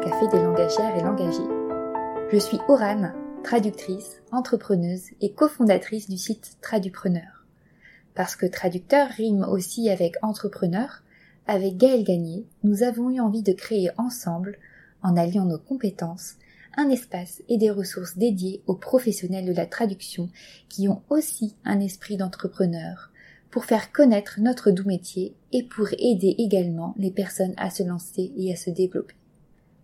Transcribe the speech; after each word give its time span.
café 0.00 0.28
des 0.28 0.42
langagières 0.42 0.96
et 0.96 1.02
langagiers. 1.02 2.30
Je 2.32 2.38
suis 2.38 2.58
Orane, 2.68 3.12
traductrice, 3.44 4.22
entrepreneuse 4.32 5.10
et 5.20 5.32
cofondatrice 5.32 6.08
du 6.08 6.16
site 6.16 6.56
Tradupreneur. 6.62 7.44
Parce 8.14 8.34
que 8.34 8.46
traducteur 8.46 9.08
rime 9.10 9.44
aussi 9.44 9.90
avec 9.90 10.14
entrepreneur, 10.22 11.02
avec 11.46 11.76
Gaël 11.76 12.02
Gagné, 12.04 12.46
nous 12.64 12.82
avons 12.82 13.10
eu 13.10 13.20
envie 13.20 13.42
de 13.42 13.52
créer 13.52 13.90
ensemble, 13.98 14.58
en 15.02 15.16
alliant 15.18 15.44
nos 15.44 15.58
compétences, 15.58 16.36
un 16.78 16.88
espace 16.88 17.42
et 17.48 17.58
des 17.58 17.70
ressources 17.70 18.16
dédiées 18.16 18.62
aux 18.66 18.76
professionnels 18.76 19.46
de 19.46 19.52
la 19.52 19.66
traduction 19.66 20.30
qui 20.70 20.88
ont 20.88 21.02
aussi 21.10 21.56
un 21.64 21.78
esprit 21.78 22.16
d'entrepreneur, 22.16 23.10
pour 23.50 23.66
faire 23.66 23.92
connaître 23.92 24.40
notre 24.40 24.70
doux 24.70 24.86
métier 24.86 25.34
et 25.52 25.64
pour 25.64 25.88
aider 25.98 26.36
également 26.38 26.94
les 26.96 27.10
personnes 27.10 27.54
à 27.58 27.68
se 27.68 27.82
lancer 27.82 28.32
et 28.38 28.50
à 28.50 28.56
se 28.56 28.70
développer. 28.70 29.14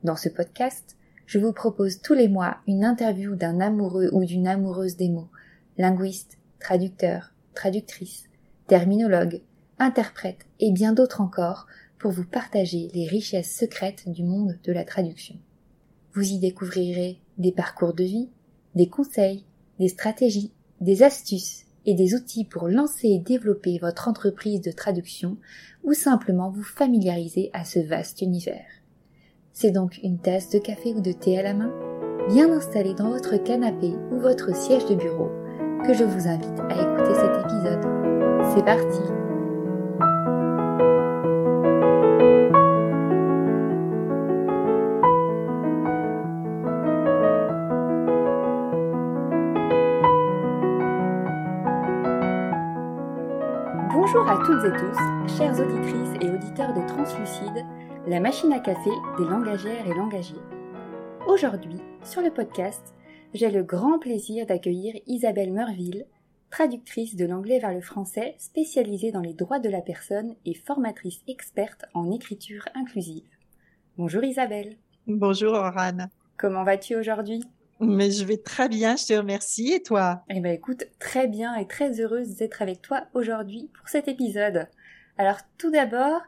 Dans 0.07 0.15
ce 0.15 0.29
podcast, 0.29 0.97
je 1.27 1.41
vous 1.41 1.53
propose 1.53 2.01
tous 2.01 2.15
les 2.15 2.29
mois 2.29 2.59
une 2.69 2.85
interview 2.85 3.35
d'un 3.35 3.59
amoureux 3.59 4.09
ou 4.13 4.25
d'une 4.25 4.47
amoureuse 4.47 4.97
des 4.97 5.09
mots, 5.09 5.31
linguiste, 5.79 6.39
traducteur, 6.61 7.33
traductrice, 7.57 8.29
terminologue, 8.69 9.43
interprète 9.81 10.47
et 10.61 10.71
bien 10.71 10.93
d'autres 10.93 11.21
encore 11.21 11.67
pour 11.99 12.13
vous 12.13 12.25
partager 12.25 12.89
les 12.95 13.09
richesses 13.09 13.53
secrètes 13.53 14.09
du 14.09 14.23
monde 14.23 14.61
de 14.63 14.73
la 14.73 14.85
traduction. 14.85 15.35
Vous 16.15 16.31
y 16.31 16.39
découvrirez 16.39 17.19
des 17.37 17.51
parcours 17.51 17.93
de 17.93 18.05
vie, 18.05 18.31
des 18.77 18.89
conseils, 18.89 19.45
des 19.81 19.89
stratégies, 19.89 20.53
des 20.81 21.03
astuces 21.03 21.65
et 21.85 21.95
des 21.95 22.15
outils 22.15 22.45
pour 22.45 22.69
lancer 22.69 23.09
et 23.09 23.19
développer 23.19 23.81
votre 23.81 24.07
entreprise 24.07 24.61
de 24.61 24.71
traduction 24.71 25.37
ou 25.83 25.95
simplement 25.95 26.53
vous 26.53 26.63
familiariser 26.63 27.51
à 27.53 27.65
ce 27.65 27.81
vaste 27.81 28.23
univers. 28.23 28.86
C'est 29.59 29.71
donc 29.71 29.99
une 30.03 30.19
tasse 30.19 30.51
de 30.51 30.59
café 30.59 30.93
ou 30.95 31.01
de 31.01 31.13
thé 31.13 31.39
à 31.39 31.43
la 31.43 31.55
main, 31.55 31.73
bien 32.29 32.53
installée 32.53 32.93
dans 32.93 33.09
votre 33.09 33.43
canapé 33.43 33.95
ou 34.13 34.19
votre 34.19 34.55
siège 34.55 34.85
de 34.85 34.95
bureau, 34.95 35.31
que 35.83 35.95
je 35.95 36.05
vous 36.05 36.29
invite 36.29 36.61
à 36.69 36.75
écouter 36.75 37.15
cet 37.15 37.41
épisode. 37.41 37.81
C'est 38.55 38.63
parti 38.67 39.01
Bonjour 53.95 54.29
à 54.29 54.37
toutes 54.37 54.65
et 54.67 54.77
tous, 54.77 55.37
chères 55.39 55.59
auditrices 55.59 56.21
et 56.21 56.31
auditeurs 56.31 56.75
de 56.75 56.87
Translucide, 56.87 57.65
la 58.07 58.21
machine 58.21 58.53
à 58.53 58.61
café 58.61 58.91
des 59.19 59.25
langagières 59.25 59.85
et 59.85 59.93
langagiers. 59.93 60.37
Aujourd'hui, 61.27 61.81
sur 62.05 62.23
le 62.23 62.31
podcast, 62.31 62.95
j'ai 63.35 63.51
le 63.51 63.65
grand 63.65 63.99
plaisir 63.99 64.47
d'accueillir 64.47 64.95
Isabelle 65.09 65.53
Meurville, 65.53 66.07
traductrice 66.49 67.17
de 67.17 67.27
l'anglais 67.27 67.59
vers 67.59 67.75
le 67.75 67.81
français 67.81 68.37
spécialisée 68.39 69.11
dans 69.11 69.23
les 69.23 69.35
droits 69.35 69.59
de 69.59 69.69
la 69.69 69.81
personne 69.81 70.37
et 70.45 70.55
formatrice 70.55 71.21
experte 71.27 71.85
en 71.95 72.13
écriture 72.13 72.63
inclusive. 72.77 73.27
Bonjour 73.99 74.23
Isabelle. 74.23 74.77
Bonjour 75.09 75.55
Orane. 75.55 76.09
Comment 76.37 76.63
vas-tu 76.63 76.95
aujourd'hui? 76.95 77.43
Mais 77.81 78.13
je 78.13 78.25
vais 78.25 78.39
très 78.39 78.69
bien, 78.69 78.95
je 78.95 79.07
te 79.07 79.15
remercie. 79.15 79.73
Et 79.73 79.83
toi? 79.83 80.23
Eh 80.31 80.39
ben 80.41 80.55
écoute, 80.55 80.85
très 81.01 81.27
bien 81.27 81.57
et 81.57 81.67
très 81.67 82.01
heureuse 82.01 82.37
d'être 82.37 82.63
avec 82.63 82.83
toi 82.83 83.09
aujourd'hui 83.15 83.69
pour 83.77 83.89
cet 83.89 84.07
épisode. 84.07 84.69
Alors 85.19 85.39
tout 85.59 85.73
d'abord, 85.73 86.21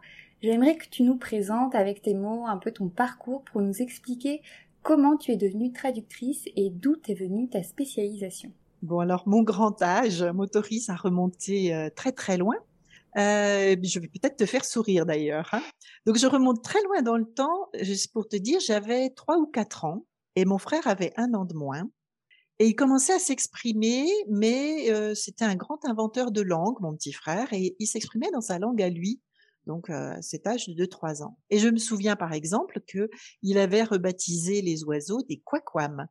j'aimerais 0.42 0.76
que 0.76 0.88
tu 0.88 1.02
nous 1.02 1.16
présentes 1.16 1.74
avec 1.74 2.02
tes 2.02 2.14
mots 2.14 2.46
un 2.46 2.56
peu 2.56 2.72
ton 2.72 2.88
parcours 2.88 3.42
pour 3.44 3.60
nous 3.60 3.82
expliquer 3.82 4.42
comment 4.82 5.16
tu 5.16 5.32
es 5.32 5.36
devenue 5.36 5.72
traductrice 5.72 6.44
et 6.56 6.70
d'où 6.70 6.96
est 7.08 7.14
venue 7.14 7.48
ta 7.48 7.62
spécialisation. 7.62 8.52
Bon 8.82 9.00
alors 9.00 9.26
mon 9.26 9.42
grand 9.42 9.82
âge 9.82 10.22
m'autorise 10.22 10.88
à 10.90 10.96
remonter 10.96 11.74
euh, 11.74 11.90
très 11.94 12.12
très 12.12 12.36
loin. 12.36 12.56
Euh, 13.16 13.74
je 13.82 13.98
vais 13.98 14.08
peut-être 14.08 14.36
te 14.36 14.46
faire 14.46 14.64
sourire 14.64 15.06
d'ailleurs. 15.06 15.48
Hein. 15.52 15.62
Donc 16.06 16.16
je 16.18 16.26
remonte 16.26 16.62
très 16.62 16.82
loin 16.84 17.02
dans 17.02 17.16
le 17.16 17.24
temps, 17.24 17.68
juste 17.80 18.12
pour 18.12 18.28
te 18.28 18.36
dire, 18.36 18.60
j'avais 18.60 19.10
trois 19.10 19.38
ou 19.38 19.46
quatre 19.46 19.84
ans 19.84 20.04
et 20.36 20.44
mon 20.44 20.58
frère 20.58 20.86
avait 20.86 21.12
un 21.16 21.34
an 21.34 21.44
de 21.44 21.54
moins. 21.54 21.88
Et 22.60 22.66
il 22.66 22.74
commençait 22.74 23.14
à 23.14 23.18
s'exprimer, 23.18 24.08
mais 24.28 24.90
euh, 24.90 25.14
c'était 25.14 25.44
un 25.44 25.54
grand 25.54 25.84
inventeur 25.84 26.32
de 26.32 26.40
langue, 26.40 26.80
mon 26.80 26.94
petit 26.94 27.12
frère, 27.12 27.52
et 27.52 27.76
il 27.78 27.86
s'exprimait 27.86 28.30
dans 28.32 28.40
sa 28.40 28.58
langue 28.58 28.82
à 28.82 28.88
lui, 28.88 29.20
donc 29.68 29.90
euh, 29.90 30.16
cet 30.22 30.46
âge 30.46 30.66
de 30.66 30.84
2-3 30.84 31.22
ans. 31.22 31.38
Et 31.50 31.58
je 31.58 31.68
me 31.68 31.76
souviens 31.76 32.16
par 32.16 32.32
exemple 32.32 32.80
que 32.88 33.10
il 33.42 33.58
avait 33.58 33.84
rebaptisé 33.84 34.62
les 34.62 34.82
oiseaux 34.82 35.22
des 35.28 35.40
quaquams. 35.44 36.08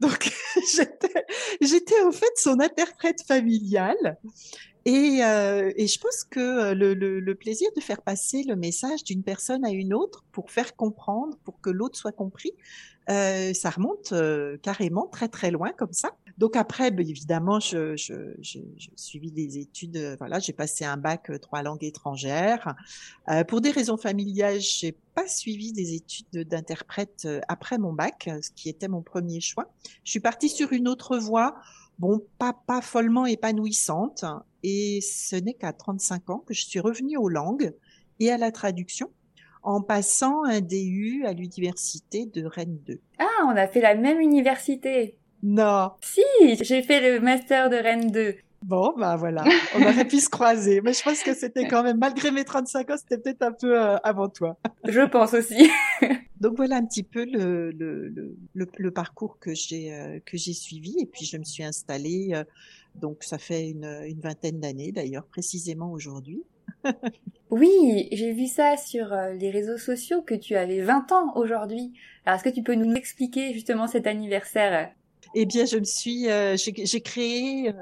Donc 0.00 0.32
j'étais, 1.60 2.02
en 2.02 2.12
fait 2.12 2.32
son 2.36 2.60
interprète 2.60 3.22
familial. 3.26 4.18
Et, 4.84 5.20
euh, 5.22 5.70
et 5.76 5.86
je 5.86 5.98
pense 5.98 6.24
que 6.24 6.72
le, 6.72 6.94
le, 6.94 7.20
le, 7.20 7.34
plaisir 7.34 7.68
de 7.76 7.80
faire 7.80 8.02
passer 8.02 8.42
le 8.42 8.56
message 8.56 9.04
d'une 9.04 9.22
personne 9.22 9.64
à 9.64 9.70
une 9.70 9.94
autre 9.94 10.24
pour 10.32 10.50
faire 10.50 10.74
comprendre, 10.74 11.36
pour 11.44 11.60
que 11.60 11.70
l'autre 11.70 11.96
soit 11.96 12.12
compris, 12.12 12.52
euh, 13.10 13.52
ça 13.52 13.70
remonte 13.70 14.12
euh, 14.12 14.56
carrément 14.62 15.06
très 15.06 15.28
très 15.28 15.50
loin 15.50 15.72
comme 15.72 15.92
ça. 15.92 16.10
Donc 16.38 16.56
après, 16.56 16.90
ben, 16.90 17.06
évidemment, 17.08 17.58
je, 17.58 17.96
je, 17.96 18.34
je, 18.40 18.60
je, 18.78 19.30
des 19.30 19.58
études. 19.58 19.96
Euh, 19.96 20.16
voilà, 20.18 20.38
j'ai 20.38 20.52
passé 20.52 20.84
un 20.84 20.96
bac 20.96 21.30
euh, 21.30 21.38
trois 21.38 21.62
langues 21.62 21.84
étrangères. 21.84 22.74
pour 23.48 23.60
des 23.60 23.70
raisons 23.70 23.96
familiales, 23.96 24.60
j'ai 24.60 24.96
pas 25.14 25.26
suivi 25.26 25.72
des 25.72 25.94
études 25.94 26.48
d'interprète 26.48 27.28
après 27.48 27.78
mon 27.78 27.92
bac, 27.92 28.30
ce 28.40 28.50
qui 28.50 28.68
était 28.68 28.88
mon 28.88 29.02
premier 29.02 29.40
choix. 29.40 29.72
Je 30.04 30.10
suis 30.10 30.20
partie 30.20 30.48
sur 30.48 30.72
une 30.72 30.88
autre 30.88 31.18
voie. 31.18 31.56
Bon, 32.02 32.20
pas, 32.36 32.52
pas 32.52 32.80
follement 32.80 33.26
épanouissante. 33.26 34.24
Et 34.64 34.98
ce 35.02 35.36
n'est 35.36 35.54
qu'à 35.54 35.72
35 35.72 36.30
ans 36.30 36.42
que 36.44 36.52
je 36.52 36.66
suis 36.66 36.80
revenue 36.80 37.16
aux 37.16 37.28
langues 37.28 37.72
et 38.18 38.32
à 38.32 38.38
la 38.38 38.50
traduction 38.50 39.08
en 39.62 39.82
passant 39.82 40.42
un 40.42 40.60
DU 40.60 41.24
à 41.24 41.32
l'université 41.32 42.26
de 42.26 42.44
Rennes 42.44 42.80
2. 42.84 42.98
Ah, 43.20 43.46
on 43.46 43.56
a 43.56 43.68
fait 43.68 43.80
la 43.80 43.94
même 43.94 44.20
université. 44.20 45.16
Non. 45.44 45.92
Si, 46.00 46.24
j'ai 46.62 46.82
fait 46.82 47.00
le 47.00 47.20
master 47.20 47.70
de 47.70 47.76
Rennes 47.76 48.10
2. 48.10 48.34
Bon, 48.64 48.94
bah 48.98 49.14
voilà, 49.14 49.44
on 49.76 49.82
aurait 49.82 50.04
pu 50.04 50.18
se 50.18 50.28
croiser. 50.28 50.80
Mais 50.80 50.94
je 50.94 51.04
pense 51.04 51.22
que 51.22 51.34
c'était 51.34 51.68
quand 51.68 51.84
même, 51.84 51.98
malgré 51.98 52.32
mes 52.32 52.44
35 52.44 52.90
ans, 52.90 52.96
c'était 52.96 53.18
peut-être 53.18 53.42
un 53.42 53.52
peu 53.52 53.80
euh, 53.80 53.96
avant 54.02 54.28
toi. 54.28 54.56
Je 54.88 55.02
pense 55.02 55.34
aussi. 55.34 55.70
Donc 56.42 56.56
voilà 56.56 56.74
un 56.74 56.84
petit 56.84 57.04
peu 57.04 57.24
le, 57.24 57.70
le, 57.70 58.08
le, 58.08 58.68
le 58.76 58.90
parcours 58.90 59.38
que 59.38 59.54
j'ai 59.54 59.94
euh, 59.94 60.18
que 60.26 60.36
j'ai 60.36 60.54
suivi. 60.54 60.96
Et 60.98 61.06
puis 61.06 61.24
je 61.24 61.36
me 61.36 61.44
suis 61.44 61.62
installée, 61.62 62.30
euh, 62.32 62.42
donc 62.96 63.22
ça 63.22 63.38
fait 63.38 63.70
une, 63.70 63.84
une 63.84 64.18
vingtaine 64.18 64.58
d'années 64.58 64.90
d'ailleurs, 64.90 65.24
précisément 65.26 65.92
aujourd'hui. 65.92 66.42
oui, 67.50 68.08
j'ai 68.10 68.32
vu 68.32 68.48
ça 68.48 68.76
sur 68.76 69.12
euh, 69.12 69.34
les 69.34 69.50
réseaux 69.50 69.78
sociaux 69.78 70.20
que 70.20 70.34
tu 70.34 70.56
avais 70.56 70.80
20 70.80 71.12
ans 71.12 71.32
aujourd'hui. 71.36 71.92
Alors 72.26 72.40
est-ce 72.40 72.50
que 72.50 72.54
tu 72.54 72.64
peux 72.64 72.74
nous 72.74 72.92
expliquer 72.96 73.52
justement 73.52 73.86
cet 73.86 74.08
anniversaire? 74.08 74.90
Eh 75.36 75.46
bien, 75.46 75.64
je 75.64 75.76
me 75.76 75.84
suis, 75.84 76.28
euh, 76.28 76.56
j'ai 76.56 77.00
créé, 77.00 77.72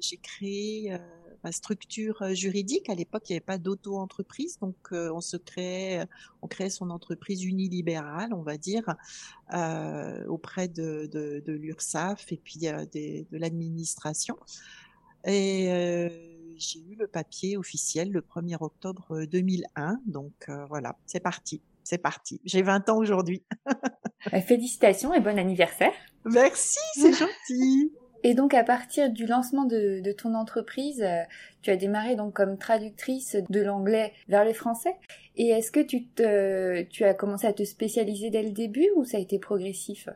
j'ai 0.00 0.16
créé 0.16 0.96
ma 1.44 1.52
structure 1.52 2.34
juridique. 2.34 2.88
À 2.90 2.94
l'époque, 2.94 3.28
il 3.28 3.32
n'y 3.32 3.36
avait 3.36 3.44
pas 3.44 3.58
d'auto-entreprise, 3.58 4.58
donc 4.58 4.76
on 4.92 5.20
se 5.20 5.36
crée, 5.36 6.02
on 6.42 6.48
crée 6.48 6.70
son 6.70 6.90
entreprise 6.90 7.44
unilibérale, 7.44 8.32
on 8.32 8.42
va 8.42 8.56
dire, 8.56 8.94
auprès 10.28 10.68
de, 10.68 11.08
de, 11.12 11.42
de 11.44 11.52
l'URSSAF 11.52 12.32
et 12.32 12.36
puis 12.36 12.58
de 12.58 13.38
l'administration. 13.38 14.36
Et 15.26 15.68
j'ai 16.58 16.80
eu 16.80 16.96
le 16.96 17.06
papier 17.06 17.56
officiel 17.56 18.10
le 18.10 18.20
1er 18.20 18.56
octobre 18.60 19.24
2001. 19.24 19.92
Euh, 19.92 19.96
Donc 20.06 20.32
euh, 20.48 20.66
voilà, 20.66 20.96
c'est 21.06 21.20
parti. 21.20 21.62
C'est 21.84 21.98
parti. 21.98 22.40
J'ai 22.44 22.62
20 22.62 22.88
ans 22.90 22.98
aujourd'hui. 22.98 23.42
Félicitations 24.46 25.14
et 25.14 25.20
bon 25.20 25.38
anniversaire. 25.38 25.92
Merci, 26.24 26.80
c'est 26.94 27.12
gentil. 27.14 27.92
Et 28.24 28.34
donc 28.34 28.54
à 28.54 28.64
partir 28.64 29.10
du 29.10 29.26
lancement 29.26 29.64
de, 29.64 30.00
de, 30.00 30.12
ton 30.12 30.34
entreprise, 30.34 31.02
euh, 31.02 31.22
tu 31.62 31.70
as 31.70 31.76
démarré 31.76 32.16
donc 32.16 32.34
comme 32.34 32.58
traductrice 32.58 33.36
de 33.48 33.60
l'anglais 33.60 34.12
vers 34.28 34.44
le 34.44 34.52
français. 34.52 34.94
Et 35.36 35.48
est-ce 35.48 35.70
que 35.70 35.80
tu, 35.80 36.06
te, 36.06 36.82
tu 36.84 37.04
as 37.04 37.14
commencé 37.14 37.46
à 37.46 37.52
te 37.52 37.64
spécialiser 37.64 38.30
dès 38.30 38.42
le 38.42 38.50
début 38.50 38.88
ou 38.96 39.04
ça 39.04 39.18
a 39.18 39.20
été 39.20 39.38
progressif? 39.38 40.08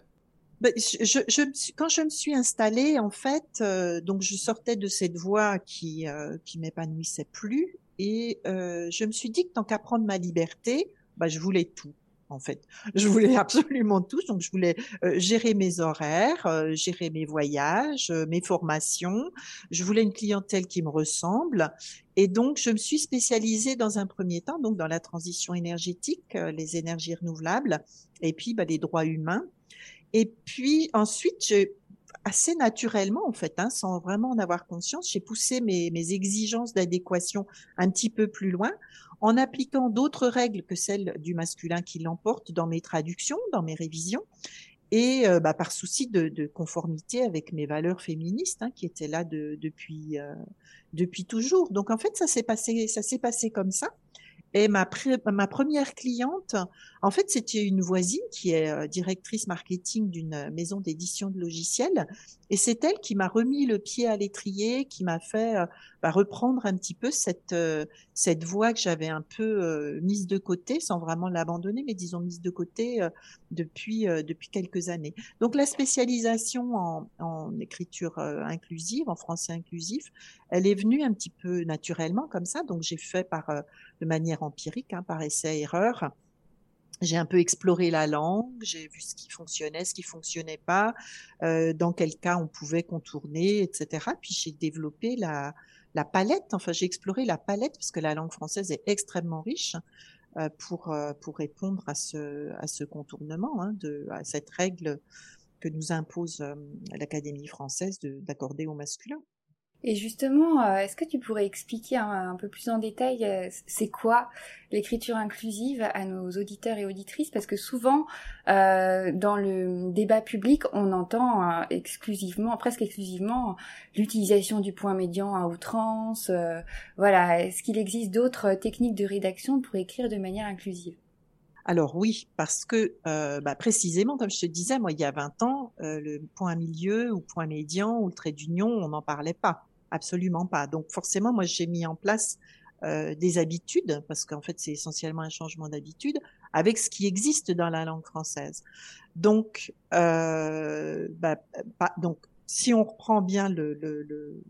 Je, 0.62 1.72
quand 1.74 1.88
je 1.88 2.02
me 2.02 2.08
suis 2.08 2.34
installée, 2.34 2.98
en 2.98 3.10
fait, 3.10 3.60
euh, 3.60 4.00
donc 4.00 4.22
je 4.22 4.36
sortais 4.36 4.76
de 4.76 4.86
cette 4.86 5.16
voie 5.16 5.58
qui 5.58 6.06
euh, 6.06 6.36
qui 6.44 6.60
m'épanouissait 6.60 7.26
plus, 7.32 7.76
et 7.98 8.40
je 8.44 9.04
me 9.04 9.12
suis 9.12 9.30
dit 9.30 9.46
que 9.46 9.52
tant 9.52 9.64
qu'à 9.64 9.78
prendre 9.78 10.04
ma 10.04 10.18
liberté, 10.18 10.90
bah, 11.16 11.28
je 11.28 11.38
voulais 11.38 11.64
tout. 11.64 11.92
En 12.32 12.40
fait. 12.40 12.66
Je 12.94 13.08
voulais 13.08 13.36
absolument 13.36 14.00
tout. 14.00 14.20
Donc, 14.26 14.40
je 14.40 14.50
voulais 14.50 14.76
euh, 15.04 15.18
gérer 15.18 15.54
mes 15.54 15.80
horaires, 15.80 16.46
euh, 16.46 16.74
gérer 16.74 17.10
mes 17.10 17.24
voyages, 17.24 18.10
euh, 18.10 18.26
mes 18.26 18.40
formations. 18.40 19.30
Je 19.70 19.84
voulais 19.84 20.02
une 20.02 20.12
clientèle 20.12 20.66
qui 20.66 20.82
me 20.82 20.88
ressemble. 20.88 21.72
Et 22.16 22.28
donc, 22.28 22.58
je 22.58 22.70
me 22.70 22.76
suis 22.76 22.98
spécialisée 22.98 23.76
dans 23.76 23.98
un 23.98 24.06
premier 24.06 24.40
temps, 24.40 24.58
donc 24.58 24.76
dans 24.76 24.86
la 24.86 25.00
transition 25.00 25.54
énergétique, 25.54 26.34
les 26.34 26.76
énergies 26.76 27.14
renouvelables, 27.14 27.82
et 28.20 28.32
puis 28.32 28.52
bah, 28.54 28.64
les 28.64 28.78
droits 28.78 29.06
humains. 29.06 29.44
Et 30.12 30.26
puis 30.44 30.90
ensuite, 30.92 31.54
assez 32.24 32.54
naturellement, 32.54 33.26
en 33.26 33.32
fait, 33.32 33.54
hein, 33.56 33.70
sans 33.70 33.98
vraiment 33.98 34.30
en 34.30 34.38
avoir 34.38 34.66
conscience, 34.66 35.10
j'ai 35.10 35.20
poussé 35.20 35.62
mes 35.62 36.12
exigences 36.12 36.74
d'adéquation 36.74 37.46
un 37.78 37.88
petit 37.88 38.10
peu 38.10 38.28
plus 38.28 38.50
loin 38.50 38.72
en 39.22 39.36
appliquant 39.36 39.88
d'autres 39.88 40.26
règles 40.26 40.62
que 40.62 40.74
celles 40.74 41.14
du 41.18 41.34
masculin 41.34 41.80
qui 41.80 42.00
l'emporte 42.00 42.52
dans 42.52 42.66
mes 42.66 42.80
traductions, 42.80 43.38
dans 43.52 43.62
mes 43.62 43.74
révisions, 43.74 44.24
et 44.90 45.26
euh, 45.26 45.40
bah, 45.40 45.54
par 45.54 45.72
souci 45.72 46.08
de, 46.08 46.28
de, 46.28 46.46
conformité 46.46 47.22
avec 47.22 47.52
mes 47.52 47.64
valeurs 47.64 48.02
féministes 48.02 48.62
hein, 48.62 48.70
qui 48.74 48.84
étaient 48.84 49.08
là 49.08 49.24
de, 49.24 49.56
depuis 49.60 50.18
euh, 50.18 50.34
depuis 50.92 51.24
toujours. 51.24 51.72
Donc 51.72 51.90
en 51.90 51.96
fait, 51.96 52.14
ça 52.16 52.26
s'est 52.26 52.42
passé, 52.42 52.86
ça 52.88 53.00
s'est 53.00 53.18
passé 53.18 53.50
comme 53.50 53.70
ça. 53.70 53.94
Et 54.54 54.68
ma, 54.68 54.84
première 54.84 55.94
cliente, 55.94 56.56
en 57.00 57.10
fait, 57.10 57.30
c'était 57.30 57.64
une 57.64 57.80
voisine 57.80 58.20
qui 58.30 58.50
est 58.50 58.70
euh, 58.70 58.86
directrice 58.86 59.46
marketing 59.46 60.10
d'une 60.10 60.50
maison 60.50 60.80
d'édition 60.80 61.30
de 61.30 61.40
logiciels. 61.40 62.06
Et 62.50 62.58
c'est 62.58 62.84
elle 62.84 62.98
qui 63.00 63.14
m'a 63.14 63.28
remis 63.28 63.64
le 63.64 63.78
pied 63.78 64.06
à 64.06 64.16
l'étrier, 64.16 64.84
qui 64.84 65.04
m'a 65.04 65.20
fait 65.20 65.56
euh, 65.56 65.66
bah, 66.02 66.10
reprendre 66.10 66.66
un 66.66 66.76
petit 66.76 66.92
peu 66.92 67.10
cette, 67.10 67.54
euh, 67.54 67.86
cette 68.12 68.44
voie 68.44 68.74
que 68.74 68.80
j'avais 68.80 69.08
un 69.08 69.22
peu 69.22 69.98
mise 70.00 70.26
de 70.26 70.36
côté, 70.36 70.80
sans 70.80 70.98
vraiment 70.98 71.28
l'abandonner, 71.28 71.82
mais 71.86 71.94
disons 71.94 72.20
mise 72.20 72.42
de 72.42 72.50
côté 72.50 73.00
depuis, 73.50 74.04
depuis 74.04 74.48
quelques 74.48 74.90
années. 74.90 75.14
Donc 75.40 75.54
la 75.54 75.64
spécialisation 75.64 76.74
en 77.18 77.58
écriture 77.60 78.18
inclusive, 78.18 79.08
en 79.08 79.16
français 79.16 79.54
inclusif, 79.54 80.12
elle 80.52 80.66
est 80.66 80.74
venue 80.74 81.02
un 81.02 81.12
petit 81.12 81.30
peu 81.30 81.64
naturellement 81.64 82.28
comme 82.28 82.44
ça. 82.44 82.62
Donc 82.62 82.82
j'ai 82.82 82.98
fait 82.98 83.24
par 83.24 83.50
de 84.00 84.06
manière 84.06 84.42
empirique, 84.42 84.92
hein, 84.92 85.02
par 85.02 85.22
essai-erreur. 85.22 86.12
J'ai 87.00 87.16
un 87.16 87.24
peu 87.24 87.40
exploré 87.40 87.90
la 87.90 88.06
langue, 88.06 88.52
j'ai 88.60 88.86
vu 88.86 89.00
ce 89.00 89.14
qui 89.16 89.28
fonctionnait, 89.28 89.84
ce 89.84 89.94
qui 89.94 90.02
fonctionnait 90.02 90.60
pas, 90.64 90.94
euh, 91.42 91.72
dans 91.72 91.92
quel 91.92 92.14
cas 92.14 92.36
on 92.36 92.46
pouvait 92.46 92.84
contourner, 92.84 93.62
etc. 93.62 94.10
Puis 94.20 94.34
j'ai 94.34 94.52
développé 94.52 95.16
la, 95.16 95.54
palette, 96.12 96.52
enfin 96.52 96.72
j'ai 96.72 96.84
exploré 96.84 97.24
la 97.24 97.38
palette 97.38 97.72
parce 97.74 97.90
que 97.90 97.98
la 97.98 98.14
langue 98.14 98.32
française 98.32 98.70
est 98.70 98.82
extrêmement 98.86 99.40
riche 99.40 99.74
euh, 100.36 100.48
pour 100.58 100.92
euh, 100.92 101.12
pour 101.20 101.38
répondre 101.38 101.82
à 101.88 101.94
ce 101.94 102.52
à 102.58 102.66
ce 102.66 102.84
contournement, 102.84 103.60
hein, 103.62 103.72
de 103.80 104.06
à 104.10 104.22
cette 104.22 104.50
règle 104.50 105.00
que 105.60 105.68
nous 105.68 105.92
impose 105.92 106.40
euh, 106.40 106.54
l'Académie 106.92 107.48
française 107.48 107.98
d'accorder 108.02 108.66
au 108.66 108.74
masculin. 108.74 109.20
Et 109.84 109.96
justement, 109.96 110.62
euh, 110.62 110.76
est-ce 110.76 110.94
que 110.94 111.04
tu 111.04 111.18
pourrais 111.18 111.44
expliquer 111.44 111.96
un, 111.96 112.36
peu 112.36 112.48
plus 112.48 112.68
en 112.68 112.78
détail 112.78 113.24
euh, 113.24 113.48
c'est 113.66 113.88
quoi 113.88 114.30
l'écriture 114.70 115.16
inclusive 115.16 115.82
à 115.82 116.04
nos 116.04 116.30
auditeurs 116.30 116.78
et 116.78 116.86
auditrices? 116.86 117.30
Parce 117.30 117.46
que 117.46 117.56
souvent, 117.56 118.06
euh, 118.48 119.10
dans 119.12 119.36
le 119.36 119.90
débat 119.90 120.20
public, 120.20 120.62
on 120.72 120.92
entend 120.92 121.66
exclusivement, 121.68 122.56
presque 122.56 122.82
exclusivement, 122.82 123.56
l'utilisation 123.96 124.60
du 124.60 124.72
point 124.72 124.94
médian 124.94 125.34
à 125.34 125.46
outrance. 125.46 126.30
voilà, 126.96 127.42
est-ce 127.42 127.62
qu'il 127.64 127.76
existe 127.76 128.12
d'autres 128.12 128.54
techniques 128.54 128.94
de 128.94 129.04
rédaction 129.04 129.60
pour 129.60 129.74
écrire 129.74 130.08
de 130.08 130.16
manière 130.16 130.46
inclusive? 130.46 130.94
Alors 131.64 131.96
oui, 131.96 132.28
parce 132.36 132.64
que 132.64 132.94
bah, 133.04 133.54
précisément, 133.56 134.16
comme 134.16 134.30
je 134.30 134.40
te 134.40 134.46
disais, 134.46 134.78
moi, 134.78 134.92
il 134.92 135.00
y 135.00 135.04
a 135.04 135.10
20 135.10 135.42
ans, 135.42 135.72
le 135.78 136.18
point 136.36 136.54
milieu 136.54 137.12
ou 137.12 137.20
point 137.20 137.46
médian 137.46 137.98
ou 137.98 138.06
le 138.08 138.14
trait 138.14 138.32
d'union, 138.32 138.68
on 138.68 138.88
n'en 138.88 139.02
parlait 139.02 139.34
pas. 139.34 139.66
Absolument 139.92 140.46
pas. 140.46 140.66
Donc 140.66 140.90
forcément, 140.90 141.34
moi, 141.34 141.44
j'ai 141.44 141.66
mis 141.66 141.84
en 141.84 141.94
place 141.94 142.38
euh, 142.82 143.14
des 143.14 143.36
habitudes, 143.36 144.02
parce 144.08 144.24
qu'en 144.24 144.40
fait, 144.40 144.58
c'est 144.58 144.72
essentiellement 144.72 145.20
un 145.20 145.28
changement 145.28 145.68
d'habitude, 145.68 146.18
avec 146.54 146.78
ce 146.78 146.88
qui 146.88 147.06
existe 147.06 147.50
dans 147.50 147.68
la 147.68 147.84
langue 147.84 148.04
française. 148.04 148.64
Donc, 149.16 149.74
euh, 149.92 151.08
bah, 151.20 151.36
donc 151.98 152.18
si 152.46 152.72
on 152.72 152.84
reprend 152.84 153.20
bien 153.20 153.50
le, 153.50 154.42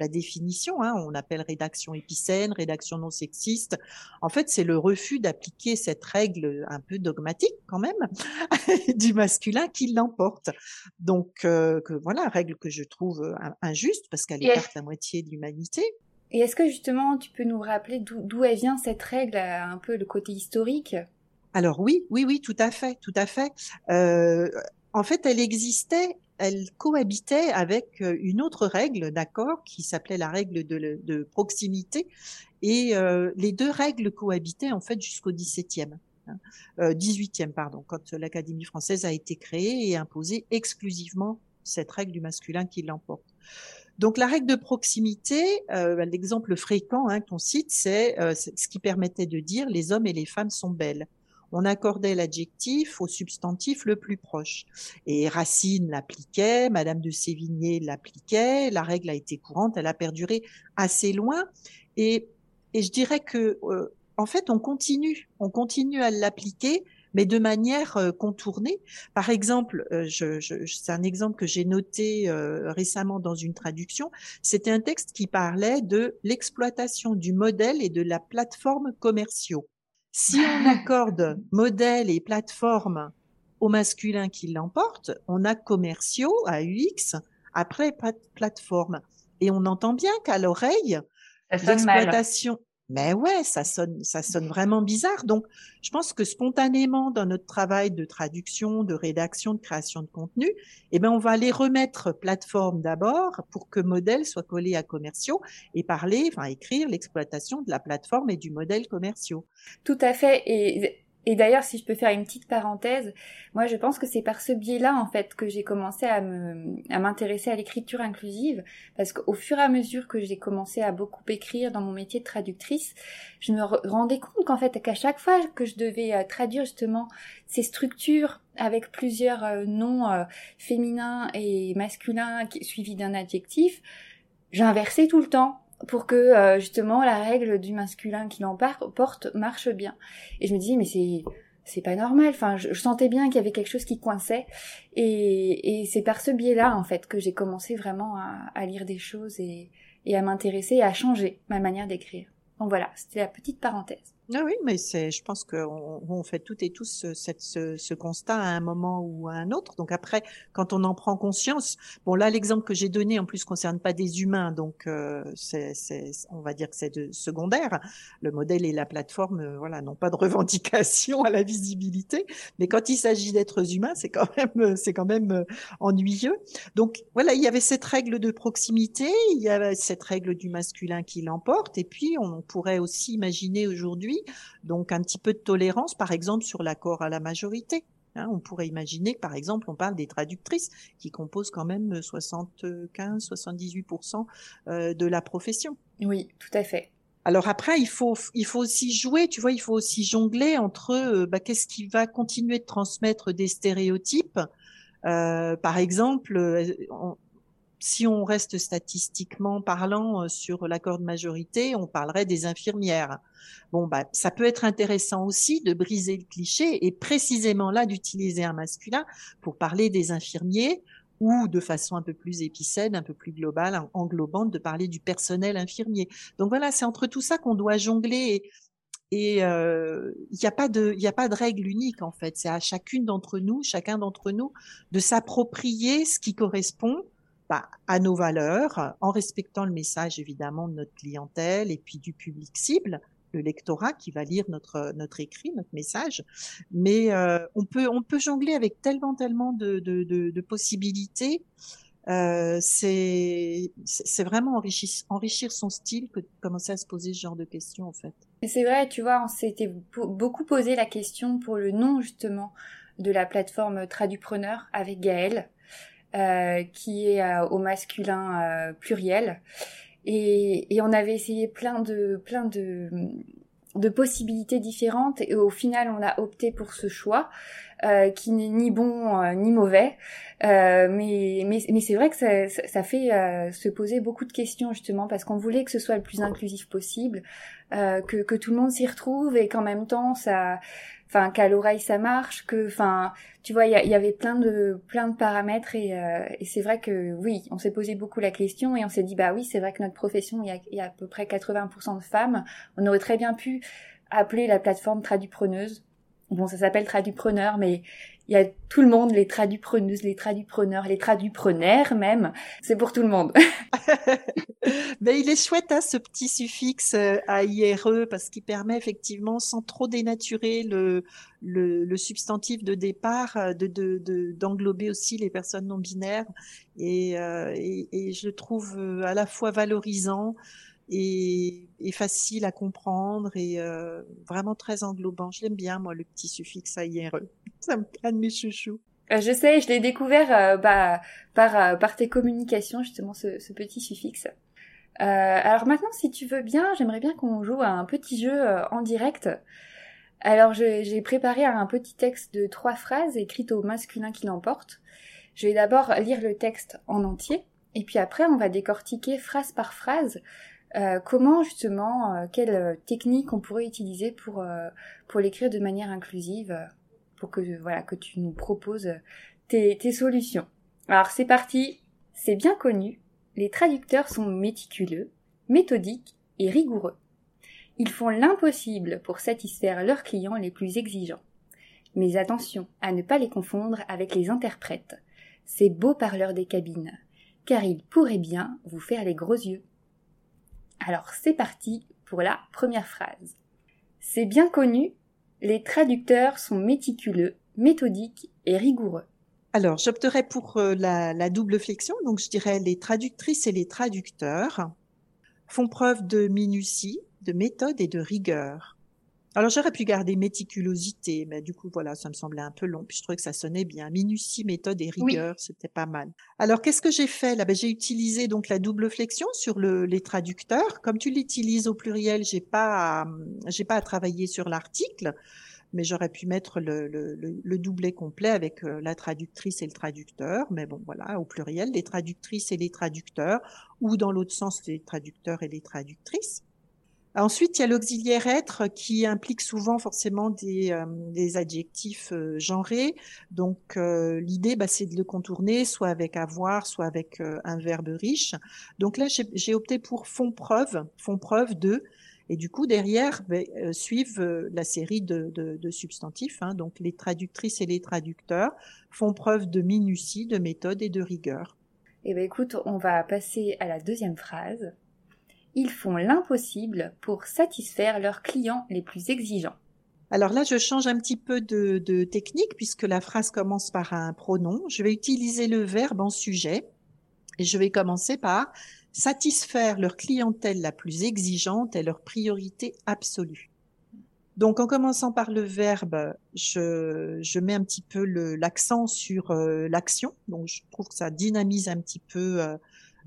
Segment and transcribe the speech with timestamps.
[0.00, 3.78] la définition, hein, on appelle rédaction épicène, rédaction non sexiste.
[4.22, 7.92] En fait, c'est le refus d'appliquer cette règle un peu dogmatique quand même
[8.96, 10.50] du masculin qui l'emporte.
[10.98, 15.22] Donc, euh, que voilà, règle que je trouve euh, injuste parce qu'elle écarte la moitié
[15.22, 15.82] de l'humanité.
[16.32, 19.78] Et est-ce que justement, tu peux nous rappeler d'où elle vient cette règle, euh, un
[19.78, 20.96] peu le côté historique?
[21.54, 23.52] Alors oui, oui, oui, tout à fait, tout à fait.
[23.90, 24.48] Euh,
[24.92, 30.30] en fait, elle existait elle cohabitait avec euh, une autre règle, d'accord, qui s'appelait la
[30.30, 32.08] règle de, proximité.
[32.62, 35.98] Et euh, les deux règles cohabitaient en fait jusqu'au XVIIe.
[36.26, 36.38] Hein,
[36.78, 42.22] euh, 18e, pardon, quand l'Académie française a été créée et imposé exclusivement cette règle du
[42.22, 43.34] masculin qui l'emporte.
[43.98, 49.40] Donc la règle de proximité, l'exemple fréquent hein, qu'on cite, c'est ce qui permettait de
[49.40, 51.06] dire les hommes et les femmes sont belles
[51.52, 54.64] on accordait l'adjectif au substantif le plus proche.
[55.06, 60.42] Et Racine l'appliquait, Madame de Sévigné l'appliquait, la règle a été courante, elle a perduré
[60.76, 61.44] assez loin.
[61.96, 62.28] Et,
[62.74, 67.38] et je dirais que, euh, en fait, on continue, on continue à l'appliquer, mais de
[67.38, 68.78] manière euh, contournée.
[69.14, 74.10] Par exemple, euh, je, je, c'est un exemple que j'ai noté récemment dans une traduction.
[74.42, 79.66] C'était un texte qui parlait de l'exploitation du modèle et de la plateforme commerciaux.
[80.12, 83.12] Si on accorde modèle et plateforme
[83.60, 87.16] au masculin qui l'emporte, on a commerciaux à UX
[87.52, 87.94] après
[88.34, 89.00] plateforme.
[89.40, 91.00] Et on entend bien qu'à l'oreille,
[91.50, 92.58] l'exploitation,
[92.90, 95.24] mais ouais, ça sonne, ça sonne vraiment bizarre.
[95.24, 95.46] Donc,
[95.80, 100.50] je pense que spontanément, dans notre travail de traduction, de rédaction, de création de contenu,
[100.90, 105.40] eh ben, on va aller remettre plateforme d'abord pour que modèle soit collé à commerciaux
[105.74, 109.46] et parler, enfin, écrire l'exploitation de la plateforme et du modèle commerciaux.
[109.84, 110.42] Tout à fait.
[110.46, 113.12] Et et d'ailleurs, si je peux faire une petite parenthèse,
[113.54, 116.76] moi je pense que c'est par ce biais-là en fait que j'ai commencé à me
[116.88, 118.64] à m'intéresser à l'écriture inclusive
[118.96, 122.20] parce qu'au fur et à mesure que j'ai commencé à beaucoup écrire dans mon métier
[122.20, 122.94] de traductrice,
[123.38, 127.06] je me rendais compte qu'en fait qu'à chaque fois que je devais euh, traduire justement
[127.46, 130.24] ces structures avec plusieurs euh, noms euh,
[130.56, 133.82] féminins et masculins suivis d'un adjectif,
[134.52, 139.68] j'inversais tout le temps pour que euh, justement la règle du masculin qui l'emporte marche
[139.68, 139.96] bien.
[140.40, 141.24] Et je me disais mais c'est
[141.64, 142.28] c'est pas normal.
[142.30, 144.46] Enfin, je, sentais bien qu'il y avait quelque chose qui coinçait,
[144.94, 148.84] et, et c'est par ce biais-là en fait que j'ai commencé vraiment à, à, lire
[148.84, 149.70] des choses et,
[150.04, 152.28] et à m'intéresser et à changer ma manière d'écrire.
[152.58, 154.14] Donc voilà, c'était la petite parenthèse.
[154.32, 157.76] Ah oui, mais c'est, je pense qu'on on fait toutes et tous ce, cette, ce,
[157.76, 159.74] ce, constat à un moment ou à un autre.
[159.74, 160.22] Donc après,
[160.52, 163.92] quand on en prend conscience, bon là l'exemple que j'ai donné en plus concerne pas
[163.92, 165.72] des humains, donc euh, c'est,
[166.30, 167.80] on va dire que c'est de secondaire.
[168.22, 172.24] Le modèle et la plateforme, euh, voilà, n'ont pas de revendication à la visibilité.
[172.60, 175.44] Mais quand il s'agit d'êtres humains, c'est quand même, c'est quand même euh,
[175.80, 176.38] ennuyeux.
[176.76, 180.50] Donc voilà, il y avait cette règle de proximité, il y avait cette règle du
[180.50, 184.19] masculin qui l'emporte, et puis on pourrait aussi imaginer aujourd'hui
[184.64, 187.84] donc un petit peu de tolérance, par exemple, sur l'accord à la majorité.
[188.16, 188.28] Hein.
[188.32, 194.26] on pourrait imaginer que, par exemple, on parle des traductrices qui composent quand même 75-78%
[194.68, 195.76] euh, de la profession.
[196.00, 196.90] Oui, tout à fait.
[197.24, 200.90] Alors après, il faut, il faut aussi jouer, tu vois, il faut aussi jongler entre
[200.90, 204.40] euh, bah, qu'est-ce qui va continuer de transmettre des stéréotypes.
[205.06, 206.38] Euh, par exemple,
[207.80, 213.18] si on reste statistiquement parlant euh, sur l'accord de majorité, on parlerait des infirmières.
[213.72, 218.44] Bon, bah, ça peut être intéressant aussi de briser le cliché et précisément là d'utiliser
[218.44, 219.06] un masculin
[219.40, 220.82] pour parler des infirmiers
[221.20, 225.00] ou de façon un peu plus épicène, un peu plus globale, englobante, de parler du
[225.00, 226.08] personnel infirmier.
[226.38, 228.50] Donc voilà, c'est entre tout ça qu'on doit jongler
[229.10, 230.68] et euh, il n'y a a pas
[231.28, 234.52] de règle unique en fait c'est à chacune d'entre nous chacun d'entre nous
[234.92, 237.04] de s'approprier ce qui correspond
[237.50, 242.12] bah, à nos valeurs, en respectant le message évidemment de notre clientèle et puis du
[242.12, 243.00] public cible,
[243.32, 246.22] le lectorat qui va lire notre notre écrit, notre message.
[246.70, 251.42] Mais euh, on peut on peut jongler avec tellement tellement de de, de, possibilités.
[252.06, 257.18] Euh, c'est c'est vraiment enrichir enrichir son style que de commencer à se poser ce
[257.18, 258.14] genre de questions en fait.
[258.46, 262.52] C'est vrai, tu vois, on s'était beaucoup posé la question pour le nom justement
[263.00, 265.48] de la plateforme Tradupreneur avec Gaël.
[266.16, 269.40] Euh, qui est euh, au masculin euh, pluriel.
[270.06, 272.90] Et, et, on avait essayé plein de plein de
[273.76, 277.30] de possibilités différentes et au final on a opté pour ce choix
[277.84, 279.96] euh, qui n'est ni bon ni mauvais
[280.44, 283.10] euh, mais mais, mais c'est vrai que ça, ça fait
[283.52, 286.68] se poser beaucoup de questions justement parce qu'on voulait que ce soit le plus inclusif
[286.68, 287.22] possible
[287.70, 290.58] que, que tout le monde s'y retrouve et qu'en même temps ça
[291.10, 295.08] enfin qu'à l'oreille ça marche, que, enfin, tu vois, il y, avait plein de plein
[295.08, 298.76] de paramètres et, euh, et c'est vrai que oui, on s'est posé beaucoup la question
[298.76, 300.80] et on s'est dit bah oui, c'est vrai que notre profession, il y a, y
[300.80, 302.44] a à peu près 80% de femmes.
[302.76, 303.60] On aurait très bien pu
[304.10, 305.84] appeler la plateforme tradupreneuse.
[306.30, 307.82] Bon, ça s'appelle tradupreneur, mais
[308.30, 312.32] il y a tout le monde, les tradupreneuses, les tradupreneurs, les tradupreneurs même.
[312.62, 313.32] C'est pour tout le monde.
[315.00, 319.62] Mais il est chouette hein, ce petit suffixe euh, AIRE parce qu'il permet effectivement, sans
[319.62, 321.02] trop dénaturer le,
[321.42, 326.26] le, substantif de départ, euh, de d'englober de, aussi les personnes non binaires.
[326.78, 330.36] Et, euh, et, et, je trouve à la fois valorisant
[330.90, 335.30] et, facile à comprendre et euh, vraiment très englobant.
[335.30, 337.18] Je l'aime bien, moi, le petit suffixe AIRE.
[337.60, 338.80] Ça me de mes chouchous.
[339.12, 341.00] Euh, je sais, je l'ai découvert euh, bah,
[341.34, 344.28] par, par tes communications, justement, ce, ce petit suffixe.
[344.96, 348.82] alors maintenant, si tu veux bien, j'aimerais bien qu'on joue à un petit jeu en
[348.82, 349.28] direct.
[350.22, 354.80] Alors j'ai préparé un petit texte de trois phrases écrites au masculin qui l'emporte.
[355.34, 357.42] Je vais d'abord lire le texte en entier,
[357.74, 360.20] et puis après on va décortiquer phrase par phrase
[360.76, 364.44] euh, comment justement, euh, quelle euh, technique on pourrait utiliser pour,
[365.08, 366.56] pour l'écrire de manière inclusive,
[367.16, 368.92] pour que, voilà, que tu nous proposes
[369.48, 370.46] tes, tes solutions?
[370.88, 371.80] Alors c'est parti,
[372.12, 373.00] c'est bien connu,
[373.36, 375.10] les traducteurs sont méticuleux,
[375.48, 376.96] méthodiques et rigoureux.
[377.78, 381.22] Ils font l'impossible pour satisfaire leurs clients les plus exigeants.
[381.94, 384.96] Mais attention à ne pas les confondre avec les interprètes,
[385.44, 386.92] ces beaux parleurs des cabines,
[387.46, 389.62] car ils pourraient bien vous faire les gros yeux.
[390.86, 393.36] Alors c'est parti pour la première phrase.
[394.00, 394.94] C'est bien connu,
[395.42, 399.04] les traducteurs sont méticuleux, méthodiques et rigoureux.
[399.52, 403.66] Alors, j'opterais pour euh, la, la, double flexion, donc je dirais les traductrices et les
[403.66, 404.70] traducteurs
[405.48, 408.78] font preuve de minutie, de méthode et de rigueur.
[409.36, 412.84] Alors j'aurais pu garder méticulosité, mais du coup voilà, ça me semblait un peu long.
[412.84, 413.88] Puis je trouvais que ça sonnait bien.
[413.88, 416.10] Minutie, méthode et rigueur, c'était pas mal.
[416.40, 417.44] Alors qu'est-ce que j'ai fait là?
[417.44, 420.80] Ben, J'ai utilisé donc la double flexion sur le, les traducteurs.
[420.82, 423.06] Comme tu l'utilises au pluriel, j'ai pas
[423.46, 425.14] j'ai pas à travailler sur l'article,
[425.72, 429.72] mais j'aurais pu mettre le, le, le, doublet complet avec euh, la traductrice et le
[429.72, 430.46] traducteur.
[430.50, 433.40] Mais bon voilà, au pluriel, les traductrices et les traducteurs,
[433.80, 436.42] ou dans l'autre sens, les traducteurs et les traductrices.
[437.16, 442.38] Ensuite, il y a l'auxiliaire être qui implique souvent forcément des, euh, des adjectifs euh,
[442.38, 442.94] genrés.
[443.32, 447.88] Donc, euh, l'idée, bah, c'est de le contourner, soit avec avoir, soit avec un verbe
[448.00, 448.34] riche.
[448.78, 451.82] Donc là, j'ai opté pour font preuve, font preuve de.
[452.30, 456.38] Et du coup, derrière, ben, euh, suivent euh, la série de, de, de substantifs.
[456.42, 456.54] Hein.
[456.54, 458.52] Donc, les traductrices et les traducteurs
[458.88, 461.56] font preuve de minutie, de méthode et de rigueur.
[462.04, 464.72] Eh bien, écoute, on va passer à la deuxième phrase.
[465.54, 469.56] Ils font l'impossible pour satisfaire leurs clients les plus exigeants.
[470.12, 473.92] Alors là, je change un petit peu de, de, technique puisque la phrase commence par
[473.92, 474.62] un pronom.
[474.68, 476.68] Je vais utiliser le verbe en sujet
[477.38, 478.52] et je vais commencer par
[478.92, 483.50] satisfaire leur clientèle la plus exigeante est leur priorité absolue.
[484.36, 489.68] Donc en commençant par le verbe, je, je mets un petit peu l'accent sur euh,
[489.68, 490.14] l'action.
[490.28, 492.56] Donc je trouve que ça dynamise un petit peu euh,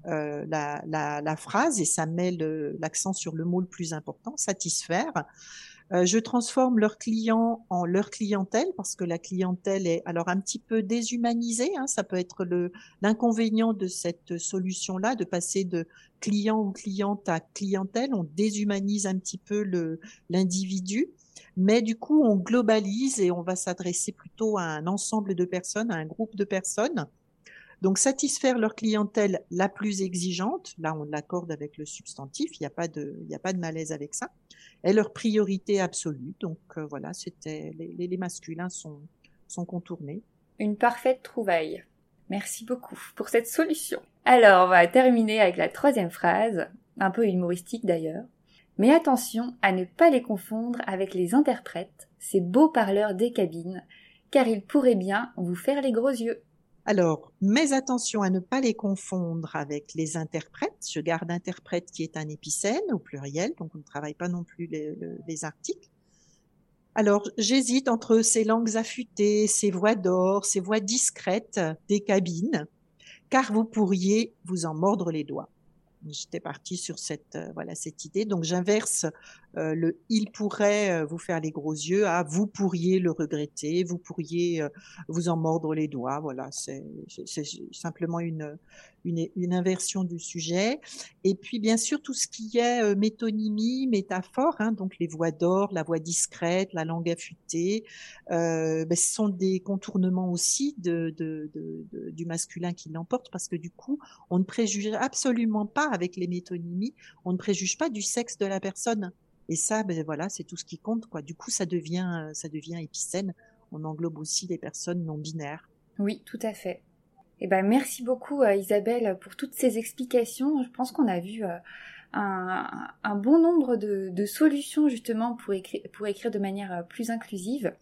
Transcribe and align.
euh, 0.08 0.46
la, 0.48 1.36
phrase 1.38 1.80
et 1.80 1.86
ça 1.86 2.06
met 2.06 2.32
l'accent 2.80 3.14
sur 3.14 3.36
le 3.36 3.46
mot 3.46 3.62
le 3.62 3.68
plus 3.68 3.94
important, 3.94 4.36
satisfaire. 4.38 5.12
Euh, 5.92 6.06
je 6.06 6.18
transforme 6.18 6.80
leurs 6.80 6.98
clients 6.98 7.66
en 7.70 7.86
leur 7.86 8.10
clientèle 8.10 8.68
parce 8.78 8.96
que 8.96 9.04
la 9.04 9.18
clientèle 9.18 9.86
est 9.86 10.02
alors 10.06 10.30
un 10.30 10.40
petit 10.40 10.60
peu 10.60 10.82
déshumanisée. 10.82 11.72
Hein, 11.78 11.88
ça 11.88 12.04
peut 12.04 12.16
être 12.16 12.48
l'inconvénient 13.02 13.74
de 13.74 13.88
cette 13.88 14.38
solution-là, 14.38 15.16
de 15.16 15.24
passer 15.24 15.66
de 15.66 15.88
client 16.20 16.60
ou 16.60 16.72
cliente 16.72 17.28
à 17.30 17.40
clientèle. 17.40 18.14
On 18.14 18.24
déshumanise 18.24 19.06
un 19.06 19.18
petit 19.18 19.38
peu 19.38 19.64
l'individu. 20.30 21.10
Mais 21.56 21.82
du 21.82 21.96
coup, 21.98 22.24
on 22.24 22.38
globalise 22.38 23.20
et 23.20 23.30
on 23.30 23.42
va 23.42 23.56
s'adresser 23.56 24.12
plutôt 24.12 24.58
à 24.58 24.64
un 24.64 24.88
ensemble 24.88 25.36
de 25.36 25.46
personnes, 25.46 25.92
à 25.92 25.96
un 25.96 26.06
groupe 26.06 26.36
de 26.36 26.46
personnes. 26.46 27.08
Donc 27.84 27.98
satisfaire 27.98 28.58
leur 28.58 28.76
clientèle 28.76 29.42
la 29.52 29.68
plus 29.68 30.04
exigeante, 30.04 30.74
là 30.80 30.96
on 30.98 31.04
l'accorde 31.04 31.52
avec 31.52 31.78
le 31.78 31.86
substantif, 31.86 32.50
il 32.54 32.64
n'y 32.64 32.66
a 32.66 32.70
pas 32.70 32.88
de, 32.88 33.28
a 33.36 33.40
pas 33.40 33.52
de 33.52 33.60
malaise 33.60 33.92
avec 33.92 34.16
ça, 34.16 34.30
est 34.84 34.94
leur 34.94 35.12
priorité 35.12 35.82
absolue. 35.82 36.34
Donc 36.40 36.60
euh, 36.78 36.86
voilà, 36.86 37.12
c'était 37.12 37.74
les, 37.78 38.18
masculins 38.18 38.70
sont 38.70 39.66
contournés. 39.66 40.24
Une 40.60 40.78
parfaite 40.78 41.24
trouvaille. 41.24 41.84
Merci 42.30 42.64
beaucoup 42.64 42.98
pour 43.18 43.28
cette 43.28 43.48
solution. 43.48 44.00
Alors 44.24 44.68
on 44.68 44.70
va 44.70 44.88
terminer 44.88 45.42
avec 45.42 45.58
la 45.58 45.68
troisième 45.68 46.10
phrase, 46.10 46.70
un 47.02 47.12
peu 47.12 47.28
humoristique 47.28 47.86
d'ailleurs. 47.86 48.24
Mais 48.78 48.94
attention 48.94 49.58
à 49.62 49.74
ne 49.74 49.84
pas 49.84 50.10
les 50.10 50.22
confondre 50.22 50.80
avec 50.88 51.14
les 51.14 51.36
interprètes, 51.36 52.08
ces 52.18 52.40
beaux 52.40 52.70
parleurs 52.70 53.14
des 53.14 53.34
cabines, 53.34 53.86
car 54.32 54.48
ils 54.48 54.64
pourraient 54.64 54.96
bien 54.96 55.34
vous 55.36 55.56
faire 55.56 55.82
les 55.82 55.92
gros 55.92 56.08
yeux. 56.08 56.42
Alors, 56.86 57.32
mais 57.40 57.72
attention 57.72 58.24
à 58.24 58.30
ne 58.30 58.40
pas 58.40 58.60
les 58.60 58.74
confondre 58.74 59.56
avec 59.56 59.94
les 59.96 60.18
interprètes. 60.18 60.86
Je 60.92 61.00
garde 61.00 61.32
interprète 61.32 61.90
qui 61.92 62.04
est 62.04 62.18
un 62.18 62.28
épicène 62.28 62.92
au 62.92 63.00
pluriel, 63.00 63.54
donc 63.58 63.74
on 63.74 63.78
ne 63.78 63.84
travaille 63.84 64.16
pas 64.16 64.28
non 64.28 64.44
plus 64.44 64.68
les, 64.68 65.46
articles. 65.46 65.90
Alors, 66.94 67.24
j'hésite 67.38 67.88
entre 67.88 68.22
ces 68.22 68.44
langues 68.44 68.76
affûtées, 68.76 69.48
ces 69.48 69.72
voix 69.72 69.96
d'or, 69.96 70.46
ces 70.46 70.60
voix 70.60 70.82
discrètes 70.82 71.60
des 71.88 72.02
cabines, 72.02 72.68
car 73.30 73.54
vous 73.54 73.64
pourriez 73.64 74.34
vous 74.44 74.66
en 74.66 74.76
mordre 74.76 75.10
les 75.10 75.24
doigts 75.24 75.50
j'étais 76.10 76.40
partie 76.40 76.78
sur 76.78 77.00
cette 77.00 77.36
euh, 77.36 77.52
voilà 77.54 77.76
cette 77.76 78.06
idée. 78.06 78.26
Donc 78.26 78.44
j'inverse 78.44 79.06
euh, 79.58 79.76
le 79.76 80.00
il 80.10 80.32
pourrait 80.32 80.92
euh, 80.92 81.06
vous 81.06 81.18
faire 81.18 81.40
les 81.40 81.52
gros 81.52 81.74
yeux 81.74 82.08
à 82.08 82.24
vous 82.24 82.48
pourriez 82.48 83.00
le 83.00 83.12
regretter, 83.12 83.84
vous 83.84 83.98
pourriez 83.98 84.64
vous 85.08 85.30
en 85.30 85.38
mordre 85.38 85.74
les 85.74 85.88
doigts. 85.88 86.20
Voilà, 86.20 86.50
c'est 86.52 86.84
simplement 87.72 88.20
une 88.20 88.58
une, 89.06 89.54
inversion 89.54 90.06
du 90.06 90.18
sujet. 90.18 90.80
Et 91.26 91.36
puis, 91.36 91.60
bien 91.60 91.76
sûr, 91.76 92.02
tout 92.02 92.14
ce 92.14 92.26
qui 92.26 92.58
est 92.58 92.96
métonymie, 92.96 93.86
métaphore, 93.88 94.56
hein, 94.60 94.72
donc 94.72 94.96
les 94.98 95.08
voix 95.08 95.32
d'or, 95.32 95.74
la 95.74 95.84
voix 95.84 96.00
discrète, 96.00 96.70
la 96.72 96.86
langue 96.86 97.10
affûtée, 97.10 97.84
ben, 98.30 98.88
ce 98.96 99.14
sont 99.14 99.28
des 99.28 99.60
contournements 99.60 100.32
aussi 100.32 100.74
de, 100.78 101.14
du 102.14 102.26
masculin 102.26 102.72
qui 102.72 102.90
l'emporte, 102.90 103.30
parce 103.30 103.50
que 103.50 103.58
du 103.58 103.72
coup, 103.72 104.00
on 104.30 104.40
ne 104.40 104.46
préjuge 104.46 104.94
absolument 104.94 105.66
pas 105.66 105.90
avec 105.94 106.16
les 106.16 106.28
métonymies, 106.28 106.94
on 107.26 107.32
ne 107.32 107.38
préjuge 107.38 107.78
pas 107.78 107.90
du 107.90 108.02
sexe 108.02 108.38
de 108.38 108.46
la 108.46 108.60
personne. 108.60 109.12
Et 109.50 109.56
ça, 109.56 109.84
ben 109.84 110.04
voilà, 110.04 110.30
c'est 110.30 110.44
tout 110.44 110.58
ce 110.58 110.66
qui 110.66 110.78
compte, 110.78 111.06
quoi. 111.08 111.22
Du 111.22 111.36
coup, 111.36 111.52
ça 111.52 111.66
devient, 111.66 112.30
ça 112.34 112.50
devient 112.50 112.82
épicène. 112.82 113.34
On 113.72 113.84
englobe 113.84 114.18
aussi 114.18 114.48
les 114.48 114.58
personnes 114.58 115.04
non 115.04 115.18
binaires. 115.18 115.70
Oui, 116.00 116.22
tout 116.26 116.40
à 116.42 116.54
fait. 116.54 116.82
Eh 117.40 117.48
ben, 117.48 117.66
merci 117.66 118.04
beaucoup 118.04 118.42
euh, 118.42 118.56
Isabelle 118.56 119.18
pour 119.20 119.36
toutes 119.36 119.54
ces 119.54 119.78
explications. 119.78 120.64
Je 120.64 120.70
pense 120.70 120.92
qu'on 120.92 121.08
a 121.08 121.20
vu 121.20 121.44
euh, 121.44 121.58
un, 122.14 123.16
bon 123.16 123.40
nombre 123.40 123.76
de, 123.76 124.26
solutions 124.26 124.88
justement 124.88 125.36
pour 125.36 125.54
écrire, 125.54 125.82
pour 125.92 126.08
écrire 126.08 126.32
de 126.32 126.40
manière 126.40 126.72
euh, 126.72 126.84
plus 126.84 127.10
inclusive. 127.10 127.74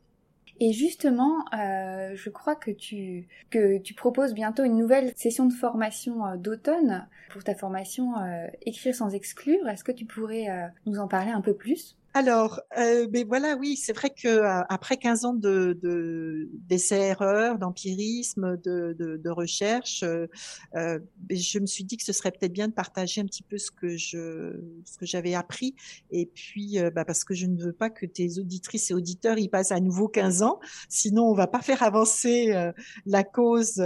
Et 0.59 0.73
justement, 0.73 1.45
je 1.51 2.29
crois 2.29 2.55
que 2.55 2.71
tu, 2.71 3.27
que 3.49 3.77
tu 3.79 3.93
proposes 3.93 4.33
bientôt 4.33 4.63
une 4.63 4.77
nouvelle 4.77 5.11
session 5.15 5.45
de 5.45 5.53
formation 5.53 6.35
d'automne 6.35 7.07
pour 7.29 7.43
ta 7.43 7.55
formation 7.55 8.13
Écrire 8.65 8.93
sans 8.93 9.13
exclure. 9.13 9.67
Est-ce 9.67 9.83
que 9.83 9.91
tu 9.91 10.05
pourrais 10.05 10.47
nous 10.85 10.99
en 10.99 11.07
parler 11.07 11.31
un 11.31 11.41
peu 11.41 11.55
plus? 11.55 11.97
Alors, 12.13 12.59
euh, 12.77 13.07
mais 13.13 13.23
voilà, 13.23 13.55
oui, 13.55 13.77
c'est 13.77 13.93
vrai 13.93 14.09
que 14.09 14.27
euh, 14.27 14.63
après 14.67 14.97
15 14.97 15.23
ans 15.23 15.33
de, 15.33 15.79
de 15.81 16.49
d'essais-erreurs, 16.67 17.57
d'empirisme, 17.57 18.57
de, 18.57 18.93
de, 18.99 19.15
de, 19.15 19.29
recherche, 19.29 20.03
euh, 20.03 20.27
euh 20.75 20.99
je 21.29 21.59
me 21.59 21.65
suis 21.65 21.85
dit 21.85 21.95
que 21.95 22.03
ce 22.03 22.11
serait 22.11 22.31
peut-être 22.31 22.51
bien 22.51 22.67
de 22.67 22.73
partager 22.73 23.21
un 23.21 23.25
petit 23.25 23.43
peu 23.43 23.57
ce 23.57 23.71
que 23.71 23.95
je, 23.95 24.59
ce 24.83 24.97
que 24.97 25.05
j'avais 25.05 25.35
appris, 25.35 25.73
et 26.09 26.25
puis 26.25 26.79
bah, 26.93 27.05
parce 27.05 27.23
que 27.23 27.33
je 27.33 27.45
ne 27.45 27.61
veux 27.61 27.71
pas 27.71 27.89
que 27.89 28.05
tes 28.05 28.39
auditrices 28.39 28.91
et 28.91 28.93
auditeurs 28.93 29.37
y 29.37 29.47
passent 29.47 29.71
à 29.71 29.79
nouveau 29.79 30.09
15 30.09 30.43
ans, 30.43 30.59
sinon 30.89 31.29
on 31.29 31.33
va 31.33 31.47
pas 31.47 31.61
faire 31.61 31.83
avancer 31.83 32.53
la 33.05 33.23
cause 33.23 33.81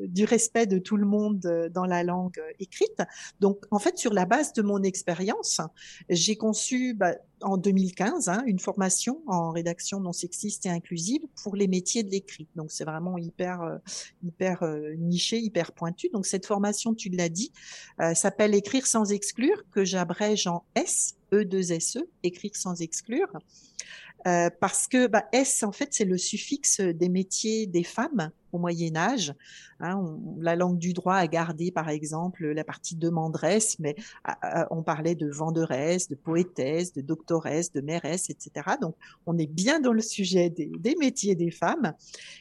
du 0.00 0.24
respect 0.24 0.66
de 0.66 0.78
tout 0.78 0.96
le 0.96 1.06
monde 1.06 1.70
dans 1.72 1.84
la 1.84 2.02
langue 2.02 2.40
écrite. 2.58 3.02
Donc, 3.40 3.64
en 3.70 3.78
fait, 3.78 3.98
sur 3.98 4.12
la 4.12 4.24
base 4.24 4.52
de 4.52 4.62
mon 4.62 4.82
expérience, 4.82 5.60
j'ai 6.08 6.36
conçu 6.36 6.94
bah, 6.94 7.14
en 7.42 7.56
2015 7.56 8.28
hein, 8.28 8.42
une 8.46 8.58
formation 8.58 9.22
en 9.26 9.50
rédaction 9.50 10.00
non 10.00 10.12
sexiste 10.12 10.66
et 10.66 10.70
inclusive 10.70 11.22
pour 11.42 11.56
les 11.56 11.68
métiers 11.68 12.02
de 12.02 12.10
l'écrit. 12.10 12.48
Donc 12.56 12.70
c'est 12.70 12.84
vraiment 12.84 13.18
hyper 13.18 13.62
euh, 13.62 13.78
hyper 14.24 14.62
euh, 14.62 14.94
niché, 14.96 15.38
hyper 15.38 15.72
pointu. 15.72 16.08
Donc 16.12 16.26
cette 16.26 16.46
formation, 16.46 16.94
tu 16.94 17.08
l'as 17.08 17.28
dit, 17.28 17.52
euh, 18.00 18.14
s'appelle 18.14 18.54
Écrire 18.54 18.86
sans 18.86 19.12
exclure 19.12 19.64
que 19.70 19.84
j'abrège 19.84 20.46
en 20.46 20.64
S 20.74 21.16
E2SE, 21.32 22.02
écrire 22.22 22.56
sans 22.56 22.80
exclure. 22.80 23.28
Euh, 24.26 24.50
parce 24.60 24.88
que 24.88 25.06
bah, 25.06 25.24
S, 25.32 25.62
en 25.62 25.72
fait, 25.72 25.88
c'est 25.92 26.04
le 26.04 26.18
suffixe 26.18 26.80
des 26.80 27.08
métiers 27.08 27.66
des 27.66 27.84
femmes 27.84 28.30
au 28.52 28.58
Moyen 28.58 28.96
Âge. 28.96 29.34
Hein, 29.80 30.18
la 30.40 30.56
langue 30.56 30.78
du 30.78 30.92
droit 30.92 31.14
a 31.14 31.26
gardé, 31.26 31.70
par 31.70 31.88
exemple, 31.88 32.46
la 32.46 32.64
partie 32.64 32.96
demanderesse, 32.96 33.78
mais 33.78 33.94
on 34.70 34.82
parlait 34.82 35.14
de 35.14 35.30
venderesse, 35.30 36.08
de 36.08 36.14
poétesse, 36.14 36.92
de 36.92 37.00
doctoresse, 37.00 37.72
de 37.72 37.80
mairesse, 37.80 38.30
etc. 38.30 38.76
Donc, 38.80 38.96
on 39.26 39.38
est 39.38 39.46
bien 39.46 39.80
dans 39.80 39.92
le 39.92 40.00
sujet 40.00 40.50
des, 40.50 40.70
des 40.78 40.96
métiers 40.96 41.34
des 41.34 41.50
femmes. 41.50 41.92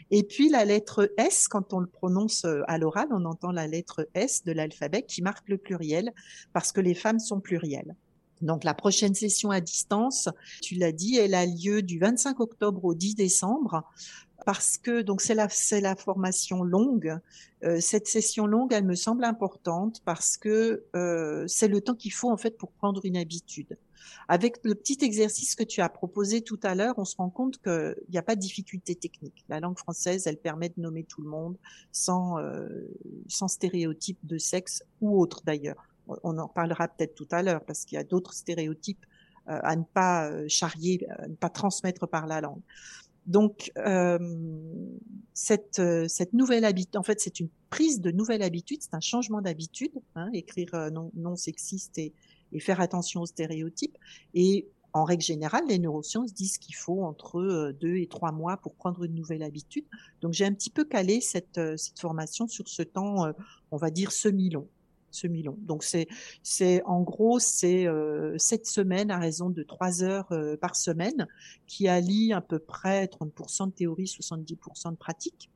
Et 0.10 0.24
puis, 0.24 0.50
la 0.50 0.66
lettre 0.66 1.12
S, 1.18 1.48
quand 1.48 1.74
on 1.74 1.80
le 1.80 1.88
prononce 1.88 2.46
euh, 2.46 2.62
à 2.68 2.78
l'oral, 2.78 3.08
on 3.12 3.26
entend 3.26 3.52
la 3.52 3.68
lettre 3.68 4.08
S 4.14 4.44
de 4.44 4.52
l'alphabet 4.52 5.04
qui 5.04 5.22
marque 5.22 5.48
le 5.50 5.58
pluriel, 5.58 6.12
parce 6.54 6.72
que 6.72 6.82
les 6.82 6.96
femmes 6.96 7.20
sont 7.20 7.40
plurielles. 7.40 7.96
Donc 8.42 8.64
la 8.64 8.74
prochaine 8.74 9.16
session 9.16 9.52
à 9.52 9.62
distance, 9.62 10.30
tu 10.62 10.76
l'as 10.76 10.92
dit, 10.92 11.18
elle 11.18 11.34
a 11.34 11.46
lieu 11.46 11.82
du 11.82 12.00
25 12.00 12.40
octobre 12.40 12.86
au 12.86 12.94
10 12.94 13.16
décembre 13.16 13.84
parce 14.46 14.78
que 14.78 15.02
donc 15.02 15.22
c'est 15.22 15.36
la 15.36 15.96
formation 15.96 16.64
longue. 16.64 17.20
Euh, 17.64 17.80
cette 17.82 18.08
session 18.08 18.46
longue, 18.46 18.72
elle 18.72 18.86
me 18.86 18.96
semble 18.96 19.24
importante 19.24 20.02
parce 20.06 20.38
que 20.38 20.84
euh, 20.96 21.46
c'est 21.48 21.68
le 21.68 21.82
temps 21.82 21.96
qu'il 21.96 22.14
faut 22.14 22.32
en 22.32 22.38
fait 22.38 22.58
pour 22.58 22.72
prendre 22.72 23.04
une 23.04 23.18
habitude. 23.18 23.78
Avec 24.30 24.60
le 24.64 24.76
petit 24.76 25.00
exercice 25.02 25.56
que 25.56 25.64
tu 25.64 25.82
as 25.82 25.90
proposé 25.90 26.42
tout 26.42 26.60
à 26.64 26.76
l'heure, 26.76 26.96
on 26.98 27.06
se 27.06 27.16
rend 27.18 27.30
compte 27.30 27.58
qu'il 27.62 27.96
n'y 28.10 28.18
a 28.18 28.22
pas 28.22 28.36
de 28.36 28.40
difficulté 28.40 28.96
technique. 28.96 29.44
La 29.50 29.60
langue 29.60 29.78
française, 29.78 30.28
elle 30.28 30.38
permet 30.38 30.70
de 30.70 30.80
nommer 30.80 31.04
tout 31.04 31.22
le 31.22 31.30
monde 31.30 31.58
sans 31.92 32.38
euh, 32.40 32.70
sans 33.28 33.48
stéréotype 33.48 34.20
de 34.24 34.38
sexe 34.38 34.84
ou 35.02 35.20
autre 35.20 35.42
d'ailleurs 35.46 35.88
on 36.24 36.38
en 36.38 36.48
parlera 36.48 36.88
peut-être 36.88 37.16
tout 37.16 37.28
à 37.32 37.44
l'heure 37.44 37.64
parce 37.66 37.86
qu'il 37.86 37.96
y 37.96 38.00
a 38.00 38.04
d'autres 38.04 38.34
stéréotypes 38.34 39.06
euh, 39.50 39.60
à 39.64 39.78
ne 39.78 39.84
pas 39.84 40.30
euh, 40.30 40.46
charrier, 40.50 41.08
à 41.10 41.28
ne 41.28 41.36
pas 41.36 41.50
transmettre 41.50 42.06
par 42.06 42.28
la 42.28 42.42
langue. 42.42 42.62
Donc 43.26 43.72
euh, 43.78 44.20
cette 45.34 45.80
nouvelle 46.34 46.66
habitude, 46.66 46.98
en 46.98 47.04
fait, 47.04 47.22
c'est 47.22 47.40
une 47.40 47.48
prise 47.70 48.02
de 48.02 48.12
nouvelle 48.12 48.42
habitude, 48.42 48.82
c'est 48.82 48.94
un 48.94 49.00
changement 49.00 49.42
d'habitude. 49.42 49.92
Hein, 50.16 50.30
écrire 50.34 50.92
non, 50.92 51.12
non 51.16 51.38
sexiste 51.38 51.98
et, 51.98 52.14
faire 52.60 52.82
attention 52.82 53.22
aux 53.22 53.26
stéréotypes. 53.26 53.98
Et 54.34 54.68
en 54.92 55.06
règle 55.06 55.24
générale, 55.24 55.64
les 55.68 55.80
neurosciences 55.80 56.34
disent 56.34 56.58
qu'il 56.58 56.76
faut 56.76 57.04
entre 57.04 57.72
deux 57.80 57.98
et 57.98 58.08
trois 58.08 58.32
mois 58.34 58.58
pour 58.58 58.76
prendre 58.76 59.04
une 59.04 59.16
nouvelle 59.16 59.44
habitude. 59.44 59.86
Donc 60.22 60.34
j'ai 60.34 60.46
un 60.46 60.54
petit 60.54 60.70
peu 60.70 60.84
calé 60.84 61.22
cette, 61.22 61.60
formation 62.00 62.48
sur 62.48 62.68
ce 62.68 62.82
temps, 62.84 63.32
on 63.72 63.78
va 63.78 63.92
dire 63.92 64.12
semi-long. 64.12 64.68
Donc 65.60 65.84
c'est, 65.84 66.84
en 66.86 67.02
gros 67.02 67.40
c'est 67.40 67.88
sept 68.38 68.66
semaines 68.66 69.12
à 69.12 69.18
raison 69.18 69.50
de 69.50 69.64
trois 69.64 70.04
heures 70.04 70.32
par 70.62 70.76
semaine, 70.76 71.28
qui 71.66 71.88
allie 71.88 72.34
à 72.34 72.42
peu 72.42 72.60
près 72.60 73.06
30% 73.06 73.68
de 73.68 73.72
théorie, 73.72 74.06
70% 74.06 74.92
de 74.92 74.98
pratique. 74.98 75.50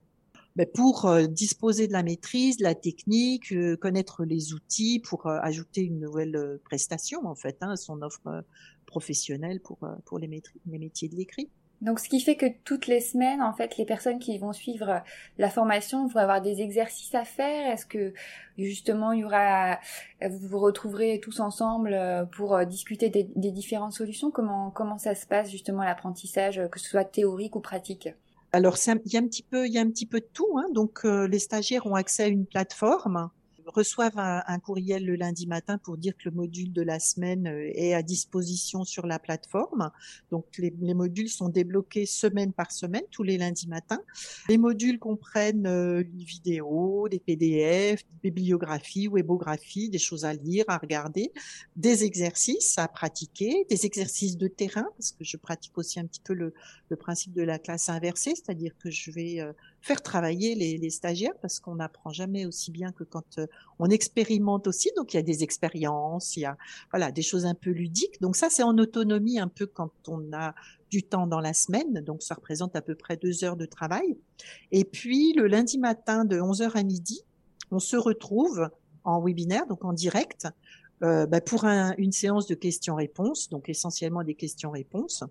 Mais 0.57 0.65
pour 0.65 1.09
disposer 1.29 1.87
de 1.87 1.93
la 1.93 2.03
maîtrise, 2.03 2.57
de 2.57 2.63
la 2.63 2.75
technique, 2.75 3.53
connaître 3.79 4.25
les 4.25 4.53
outils 4.53 4.99
pour 4.99 5.27
ajouter 5.27 5.81
une 5.81 5.99
nouvelle 5.99 6.59
prestation 6.65 7.25
en 7.25 7.35
fait, 7.35 7.57
hein, 7.61 7.75
son 7.75 8.01
offre 8.01 8.43
professionnels 8.91 9.61
pour, 9.61 9.79
euh, 9.83 10.19
les 10.19 10.77
métiers 10.77 11.09
de 11.09 11.15
l'écrit. 11.15 11.49
Donc, 11.81 11.99
ce 11.99 12.07
qui 12.07 12.21
fait 12.21 12.35
que 12.35 12.45
toutes 12.63 12.85
les 12.85 12.99
semaines, 12.99 13.41
en 13.41 13.53
fait, 13.53 13.77
les 13.77 13.85
personnes 13.85 14.19
qui 14.19 14.37
vont 14.37 14.53
suivre 14.53 14.89
euh, 14.89 14.99
la 15.39 15.49
formation 15.49 16.05
vont 16.07 16.19
avoir 16.19 16.41
des 16.41 16.61
exercices 16.61 17.15
à 17.15 17.23
faire. 17.23 17.71
Est-ce 17.71 17.87
que 17.87 18.13
justement, 18.57 19.11
il 19.13 19.21
y 19.21 19.23
aura, 19.23 19.79
vous 20.21 20.47
vous 20.47 20.59
retrouverez 20.59 21.19
tous 21.19 21.39
ensemble 21.39 21.93
euh, 21.93 22.23
pour 22.25 22.63
discuter 22.65 23.09
des, 23.09 23.51
différentes 23.51 23.93
solutions? 23.93 24.29
Comment 24.29 24.69
comment 24.69 24.99
ça 24.99 25.15
se 25.15 25.25
passe 25.25 25.49
justement 25.49 25.83
l'apprentissage, 25.83 26.61
que 26.71 26.79
ce 26.79 26.87
soit 26.87 27.05
théorique 27.05 27.55
ou 27.55 27.61
pratique? 27.61 28.09
Alors, 28.53 28.77
il 28.85 29.13
y 29.13 29.17
a 29.17 29.19
un 29.19 29.27
petit 29.27 29.43
peu, 29.43 29.65
il 29.65 29.73
y 29.73 29.79
a 29.79 29.81
un 29.81 29.89
petit 29.89 30.05
peu 30.05 30.19
de 30.19 30.27
tout. 30.33 30.59
Hein. 30.59 30.67
Donc, 30.73 31.03
les 31.03 31.39
stagiaires 31.39 31.87
ont 31.87 31.95
accès 31.95 32.23
à 32.23 32.27
une 32.27 32.45
plateforme 32.45 33.31
reçoivent 33.73 34.17
un, 34.17 34.59
courriel 34.59 35.05
le 35.05 35.15
lundi 35.15 35.47
matin 35.47 35.77
pour 35.77 35.97
dire 35.97 36.13
que 36.17 36.29
le 36.29 36.31
module 36.31 36.71
de 36.73 36.81
la 36.81 36.99
semaine 36.99 37.47
euh, 37.47 37.71
est 37.73 37.93
à 37.93 38.03
disposition 38.03 38.83
sur 38.83 39.07
la 39.07 39.19
plateforme. 39.19 39.91
Donc 40.29 40.45
les, 40.57 40.71
modules 40.93 41.29
sont 41.29 41.49
débloqués 41.49 42.05
semaine 42.05 42.53
par 42.53 42.71
semaine, 42.71 43.03
tous 43.11 43.23
les 43.23 43.37
lundis 43.37 43.67
matins. 43.67 44.01
Les 44.49 44.57
modules 44.57 44.99
comprennent 44.99 45.67
euh, 45.67 46.03
une 46.03 46.23
vidéo, 46.23 47.07
des 47.09 47.19
PDF, 47.19 48.03
des 48.23 48.29
bibliographies, 48.29 49.07
webographies, 49.07 49.89
des 49.89 49.99
choses 49.99 50.25
à 50.25 50.33
lire, 50.33 50.65
à 50.67 50.77
regarder, 50.77 51.31
des 51.75 52.03
exercices 52.03 52.77
à 52.77 52.87
pratiquer, 52.87 53.65
des 53.69 53.85
exercices 53.85 54.37
de 54.37 54.47
terrain, 54.47 54.87
parce 54.97 55.11
que 55.11 55.23
je 55.23 55.37
pratique 55.37 55.77
aussi 55.77 55.99
un 55.99 56.05
petit 56.05 56.21
peu 56.21 56.33
le, 56.33 56.53
principe 56.99 57.33
de 57.33 57.41
la 57.41 57.57
classe 57.57 57.89
inversée, 57.89 58.35
c'est-à-dire 58.35 58.73
que 58.77 58.91
je 58.91 59.11
vais 59.11 59.39
euh, 59.39 59.53
faire 59.81 60.01
travailler 60.01 60.55
les, 60.55 60.77
les 60.77 60.89
stagiaires 60.89 61.33
parce 61.41 61.59
qu'on 61.59 61.75
n'apprend 61.75 62.11
jamais 62.11 62.45
aussi 62.45 62.71
bien 62.71 62.91
que 62.91 63.03
quand 63.03 63.39
euh, 63.39 63.47
on 63.79 63.89
expérimente 63.89 64.67
aussi. 64.67 64.91
Donc 64.95 65.13
il 65.13 65.17
y 65.17 65.19
a 65.19 65.23
des 65.23 65.43
expériences, 65.43 66.37
il 66.37 66.41
y 66.41 66.45
a 66.45 66.55
voilà 66.91 67.11
des 67.11 67.23
choses 67.23 67.45
un 67.45 67.55
peu 67.55 67.71
ludiques. 67.71 68.21
Donc 68.21 68.35
ça 68.35 68.49
c'est 68.49 68.63
en 68.63 68.77
autonomie 68.77 69.39
un 69.39 69.47
peu 69.47 69.65
quand 69.65 69.91
on 70.07 70.31
a 70.33 70.53
du 70.91 71.03
temps 71.03 71.25
dans 71.25 71.39
la 71.39 71.53
semaine. 71.53 71.93
Donc 72.01 72.21
ça 72.21 72.35
représente 72.35 72.75
à 72.75 72.81
peu 72.81 72.95
près 72.95 73.17
deux 73.17 73.43
heures 73.43 73.57
de 73.57 73.65
travail. 73.65 74.17
Et 74.71 74.85
puis 74.85 75.33
le 75.33 75.47
lundi 75.47 75.79
matin 75.79 76.25
de 76.25 76.39
11h 76.39 76.71
à 76.75 76.83
midi, 76.83 77.21
on 77.71 77.79
se 77.79 77.97
retrouve 77.97 78.69
en 79.03 79.19
webinaire, 79.19 79.65
donc 79.65 79.83
en 79.83 79.93
direct, 79.93 80.47
euh, 81.01 81.25
bah 81.25 81.41
pour 81.41 81.65
un, 81.65 81.95
une 81.97 82.11
séance 82.11 82.45
de 82.45 82.53
questions-réponses, 82.53 83.49
donc 83.49 83.67
essentiellement 83.67 84.23
des 84.23 84.35
questions-réponses 84.35 85.23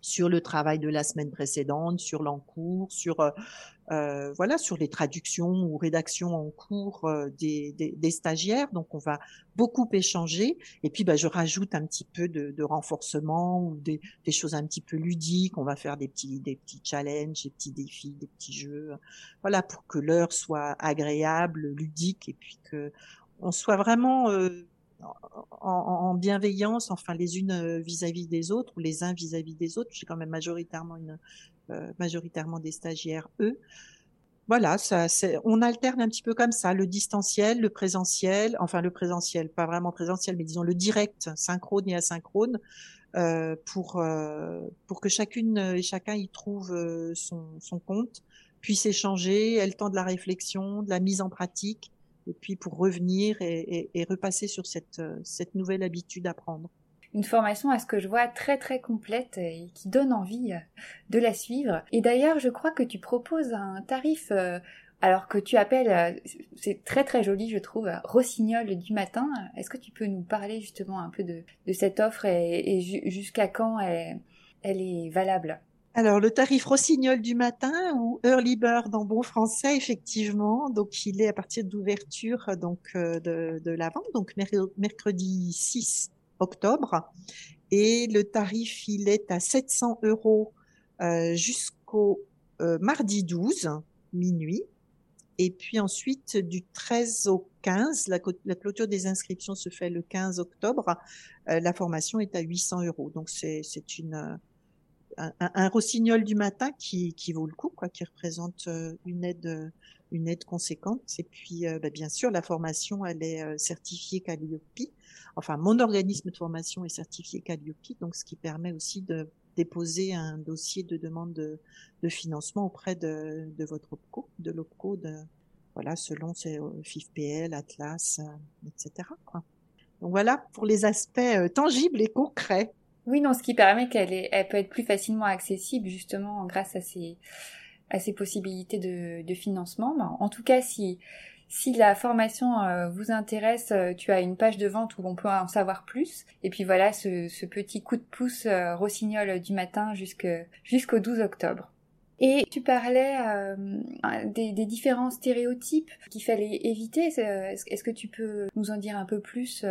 sur 0.00 0.28
le 0.28 0.40
travail 0.40 0.78
de 0.78 0.88
la 0.88 1.04
semaine 1.04 1.30
précédente, 1.30 2.00
sur 2.00 2.22
l'encours, 2.22 2.90
sur 2.90 3.20
euh, 3.20 3.30
euh, 3.92 4.32
voilà, 4.34 4.56
sur 4.56 4.76
les 4.76 4.86
traductions 4.86 5.50
ou 5.50 5.76
rédactions 5.76 6.32
en 6.32 6.50
cours 6.50 7.06
euh, 7.06 7.28
des, 7.38 7.72
des, 7.72 7.90
des, 7.90 8.10
stagiaires. 8.12 8.68
Donc 8.72 8.94
on 8.94 8.98
va 8.98 9.18
beaucoup 9.56 9.88
échanger. 9.92 10.58
Et 10.84 10.90
puis 10.90 11.02
bah, 11.02 11.16
je 11.16 11.26
rajoute 11.26 11.74
un 11.74 11.84
petit 11.86 12.04
peu 12.04 12.28
de, 12.28 12.52
de 12.52 12.62
renforcement 12.62 13.60
ou 13.60 13.76
des, 13.80 14.00
des, 14.24 14.30
choses 14.30 14.54
un 14.54 14.64
petit 14.64 14.80
peu 14.80 14.96
ludiques. 14.96 15.58
On 15.58 15.64
va 15.64 15.74
faire 15.74 15.96
des 15.96 16.06
petits 16.06 16.38
des 16.38 16.54
petits 16.54 16.80
challenges, 16.84 17.42
des 17.42 17.50
petits 17.50 17.72
défis, 17.72 18.10
des 18.12 18.28
petits 18.28 18.52
jeux. 18.52 18.92
Voilà 19.42 19.60
pour 19.60 19.84
que 19.88 19.98
l'heure 19.98 20.32
soit 20.32 20.76
agréable, 20.78 21.74
ludique 21.76 22.28
et 22.28 22.34
puis 22.34 22.60
que 22.70 22.92
on 23.42 23.52
soit 23.52 23.76
vraiment 23.76 24.30
euh, 24.30 24.66
en, 25.60 26.14
bienveillance, 26.14 26.90
enfin 26.90 27.14
les 27.14 27.38
unes 27.38 27.52
euh, 27.52 27.78
vis-à-vis 27.78 28.26
des 28.26 28.50
autres 28.50 28.72
ou 28.76 28.80
les 28.80 29.02
uns 29.02 29.12
vis-à-vis 29.12 29.54
des 29.54 29.78
autres. 29.78 29.90
J'ai 29.92 30.06
quand 30.06 30.16
même 30.16 30.30
majoritairement 30.30 30.96
une 30.96 31.18
euh, 31.70 31.92
majoritairement 31.98 32.58
des 32.58 32.72
stagiaires 32.72 33.28
eux. 33.40 33.58
Voilà, 34.48 34.78
ça, 34.78 35.06
on 35.44 35.62
alterne 35.62 36.00
un 36.00 36.08
petit 36.08 36.22
peu 36.22 36.34
comme 36.34 36.50
ça, 36.50 36.74
le 36.74 36.86
distanciel, 36.86 37.60
le 37.60 37.70
présentiel, 37.70 38.56
enfin 38.58 38.80
le 38.80 38.90
présentiel, 38.90 39.48
pas 39.48 39.66
vraiment 39.66 39.92
présentiel, 39.92 40.36
mais 40.36 40.42
disons 40.42 40.64
le 40.64 40.74
direct, 40.74 41.30
synchrone 41.36 41.88
et 41.88 41.94
asynchrone, 41.94 42.58
euh, 43.14 43.54
pour 43.64 44.02
pour 44.86 45.00
que 45.00 45.08
chacune 45.08 45.56
et 45.56 45.82
chacun 45.82 46.14
y 46.14 46.26
trouve 46.26 46.74
son, 47.14 47.46
son 47.60 47.78
compte, 47.78 48.24
puisse 48.60 48.86
échanger, 48.86 49.54
ait 49.54 49.66
le 49.66 49.72
temps 49.72 49.88
de 49.88 49.94
la 49.94 50.02
réflexion, 50.02 50.82
de 50.82 50.90
la 50.90 50.98
mise 50.98 51.20
en 51.20 51.28
pratique, 51.28 51.92
et 52.30 52.34
puis 52.40 52.56
pour 52.56 52.76
revenir 52.76 53.36
et, 53.40 54.06
repasser 54.08 54.46
sur 54.46 54.66
cette, 54.66 55.00
euh, 55.00 55.18
cette 55.24 55.54
nouvelle 55.54 55.82
habitude 55.82 56.26
à 56.26 56.34
prendre. 56.34 56.70
Une 57.12 57.24
formation 57.24 57.70
à 57.70 57.78
ce 57.80 57.86
que 57.86 57.98
je 57.98 58.06
vois 58.06 58.28
très 58.28 58.56
très 58.56 58.80
complète 58.80 59.36
et 59.36 59.70
qui 59.74 59.88
donne 59.88 60.12
envie 60.12 60.52
euh, 60.52 60.58
de 61.10 61.18
la 61.18 61.34
suivre. 61.34 61.82
Et 61.90 62.00
d'ailleurs, 62.00 62.38
je 62.38 62.48
crois 62.48 62.70
que 62.70 62.84
tu 62.84 63.00
proposes 63.00 63.52
un 63.52 63.82
tarif 63.82 64.30
euh, 64.30 64.60
alors 65.02 65.26
que 65.26 65.38
tu 65.38 65.56
appelles, 65.56 66.20
c'est 66.56 66.84
très 66.84 67.04
très 67.04 67.22
joli 67.22 67.48
je 67.48 67.58
trouve, 67.58 67.90
Rossignol 68.04 68.76
du 68.76 68.92
matin. 68.92 69.28
Est-ce 69.56 69.70
que 69.70 69.78
tu 69.78 69.90
peux 69.90 70.06
nous 70.06 70.22
parler 70.22 70.60
justement 70.60 71.00
un 71.00 71.08
peu 71.08 71.24
de, 71.24 71.42
cette 71.72 72.00
offre 72.00 72.26
et, 72.26 72.80
jusqu'à 73.06 73.48
quand 73.48 73.78
elle 73.78 74.20
est 74.62 75.08
valable? 75.08 75.58
Alors, 75.92 76.20
le 76.20 76.30
tarif 76.30 76.66
rossignol 76.66 77.20
du 77.20 77.34
matin 77.34 77.72
ou 77.96 78.20
early 78.22 78.54
bird 78.54 78.94
en 78.94 79.04
bon 79.04 79.22
français, 79.22 79.76
effectivement. 79.76 80.70
Donc, 80.70 81.04
il 81.04 81.20
est 81.20 81.26
à 81.26 81.32
partir 81.32 81.64
d'ouverture 81.64 82.56
donc 82.56 82.78
euh, 82.94 83.18
de, 83.18 83.60
de, 83.64 83.70
la 83.72 83.88
vente, 83.88 84.04
donc 84.14 84.34
mercredi 84.76 85.52
6 85.52 86.12
octobre. 86.38 87.10
Et 87.72 88.06
le 88.06 88.22
tarif, 88.22 88.86
il 88.86 89.08
est 89.08 89.32
à 89.32 89.40
700 89.40 89.98
euros 90.04 90.52
euh, 91.00 91.34
jusqu'au 91.34 92.20
euh, 92.60 92.78
mardi 92.80 93.24
12 93.24 93.70
minuit. 94.12 94.62
Et 95.38 95.50
puis 95.50 95.80
ensuite, 95.80 96.36
du 96.36 96.62
13 96.72 97.26
au 97.26 97.48
15, 97.62 98.06
la, 98.06 98.20
la, 98.44 98.54
clôture 98.54 98.86
des 98.86 99.08
inscriptions 99.08 99.56
se 99.56 99.70
fait 99.70 99.90
le 99.90 100.02
15 100.02 100.38
octobre. 100.38 100.96
la 101.46 101.72
formation 101.72 102.20
est 102.20 102.36
à 102.36 102.40
800 102.40 102.84
euros. 102.84 103.10
Donc, 103.10 103.28
c'est 103.28 103.98
une 103.98 104.38
un, 105.40 105.68
rossignol 105.68 106.24
du 106.24 106.34
matin 106.34 106.70
qui, 106.78 107.14
vaut 107.32 107.46
le 107.46 107.54
coup, 107.54 107.70
quoi, 107.70 107.88
qui 107.88 108.04
représente 108.04 108.64
euh, 108.68 108.94
une 109.04 109.24
aide, 109.24 109.72
une 110.12 110.28
aide 110.28 110.44
conséquente. 110.44 111.02
Et 111.18 111.24
puis, 111.24 111.66
euh, 111.66 111.78
bah, 111.78 111.90
bien 111.90 112.08
sûr, 112.08 112.30
la 112.30 112.42
formation, 112.42 113.04
elle 113.04 113.22
est 113.22 113.42
euh, 113.42 113.58
certifiée 113.58 114.20
Calliope. 114.20 114.62
Enfin, 115.36 115.56
mon 115.56 115.78
organisme 115.78 116.30
de 116.30 116.36
formation 116.36 116.84
est 116.84 116.90
certifié 116.90 117.40
Calliope, 117.40 117.98
donc 118.00 118.16
ce 118.16 118.24
qui 118.24 118.36
permet 118.36 118.72
aussi 118.72 119.02
de 119.02 119.28
déposer 119.56 120.14
un 120.14 120.38
dossier 120.38 120.82
de 120.82 120.96
demande 120.96 121.32
de, 121.32 121.58
financement 122.08 122.66
auprès 122.66 122.94
de, 122.94 123.48
votre 123.58 123.92
OPCO, 123.92 124.28
de 124.38 124.52
l'OPCO, 124.52 124.96
de, 124.96 125.14
voilà, 125.74 125.96
selon 125.96 126.34
ses 126.34 126.58
FIFPL, 126.82 127.52
Atlas, 127.52 128.20
etc. 128.66 129.08
Donc 130.00 130.10
voilà 130.10 130.38
pour 130.52 130.64
les 130.64 130.84
aspects 130.84 131.52
tangibles 131.54 132.00
et 132.00 132.08
concrets. 132.08 132.72
Oui, 133.10 133.20
non, 133.20 133.34
ce 133.34 133.42
qui 133.42 133.54
permet 133.54 133.88
qu'elle 133.88 134.12
est, 134.12 134.28
elle 134.30 134.46
peut 134.46 134.56
être 134.56 134.68
plus 134.68 134.84
facilement 134.84 135.24
accessible 135.24 135.88
justement 135.88 136.44
grâce 136.44 136.76
à 136.76 136.80
ces, 136.80 137.18
à 137.90 137.98
ces 137.98 138.12
possibilités 138.12 138.78
de, 138.78 139.26
de 139.26 139.34
financement. 139.34 139.96
En 140.20 140.28
tout 140.28 140.44
cas, 140.44 140.62
si, 140.62 141.00
si 141.48 141.72
la 141.72 141.96
formation 141.96 142.60
euh, 142.60 142.88
vous 142.88 143.10
intéresse, 143.10 143.72
euh, 143.72 143.94
tu 143.94 144.12
as 144.12 144.20
une 144.20 144.36
page 144.36 144.58
de 144.58 144.68
vente 144.68 144.96
où 144.96 145.02
on 145.04 145.16
peut 145.16 145.28
en 145.28 145.48
savoir 145.48 145.84
plus. 145.84 146.24
Et 146.44 146.50
puis 146.50 146.62
voilà, 146.62 146.92
ce, 146.92 147.26
ce 147.26 147.46
petit 147.46 147.82
coup 147.82 147.96
de 147.96 148.04
pouce 148.12 148.46
euh, 148.46 148.76
rossignol 148.76 149.40
du 149.40 149.54
matin 149.54 149.92
jusqu'au 149.94 150.98
12 151.00 151.18
octobre. 151.18 151.72
Et 152.20 152.44
tu 152.50 152.60
parlais 152.60 153.16
des, 154.26 154.52
des, 154.52 154.66
différents 154.66 155.10
stéréotypes 155.10 155.90
qu'il 156.10 156.22
fallait 156.22 156.60
éviter. 156.64 157.06
Est-ce 157.06 157.82
que 157.82 157.90
tu 157.90 158.08
peux 158.08 158.46
nous 158.56 158.70
en 158.70 158.76
dire 158.76 158.98
un 158.98 159.06
peu 159.06 159.20
plus 159.20 159.64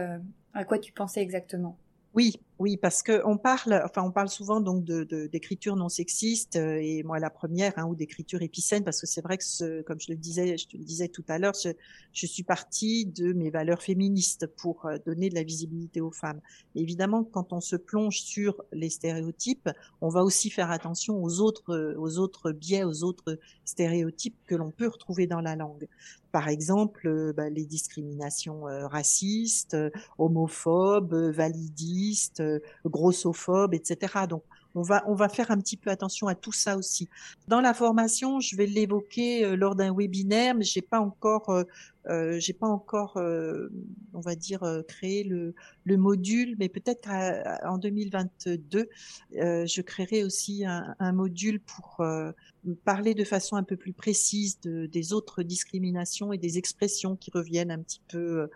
à 0.56 0.66
quoi 0.66 0.80
tu 0.80 0.92
pensais 0.92 1.22
exactement? 1.22 1.78
Oui, 2.16 2.40
Oui, 2.60 2.76
parce 2.76 3.04
que 3.04 3.22
on 3.26 3.38
parle, 3.38 3.82
enfin, 3.86 4.04
on 4.04 4.12
parle 4.12 4.28
souvent 4.28 4.60
donc 4.60 4.84
de 4.84 5.06
d'écriture 5.28 5.78
non 5.78 5.88
sexiste 5.88 6.58
euh, 6.58 6.78
et 6.82 7.04
moi 7.04 7.18
la 7.18 7.30
première, 7.30 7.72
hein, 7.78 7.86
ou 7.86 7.96
d'écriture 7.96 8.42
épicène, 8.42 8.84
parce 8.84 9.00
que 9.00 9.08
c'est 9.08 9.22
vrai 9.22 9.38
que, 9.38 9.46
ce, 9.46 9.82
comme 9.84 9.98
je 10.02 10.12
le 10.12 10.18
disais, 10.18 10.58
je 10.58 10.68
te 10.68 10.76
le 10.76 10.84
disais 10.84 11.08
tout 11.08 11.24
à 11.30 11.40
l'heure, 11.40 11.54
je, 11.54 11.70
je, 12.12 12.26
suis 12.26 12.44
partie 12.44 13.06
de 13.06 13.32
mes 13.32 13.50
valeurs 13.50 13.82
féministes 13.82 14.46
pour 14.46 14.86
euh, 14.88 14.98
donner 15.06 15.30
de 15.30 15.36
la 15.36 15.44
visibilité 15.44 16.02
aux 16.02 16.12
femmes. 16.12 16.42
évidemment, 16.76 17.24
quand 17.24 17.54
on 17.54 17.62
se 17.62 17.78
plonge 17.78 18.20
sur 18.20 18.62
les 18.74 18.90
stéréotypes, 18.90 19.70
on 20.02 20.10
va 20.10 20.26
aussi 20.26 20.50
faire 20.50 20.70
attention 20.70 21.24
aux 21.24 21.40
autres, 21.40 21.96
aux 21.98 22.18
autres 22.18 22.52
biais, 22.52 22.84
aux 22.84 23.06
autres 23.06 23.40
stéréotypes 23.64 24.36
que 24.46 24.56
l'on 24.56 24.72
peut 24.72 24.88
retrouver 24.88 25.28
dans 25.28 25.40
la 25.40 25.56
langue 25.56 25.88
par 26.32 26.48
exemple 26.48 27.08
euh, 27.08 27.34
bah, 27.34 27.50
les 27.50 27.66
discriminations 27.66 28.68
euh, 28.68 28.88
racistes, 28.88 29.74
euh, 29.74 29.90
homophobes, 30.18 31.14
validistes, 31.14 32.42
grossophobes, 32.86 33.74
etc. 33.74 34.26
Donc 34.28 34.44
on 34.76 34.82
va 34.82 35.04
on 35.08 35.16
va 35.16 35.30
faire 35.30 35.50
un 35.52 35.58
petit 35.58 35.78
peu 35.78 35.90
attention 35.90 36.28
à 36.28 36.36
tout 36.36 36.52
ça 36.52 36.78
aussi. 36.78 37.10
Dans 37.48 37.62
la 37.62 37.74
formation, 37.74 38.40
je 38.40 38.56
vais 38.56 38.68
l'évoquer 38.68 39.56
lors 39.56 39.76
d'un 39.76 39.94
webinaire, 39.96 40.56
mais 40.56 40.64
j'ai 40.64 40.82
pas 40.82 41.00
encore 41.00 41.50
euh, 42.08 42.40
j'ai 42.40 42.54
pas 42.54 42.68
encore, 42.68 43.18
on 43.18 44.20
va 44.20 44.36
dire, 44.36 44.62
créé 44.88 45.24
le, 45.24 45.54
le 45.84 45.98
module, 45.98 46.56
mais 46.58 46.70
peut-être 46.70 47.10
en 47.64 47.78
2022, 47.78 48.90
je 49.32 49.82
créerai 49.82 50.24
aussi 50.24 50.66
un, 50.66 51.12
module 51.12 51.60
pour 51.60 52.02
parler 52.84 53.14
de 53.14 53.24
façon 53.24 53.56
un 53.56 53.64
peu 53.64 53.78
plus 53.78 53.94
précise 53.94 54.60
de, 54.62 54.86
des 54.86 55.14
autres 55.14 55.44
discriminations 55.44 56.34
et 56.34 56.38
des 56.38 56.58
expressions 56.58 57.16
qui 57.16 57.32
reviennent 57.32 57.72
un 57.72 57.80
petit 57.80 58.02
peu, 58.08 58.42
euh, 58.42 58.48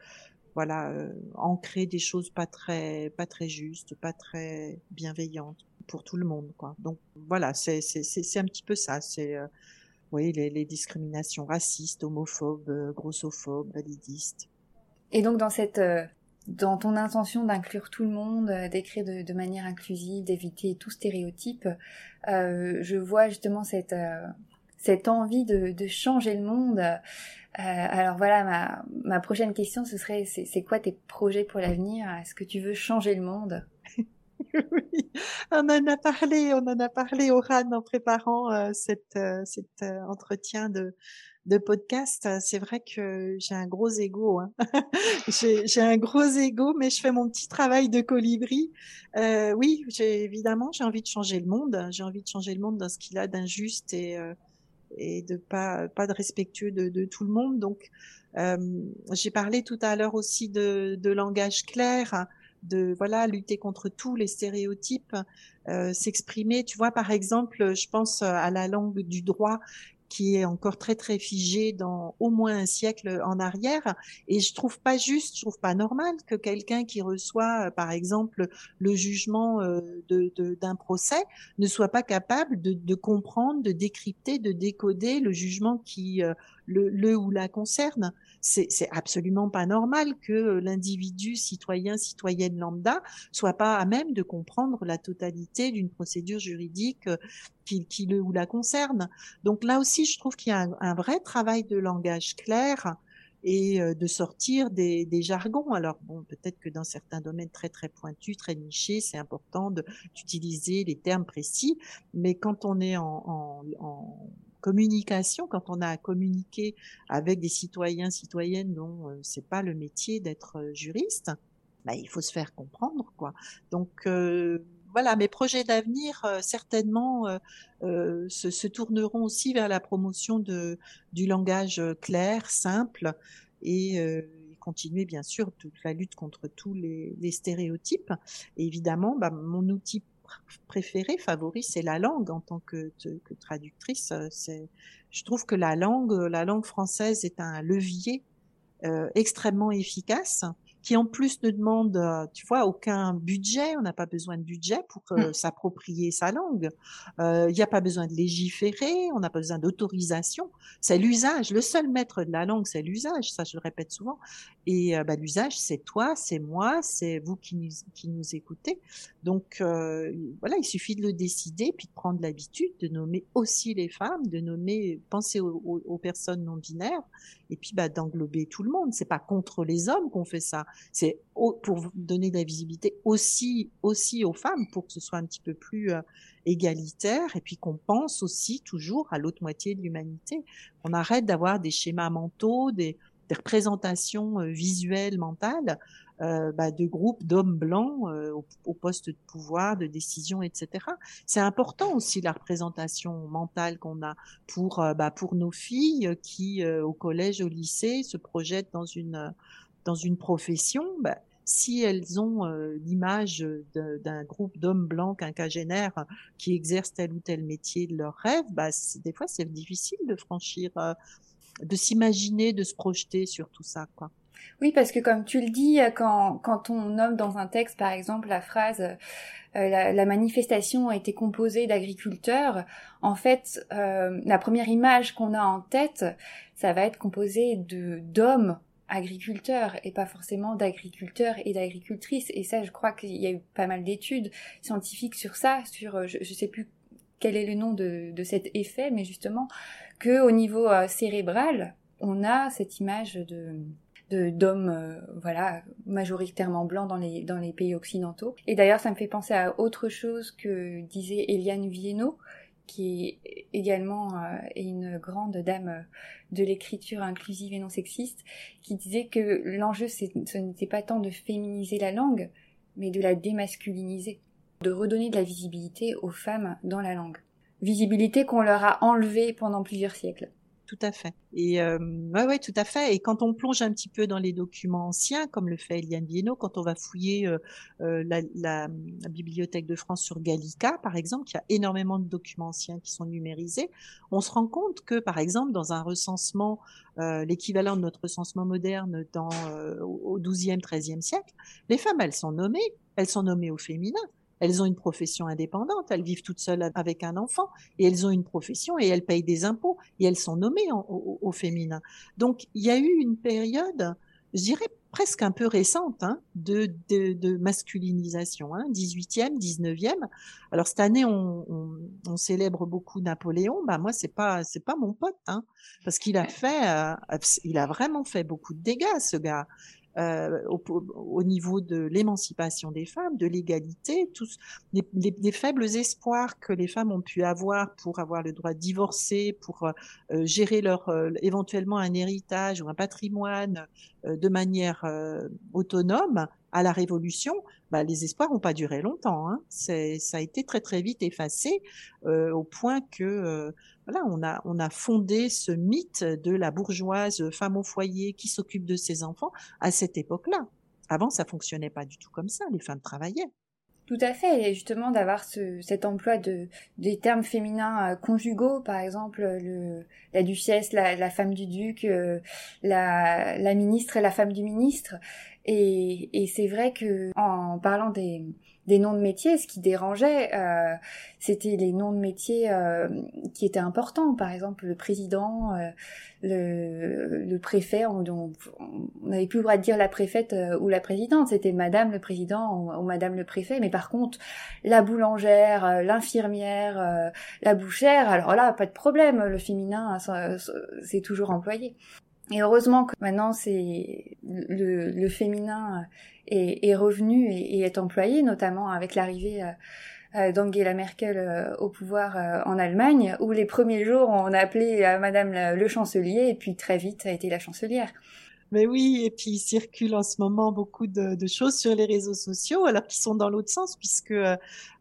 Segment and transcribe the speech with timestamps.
[0.55, 6.17] voilà, euh, ancrer des choses pas très, pas très justes, pas très bienveillantes pour tout
[6.17, 6.75] le monde, quoi.
[6.79, 9.47] Donc voilà, c'est c'est c'est un petit peu ça, c'est euh,
[10.11, 14.49] oui les, les discriminations racistes, homophobes, grossophobes, validistes.
[15.11, 15.79] Et donc dans cette
[16.47, 20.89] dans ton intention d'inclure tout le monde, euh, d'écrire de, de, manière inclusive, d'éviter tout
[20.89, 21.67] stéréotype,
[22.27, 24.25] euh, je vois justement cette, euh,
[24.83, 26.79] cette envie de, de, changer le monde.
[26.79, 26.99] Euh,
[27.57, 32.05] alors voilà, ma, ma, prochaine question, ce serait, c'est quoi tes projets pour l'avenir?
[32.21, 33.65] Est-ce que tu veux changer le monde?
[34.71, 35.11] Oui,
[35.51, 40.69] on en a parlé, on en a parlé au en préparant euh, cette, cet entretien
[40.69, 40.95] de,
[41.45, 44.39] de podcast, c'est vrai que j'ai un gros ego.
[44.39, 44.51] Hein.
[45.27, 48.71] j'ai un gros ego, mais je fais mon petit travail de colibri.
[49.17, 51.87] Euh, oui, évidemment, j'ai envie de changer le monde.
[51.91, 54.33] J'ai envie de changer le monde dans ce qu'il a d'injuste et euh,
[54.97, 57.59] et de pas pas de respectueux de, tout le monde.
[57.59, 57.91] Donc,
[58.37, 62.27] euh, j'ai parlé tout à l'heure aussi de, de langage clair
[62.63, 65.15] de voilà lutter contre tous les stéréotypes,
[65.67, 66.63] euh, s'exprimer.
[66.63, 69.59] Tu vois, par exemple, je pense à la langue du droit
[70.13, 73.95] qui est encore très très figé dans au moins un siècle en arrière.
[74.27, 77.89] Et je trouve pas juste, je trouve pas normal que quelqu'un qui reçoit, euh, par
[77.89, 78.47] exemple,
[78.77, 81.23] le jugement euh, de, d'un procès
[81.57, 86.35] ne soit pas capable de, de, comprendre, de décrypter, de décoder le jugement qui euh,
[86.65, 88.13] le, le ou la concerne.
[88.41, 94.83] C'est, absolument pas normal que l'individu citoyen, citoyenne lambda soit pas à même de comprendre
[94.83, 97.07] la totalité d'une procédure juridique
[97.63, 99.09] qui, qui, le ou la concerne.
[99.45, 102.97] Donc là aussi, je trouve qu'il y a un, vrai travail de langage clair
[103.45, 105.71] et euh, de sortir des, des jargons.
[105.73, 110.83] Alors bon, peut-être que dans certains domaines très très pointus, très nichés, c'est important d'utiliser
[110.83, 111.77] les termes précis,
[112.13, 114.29] mais quand on est en, en, en
[114.63, 116.75] communication, quand on a à communiquer
[117.09, 121.31] avec des citoyens, citoyennes dont euh, c'est pas le métier d'être euh, juriste,
[121.83, 123.33] bah, il faut se faire comprendre, quoi.
[123.71, 124.59] Donc euh,
[124.93, 127.39] voilà, mes projets d'avenir euh, certainement euh,
[127.83, 130.79] euh, se, se, tourneront aussi vers la promotion de,
[131.11, 133.13] du langage clair, simple
[133.61, 133.99] et,
[134.59, 138.13] continuer bien sûr toute la lutte contre tous les, les stéréotypes.
[138.55, 140.01] Et évidemment, bah, mon outil
[140.67, 144.13] préféré, favori, c'est la langue en tant que, que traductrice.
[144.29, 144.69] C'est,
[145.11, 148.23] je trouve que la langue, la langue française est un levier
[148.83, 150.43] euh, extrêmement efficace
[150.83, 153.77] qui en plus ne demande, euh, tu vois, aucun budget.
[153.77, 155.33] On n'a pas besoin de budget pour euh, mmh.
[155.33, 156.69] s'approprier sa langue.
[157.19, 159.09] Euh, il n'y a pas besoin de légiférer.
[159.15, 160.51] On n'a pas besoin d'autorisation.
[160.81, 161.51] C'est l'usage.
[161.51, 163.31] Le seul maître de la langue, c'est l'usage.
[163.31, 164.19] Ça, je le répète souvent.
[164.65, 168.79] Et bah, l'usage, c'est toi, c'est moi, c'est vous qui nous, qui nous écoutez.
[169.23, 173.89] Donc voilà, il suffit de le décider, puis de prendre l'habitude de nommer aussi les
[173.89, 177.03] femmes, de nommer, penser aux, aux personnes non binaires,
[177.49, 178.93] et puis bah, d'englober tout le monde.
[178.93, 183.69] C'est pas contre les hommes qu'on fait ça c'est pour donner de la visibilité aussi
[183.81, 186.01] aussi aux femmes pour que ce soit un petit peu plus euh,
[186.45, 190.43] égalitaire et puis qu'on pense aussi toujours à l'autre moitié de l'humanité.
[190.83, 192.97] On arrête d'avoir des schémas mentaux, des,
[193.33, 195.79] représentations euh, visuelles mentales
[196.21, 200.85] euh, bah, de groupes d'hommes blancs au, au, poste de pouvoir, de décision, etc.
[201.25, 204.15] C'est important aussi la représentation mentale qu'on a
[204.47, 209.33] pour bah, pour nos filles qui au collège, au lycée se projettent dans une
[209.85, 216.05] dans une profession, bah, si elles ont euh, l'image d'un groupe d'hommes blancs quinquagénaires
[216.37, 218.69] qui exercent tel ou tel métier de leur rêve, bah,
[219.03, 220.93] des fois c'est difficile de franchir, euh,
[221.61, 224.11] de s'imaginer, de se projeter sur tout ça, quoi.
[224.61, 227.91] Oui, parce que comme tu le dis, quand, quand on nomme dans un texte, par
[227.91, 232.65] exemple, la phrase euh, la, la, manifestation a été composée d'agriculteurs,
[233.01, 236.05] en fait, la première image qu'on a en tête,
[236.55, 242.29] ça va être composé de d'hommes agriculteurs et pas forcément d'agriculteurs et d'agricultrices.
[242.33, 246.07] Et ça, je crois qu'il y a eu pas mal d'études scientifiques sur ça, sur
[246.07, 246.69] je, ne sais plus
[247.19, 249.47] quel est le nom de, de cet effet, mais justement
[250.03, 253.59] que au niveau euh, cérébral, on a cette image de
[254.11, 259.33] d'hommes euh, voilà majoritairement blancs dans les pays occidentaux et d'ailleurs ça me fait penser
[259.33, 262.19] à autre chose que disait Eliane Viennot
[262.67, 265.81] qui est également euh, une grande dame euh,
[266.31, 268.23] de l'écriture inclusive et non sexiste,
[268.61, 272.29] qui disait que l'enjeu, ce n'était pas tant de féminiser la langue,
[272.75, 274.19] mais de la démasculiniser,
[274.61, 277.17] de redonner de la visibilité aux femmes dans la langue.
[277.63, 280.29] Visibilité qu'on leur a enlevée pendant plusieurs siècles
[280.73, 281.13] tout à fait.
[281.33, 281.77] Et euh,
[282.13, 282.95] ouais, ouais, tout à fait.
[282.95, 286.05] Et quand on plonge un petit peu dans les documents anciens, comme le fait Eliane
[286.05, 287.37] Viennot, quand on va fouiller euh,
[287.81, 288.67] euh la, la,
[289.09, 293.05] Bibliothèque de France sur Gallica, par exemple, y a énormément de documents anciens qui sont
[293.05, 293.69] numérisés,
[294.09, 296.59] on se rend compte que, par exemple, dans un recensement,
[296.97, 301.33] euh, l'équivalent de notre recensement moderne dans, euh, au XIIe, XIIIe siècle,
[301.69, 304.01] les femmes, elles sont nommées, elles sont nommées au féminin.
[304.43, 307.47] Elles ont une profession indépendante, elles vivent toutes seules avec un enfant
[307.79, 311.31] et elles ont une profession et elles payent des impôts et elles sont nommées au,
[311.31, 311.81] féminin.
[312.17, 313.95] Donc il y a eu une période,
[314.33, 319.93] je dirais presque un peu récente, hein, de, de, masculinisation, hein, 18e, 19e.
[320.51, 321.45] Alors cette année on,
[322.05, 325.45] on, célèbre beaucoup Napoléon, bah moi c'est pas c'est pas mon pote, hein,
[325.85, 326.95] parce qu'il a fait, euh,
[327.45, 329.47] il a vraiment fait beaucoup de dégâts ce gars
[329.97, 330.61] euh, au,
[330.95, 334.39] au, niveau de l'émancipation des femmes, de l'égalité, tous
[334.73, 338.53] les, les, les, faibles espoirs que les femmes ont pu avoir pour avoir le droit
[338.53, 339.71] de divorcer, pour
[340.11, 343.67] euh, gérer leur euh, éventuellement un héritage ou un patrimoine
[344.05, 344.83] euh, de manière
[345.53, 347.33] autonome à la Révolution,
[347.71, 349.29] bah, les espoirs n'ont pas duré longtemps.
[349.29, 349.41] Hein.
[349.49, 349.73] ça
[350.17, 351.61] a été très très vite effacé
[352.05, 353.53] au point que
[353.85, 358.27] voilà, on a, on a fondé ce mythe de la bourgeoise femme au foyer qui
[358.27, 360.47] s'occupe de ses enfants à cette époque-là.
[360.89, 362.45] Avant, ça fonctionnait pas du tout comme ça.
[362.51, 363.31] Les femmes travaillaient.
[363.85, 368.61] Tout à fait, et justement d'avoir ce, cet emploi de des termes féminins euh, conjugaux,
[368.61, 372.19] par exemple le, la duchesse, la, femme du duc, euh,
[372.61, 374.95] la, la ministre et la femme du ministre.
[375.43, 378.23] Et, et c'est vrai que en parlant des,
[378.67, 380.73] des noms de métiers, ce qui dérangeait, euh,
[381.19, 382.87] c'était les noms de métiers euh,
[383.33, 384.15] qui étaient importants.
[384.15, 385.53] Par exemple, le président,
[386.23, 388.03] euh, le, préfet, on
[389.03, 391.99] n'avait plus le droit de dire la préfète euh, ou la présidente, c'était Madame le
[391.99, 393.59] président ou, Madame le préfet.
[393.59, 394.19] Mais par contre,
[394.63, 399.97] la boulangère, euh, l'infirmière, la bouchère, alors là, pas de problème, le féminin,
[400.81, 401.75] c'est toujours employé.
[402.31, 405.85] Et heureusement que maintenant c'est le, le, féminin
[406.27, 409.51] est, est revenu et, et, est employé, notamment avec l'arrivée euh,
[410.15, 414.97] euh, d'Angela Merkel euh, au pouvoir en Allemagne, où les premiers jours on a appelé
[414.99, 417.91] Madame le chancelier et puis très vite a été la chancelière.
[418.53, 421.85] Mais oui, et puis il circule en ce moment beaucoup de, de choses sur les
[421.85, 424.37] réseaux sociaux, alors qu'ils sont dans l'autre sens, puisque euh,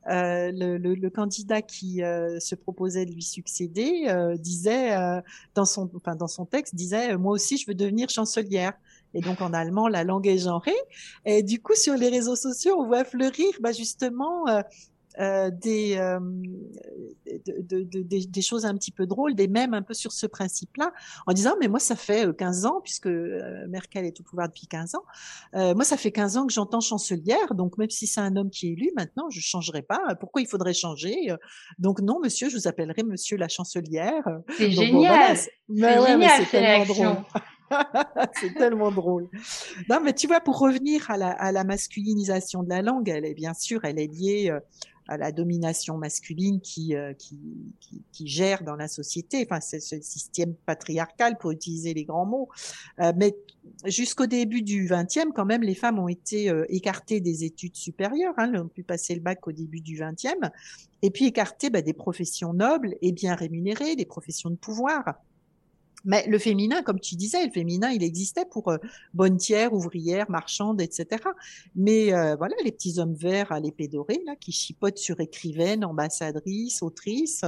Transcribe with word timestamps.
le, 0.07 0.77
le, 0.77 0.95
le, 0.95 1.09
candidat 1.09 1.63
qui 1.63 2.03
euh, 2.03 2.39
se 2.39 2.55
proposait 2.55 3.07
de 3.07 3.13
lui 3.13 3.23
succéder 3.23 4.09
euh, 4.09 4.37
disait 4.37 4.95
dans 5.55 5.65
son, 5.65 5.91
enfin 5.97 6.17
dans 6.17 6.27
son 6.27 6.45
texte 6.45 6.75
disait, 6.75 7.17
moi 7.17 7.33
aussi 7.33 7.57
je 7.57 7.67
veux 7.67 7.75
devenir 7.75 8.11
chancelière. 8.11 8.75
Et 9.15 9.23
donc 9.23 9.41
en 9.41 9.55
allemand, 9.55 9.89
la 9.89 10.05
langue 10.05 10.27
est 10.27 10.37
genrée. 10.37 10.77
Et 11.25 11.43
du 11.43 11.63
coup, 11.63 11.75
sur 11.75 11.95
les 11.95 12.11
réseaux 12.11 12.37
sociaux, 12.37 12.75
on 12.79 12.87
voit 12.87 13.05
fleurir 13.05 13.53
bah, 13.61 13.73
justement 13.73 14.45
euh, 15.19 15.51
des, 15.51 15.97
euh, 15.97 16.21
de, 17.47 17.83
de, 17.83 18.03
de, 18.03 18.27
des 18.27 18.43
choses 18.43 18.65
un 18.65 18.75
petit 18.75 18.91
peu 18.91 19.07
drôles, 19.07 19.35
des 19.35 19.49
mêmes 19.49 19.75
un 19.75 19.83
peu 19.83 19.95
sur 19.95 20.13
ce 20.13 20.27
principe-là, 20.27 20.93
en 21.27 21.33
disant 21.33 21.55
mais 21.61 21.69
moi 21.69 21.79
ça 21.79 21.97
fait 21.97 22.27
15 22.37 22.65
euh, 22.65 22.69
ans 22.69 22.81
puisque 22.83 23.07
euh, 23.07 23.67
Merkel 23.69 24.05
est 24.05 24.21
au 24.21 24.23
pouvoir 24.23 24.49
depuis 24.49 24.67
15 24.67 24.95
ans, 24.95 25.05
euh, 25.55 25.75
moi 25.75 25.85
ça 25.85 25.97
fait 25.97 26.13
15 26.13 26.37
ans 26.37 26.47
que 26.47 26.53
j'entends 26.53 26.81
chancelière, 26.81 27.55
donc 27.55 27.79
même 27.79 27.91
si 27.91 28.07
c'est 28.07 28.21
un 28.21 28.37
homme 28.37 28.51
qui 28.51 28.69
est 28.69 28.73
élu, 28.73 28.91
maintenant 28.97 29.29
je 29.31 29.41
changerai 29.41 29.83
pas. 29.83 30.01
Pourquoi 30.21 30.43
il 30.43 30.47
faudrait 30.49 30.75
changer 30.75 31.15
Donc 31.79 32.01
non, 32.01 32.21
monsieur, 32.21 32.49
je 32.49 32.57
vous 32.57 32.69
appellerai 32.69 33.03
Monsieur 33.03 33.37
la 33.37 33.49
chancelière. 33.49 34.25
C'est 34.57 34.71
génial. 34.71 35.37
mais 35.69 35.99
ouais, 35.99 36.07
génial, 36.07 36.31
c'est 36.39 36.51
tellement 36.51 36.87
drôle. 36.87 37.17
c'est 38.41 38.55
tellement 38.55 38.93
drôle. 38.93 39.29
Non, 39.89 40.01
mais 40.03 40.13
tu 40.13 40.27
vois, 40.27 40.41
pour 40.41 40.59
revenir 40.59 41.11
à 41.11 41.17
la, 41.17 41.31
à 41.31 41.53
la 41.53 41.65
masculinisation 41.65 42.63
de 42.63 42.69
la 42.69 42.83
langue, 42.83 43.09
elle 43.09 43.25
est 43.25 43.35
bien 43.35 43.55
sûr, 43.55 43.85
elle 43.85 43.99
est 43.99 44.07
liée 44.07 44.57
la 45.17 45.33
domination 45.33 45.99
masculine 45.99 46.61
qui, 46.61 46.95
euh, 46.95 47.13
qui, 47.15 47.39
qui, 47.81 48.03
qui, 48.13 48.27
gère 48.27 48.63
dans 48.63 48.77
la 48.77 48.89
société. 48.89 49.47
Enfin, 49.49 49.61
c'est 49.61 49.81
ce 49.81 50.01
système 50.01 50.55
patriarcal 50.67 51.39
pour 51.39 51.51
utiliser 51.51 51.95
les 51.95 52.05
grands 52.05 52.27
mots. 52.27 52.49
Euh, 53.01 53.13
mais 53.17 53.37
jusqu'au 53.85 54.27
début 54.27 54.63
du 54.63 54.89
XXe, 54.91 55.33
quand 55.35 55.45
même, 55.45 55.63
les 55.63 55.75
femmes 55.75 55.99
ont 55.99 56.09
été 56.09 56.51
euh, 56.51 56.65
écartées 56.69 57.21
des 57.21 57.45
études 57.45 57.77
supérieures. 57.77 58.35
Hein, 58.37 58.51
elles 58.53 58.61
ont 58.61 58.69
pu 58.69 58.83
passer 58.83 59.15
le 59.15 59.21
bac 59.21 59.47
au 59.47 59.53
début 59.53 59.81
du 59.81 60.01
XXe, 60.01 60.49
et 61.03 61.11
puis 61.11 61.27
écartées 61.27 61.71
bah, 61.71 61.83
des 61.83 61.93
professions 61.93 62.53
nobles 62.53 62.97
et 63.03 63.13
bien 63.13 63.35
rémunérées, 63.35 63.97
des 63.97 64.07
professions 64.07 64.51
de 64.51 64.57
pouvoir. 64.57 65.21
Mais 66.05 66.27
le 66.27 66.39
féminin, 66.39 66.83
comme 66.83 67.01
tu 67.01 67.15
disais, 67.17 67.45
le 67.45 67.53
féminin, 67.53 67.91
il 67.91 68.03
existait 68.03 68.45
pour 68.45 68.69
euh, 68.69 68.79
bonne 69.15 69.37
tiers, 69.37 69.73
ouvrière, 69.73 70.31
marchande, 70.31 70.81
etc. 70.81 71.23
Mais 71.75 72.13
euh, 72.13 72.37
voilà, 72.37 72.55
les 72.65 72.73
petits 72.73 72.99
hommes 72.99 73.15
verts 73.15 73.53
à 73.53 73.61
l'épée 73.61 73.89
dorée, 73.89 74.23
là, 74.27 74.35
qui 74.37 74.53
chipotent 74.53 74.99
sur 74.99 75.21
écrivaines, 75.21 75.85
ambassadrices, 75.85 76.83
autrices, 76.83 77.45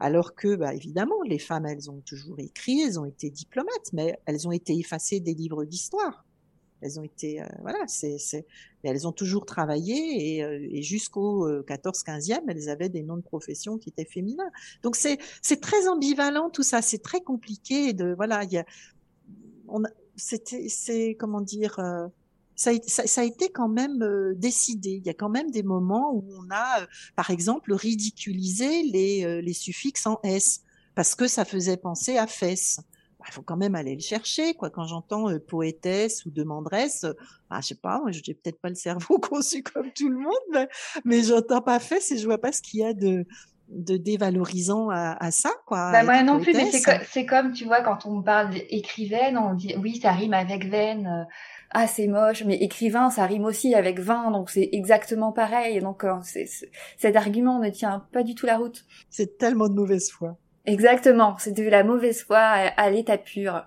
alors 0.00 0.34
que, 0.34 0.56
bah, 0.56 0.74
évidemment, 0.74 1.22
les 1.26 1.38
femmes, 1.38 1.66
elles 1.66 1.90
ont 1.90 2.00
toujours 2.00 2.38
écrit, 2.40 2.80
elles 2.80 2.98
ont 2.98 3.04
été 3.04 3.30
diplomates, 3.30 3.92
mais 3.92 4.18
elles 4.26 4.48
ont 4.48 4.52
été 4.52 4.76
effacées 4.76 5.20
des 5.20 5.34
livres 5.34 5.64
d'histoire. 5.64 6.24
Elles 6.82 6.98
ont 6.98 7.04
été, 7.04 7.40
euh, 7.40 7.46
voilà, 7.60 7.78
c'est, 7.86 8.18
c'est, 8.18 8.44
elles 8.82 9.06
ont 9.06 9.12
toujours 9.12 9.46
travaillé 9.46 10.36
et, 10.36 10.44
euh, 10.44 10.68
et 10.70 10.82
jusqu'au 10.82 11.48
14, 11.66 12.02
euh, 12.08 12.12
15e, 12.12 12.40
elles 12.48 12.68
avaient 12.68 12.88
des 12.88 13.02
noms 13.02 13.16
de 13.16 13.22
profession 13.22 13.78
qui 13.78 13.90
étaient 13.90 14.04
féminins. 14.04 14.50
Donc 14.82 14.96
c'est, 14.96 15.18
c'est 15.40 15.60
très 15.60 15.88
ambivalent 15.88 16.50
tout 16.50 16.62
ça, 16.62 16.82
c'est 16.82 16.98
très 16.98 17.20
compliqué 17.20 17.92
de, 17.92 18.14
voilà, 18.16 18.44
il 18.44 18.52
y 18.52 18.58
a, 18.58 18.64
on, 19.68 19.82
c'était, 20.16 20.68
c'est 20.68 21.16
comment 21.18 21.40
dire. 21.40 21.76
Ça 22.54 22.70
a, 22.70 22.74
ça, 22.86 23.06
ça 23.06 23.22
a, 23.22 23.24
été 23.24 23.48
quand 23.48 23.68
même 23.68 24.34
décidé. 24.36 24.90
Il 24.90 25.06
y 25.06 25.08
a 25.08 25.14
quand 25.14 25.30
même 25.30 25.50
des 25.50 25.62
moments 25.62 26.12
où 26.12 26.22
on 26.36 26.50
a, 26.50 26.86
par 27.16 27.30
exemple, 27.30 27.72
ridiculisé 27.72 28.82
les, 28.82 29.40
les 29.40 29.52
suffixes 29.54 30.06
en 30.06 30.20
s 30.22 30.60
parce 30.94 31.14
que 31.14 31.26
ça 31.26 31.46
faisait 31.46 31.78
penser 31.78 32.18
à 32.18 32.26
fesses 32.26 32.80
bah, 33.22 33.28
il 33.28 33.32
faut 33.32 33.42
quand 33.42 33.56
même 33.56 33.74
aller 33.74 33.94
le 33.94 34.00
chercher. 34.00 34.54
Quoi. 34.54 34.70
Quand 34.70 34.84
j'entends 34.84 35.26
poétesse 35.38 36.26
ou 36.26 36.30
demandresse, 36.30 37.06
bah, 37.48 37.58
je 37.60 37.68
sais 37.68 37.74
pas, 37.74 38.00
moi, 38.00 38.10
j'ai 38.10 38.34
peut-être 38.34 38.60
pas 38.60 38.68
le 38.68 38.74
cerveau 38.74 39.18
conçu 39.30 39.62
comme 39.62 39.92
tout 39.92 40.08
le 40.08 40.18
monde, 40.18 40.34
mais, 40.52 40.68
mais 41.04 41.22
j'entends 41.22 41.62
pas 41.62 41.78
fait 41.78 42.02
et 42.10 42.18
je 42.18 42.24
vois 42.24 42.38
pas 42.38 42.52
ce 42.52 42.62
qu'il 42.62 42.80
y 42.80 42.84
a 42.84 42.94
de, 42.94 43.24
de 43.68 43.96
dévalorisant 43.96 44.90
à, 44.90 45.30
ça, 45.30 45.50
quoi. 45.66 45.92
Bah, 45.92 46.02
moi 46.02 46.22
non 46.22 46.40
plus, 46.40 46.52
mais 46.52 46.70
c'est, 46.70 47.26
comme, 47.26 47.52
tu 47.52 47.64
vois, 47.64 47.80
quand 47.82 48.06
on 48.06 48.22
parle 48.22 48.50
d'écrivaine, 48.50 49.38
on 49.38 49.54
dit 49.54 49.74
oui, 49.78 49.98
ça 50.00 50.12
rime 50.12 50.34
avec 50.34 50.68
veine. 50.68 51.06
Euh, 51.06 51.24
ah, 51.70 51.86
c'est 51.86 52.06
moche, 52.06 52.44
mais 52.44 52.56
écrivain, 52.56 53.08
ça 53.08 53.24
rime 53.24 53.44
aussi 53.46 53.74
avec 53.74 53.98
vin, 53.98 54.30
donc 54.30 54.50
c'est 54.50 54.68
exactement 54.72 55.32
pareil. 55.32 55.80
Donc 55.80 56.04
euh, 56.04 56.16
cet 56.98 57.16
argument 57.16 57.60
ne 57.60 57.70
tient 57.70 58.06
pas 58.12 58.22
du 58.22 58.34
tout 58.34 58.44
la 58.44 58.58
route. 58.58 58.84
C'est 59.08 59.38
tellement 59.38 59.68
de 59.68 59.74
mauvaise 59.74 60.10
foi. 60.10 60.36
Exactement, 60.64 61.36
c'est 61.38 61.52
de 61.52 61.64
la 61.64 61.82
mauvaise 61.82 62.22
foi 62.22 62.38
à, 62.38 62.90
l'état 62.90 63.18
pur. 63.18 63.66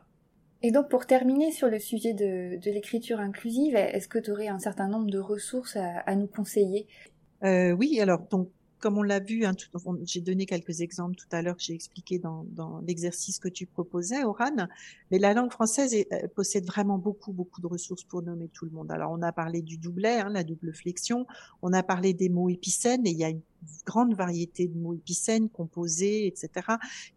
Et 0.62 0.72
donc 0.72 0.89
pour 0.89 1.06
terminer 1.06 1.52
sur 1.52 1.68
le 1.68 1.80
sujet 1.80 2.14
de, 2.14 2.58
l'écriture 2.66 3.20
inclusive, 3.20 3.76
est-ce 3.76 4.08
que 4.08 4.20
tu 4.20 4.32
aurais 4.32 4.48
un 4.48 4.60
certain 4.60 4.88
nombre 4.88 5.10
de 5.10 5.20
ressources 5.20 5.76
à, 5.76 6.00
à 6.06 6.16
nous 6.16 6.28
conseiller? 6.28 6.88
Euh, 7.43 7.72
Oui, 7.72 8.00
alors 8.00 8.22
donc 8.30 8.50
comme 8.86 9.00
on 9.00 9.04
l'a 9.04 9.20
vu, 9.20 9.46
hein, 9.46 9.54
j'ai 10.04 10.22
donné 10.22 10.46
quelques 10.46 10.82
exemples 10.82 11.16
tout 11.16 11.26
à 11.32 11.41
l'heure 11.41 11.56
que 11.56 11.64
j'ai 11.64 11.74
expliqué 11.74 12.20
dans, 12.20 12.46
l'exercice 12.86 13.39
que 13.39 13.48
tu 13.48 13.66
proposais, 13.66 14.24
Oran, 14.24 14.68
mais 15.10 15.18
la 15.18 15.34
langue 15.34 15.52
française 15.52 15.96
euh, 15.96 16.28
possède 16.36 16.66
vraiment 16.66 17.00
beaucoup, 17.00 17.34
beaucoup 17.34 17.62
de 17.62 17.66
ressources 17.68 18.04
pour 18.04 18.22
nommer 18.22 18.48
tout 18.50 18.66
le 18.66 18.70
monde. 18.70 18.91
Alors, 18.91 19.12
on 19.12 19.24
a 19.24 19.32
parlé 19.32 19.64
du 19.64 19.80
doublet, 19.80 20.20
hein, 20.20 20.30
la 20.30 20.43
double 20.43 20.72
flexion, 20.72 21.26
on 21.64 21.74
a 21.74 21.82
parlé 21.82 22.14
des 22.14 22.30
mots 22.30 22.48
épicènes, 22.48 23.08
et 23.08 23.10
il 23.10 23.18
y 23.18 23.24
a 23.24 23.30
une 23.30 23.41
grande 23.86 24.16
variété 24.16 24.68
de 24.68 24.78
mots 24.78 24.93
épicènes, 24.93 25.49
composés, 25.49 26.28
etc. 26.28 26.49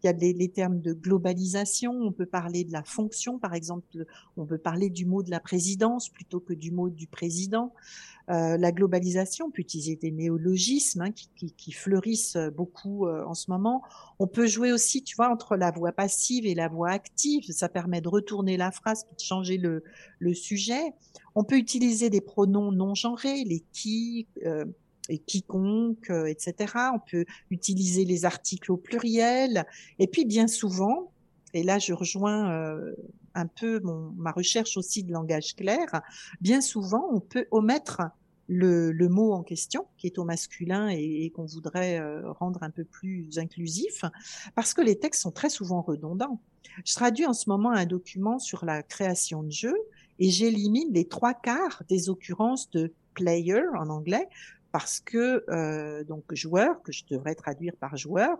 Il 0.03 0.07
y 0.07 0.09
a 0.09 0.13
les, 0.13 0.49
termes 0.49 0.79
de 0.79 0.93
globalisation, 0.93 1.93
on 1.93 2.11
peut 2.11 2.25
parler 2.25 2.63
de 2.63 2.71
la 2.71 2.83
fonction, 2.83 3.39
par 3.39 3.53
exemple, 3.53 4.05
on 4.37 4.45
peut 4.45 4.57
parler 4.57 4.89
du 4.89 5.05
mot 5.05 5.23
de 5.23 5.31
la 5.31 5.39
présidence 5.39 6.09
plutôt 6.09 6.39
que 6.39 6.53
du 6.53 6.71
mot 6.71 6.89
du 6.89 7.07
président. 7.07 7.73
Euh, 8.29 8.57
la 8.57 8.71
globalisation, 8.71 9.47
on 9.47 9.51
peut 9.51 9.61
utiliser 9.61 9.95
des 9.95 10.11
néologismes 10.11 11.01
hein, 11.01 11.11
qui, 11.11 11.71
fleurissent 11.71 12.37
beaucoup 12.55 13.07
euh, 13.07 13.25
en 13.25 13.33
ce 13.33 13.49
moment. 13.49 13.81
On 14.19 14.27
peut 14.27 14.45
jouer 14.45 14.71
aussi, 14.71 15.01
tu 15.01 15.15
vois, 15.15 15.31
entre 15.31 15.55
la 15.55 15.71
voix 15.71 15.91
passive 15.91 16.45
et 16.45 16.53
la 16.53 16.67
voix 16.67 16.91
active. 16.91 17.43
Ça 17.51 17.69
permet 17.69 18.01
de 18.01 18.07
retourner 18.07 18.55
la 18.55 18.71
phrase, 18.71 19.05
de 19.05 19.19
changer 19.19 19.57
le, 19.57 19.83
le 20.19 20.33
sujet. 20.35 20.93
On 21.35 21.43
peut 21.43 21.57
utiliser 21.57 22.09
des 22.09 22.21
pronoms 22.21 22.71
non 22.71 22.93
genrés, 22.93 23.43
les 23.43 23.63
qui, 23.71 24.27
euh, 24.45 24.65
et 25.09 25.19
quiconque, 25.19 26.11
etc. 26.27 26.73
On 26.93 26.99
peut 26.99 27.25
utiliser 27.49 28.05
les 28.05 28.25
articles 28.25 28.71
au 28.71 28.77
pluriel. 28.77 29.65
Et 29.99 30.07
puis, 30.07 30.25
bien 30.25 30.47
souvent, 30.47 31.11
et 31.53 31.63
là, 31.63 31.79
je 31.79 31.93
rejoins 31.93 32.77
un 33.35 33.47
peu 33.47 33.79
mon, 33.79 34.11
ma 34.17 34.31
recherche 34.31 34.77
aussi 34.77 35.03
de 35.03 35.11
langage 35.11 35.55
clair, 35.55 36.01
bien 36.41 36.61
souvent, 36.61 37.07
on 37.11 37.19
peut 37.19 37.47
omettre 37.51 38.01
le, 38.47 38.91
le, 38.91 39.09
mot 39.09 39.33
en 39.33 39.43
question, 39.43 39.85
qui 39.97 40.07
est 40.07 40.17
au 40.17 40.23
masculin 40.23 40.89
et, 40.89 41.29
qu'on 41.35 41.45
voudrait 41.45 41.99
euh, 41.99 42.31
rendre 42.31 42.63
un 42.63 42.71
peu 42.71 42.83
plus 42.83 43.37
inclusif, 43.37 44.03
parce 44.55 44.73
que 44.73 44.81
les 44.81 44.97
textes 44.97 45.21
sont 45.21 45.31
très 45.31 45.49
souvent 45.49 45.81
redondants. 45.81 46.41
Je 46.83 46.95
traduis 46.95 47.27
en 47.27 47.33
ce 47.33 47.47
moment 47.47 47.71
un 47.71 47.85
document 47.85 48.39
sur 48.39 48.65
la 48.65 48.81
création 48.81 49.43
de 49.43 49.51
jeux 49.51 49.77
et 50.17 50.29
j'élimine 50.31 50.91
les 50.93 51.07
trois 51.07 51.33
quarts 51.33 51.83
des 51.87 52.09
occurrences 52.09 52.69
de 52.71 52.91
player 53.13 53.61
en 53.77 53.89
anglais 53.89 54.27
parce 54.71 54.99
que 54.99 55.43
euh, 55.49 56.03
donc 56.03 56.23
joueur 56.33 56.81
que 56.83 56.91
je 56.91 57.03
devrais 57.09 57.35
traduire 57.35 57.75
par 57.79 57.97
joueur, 57.97 58.37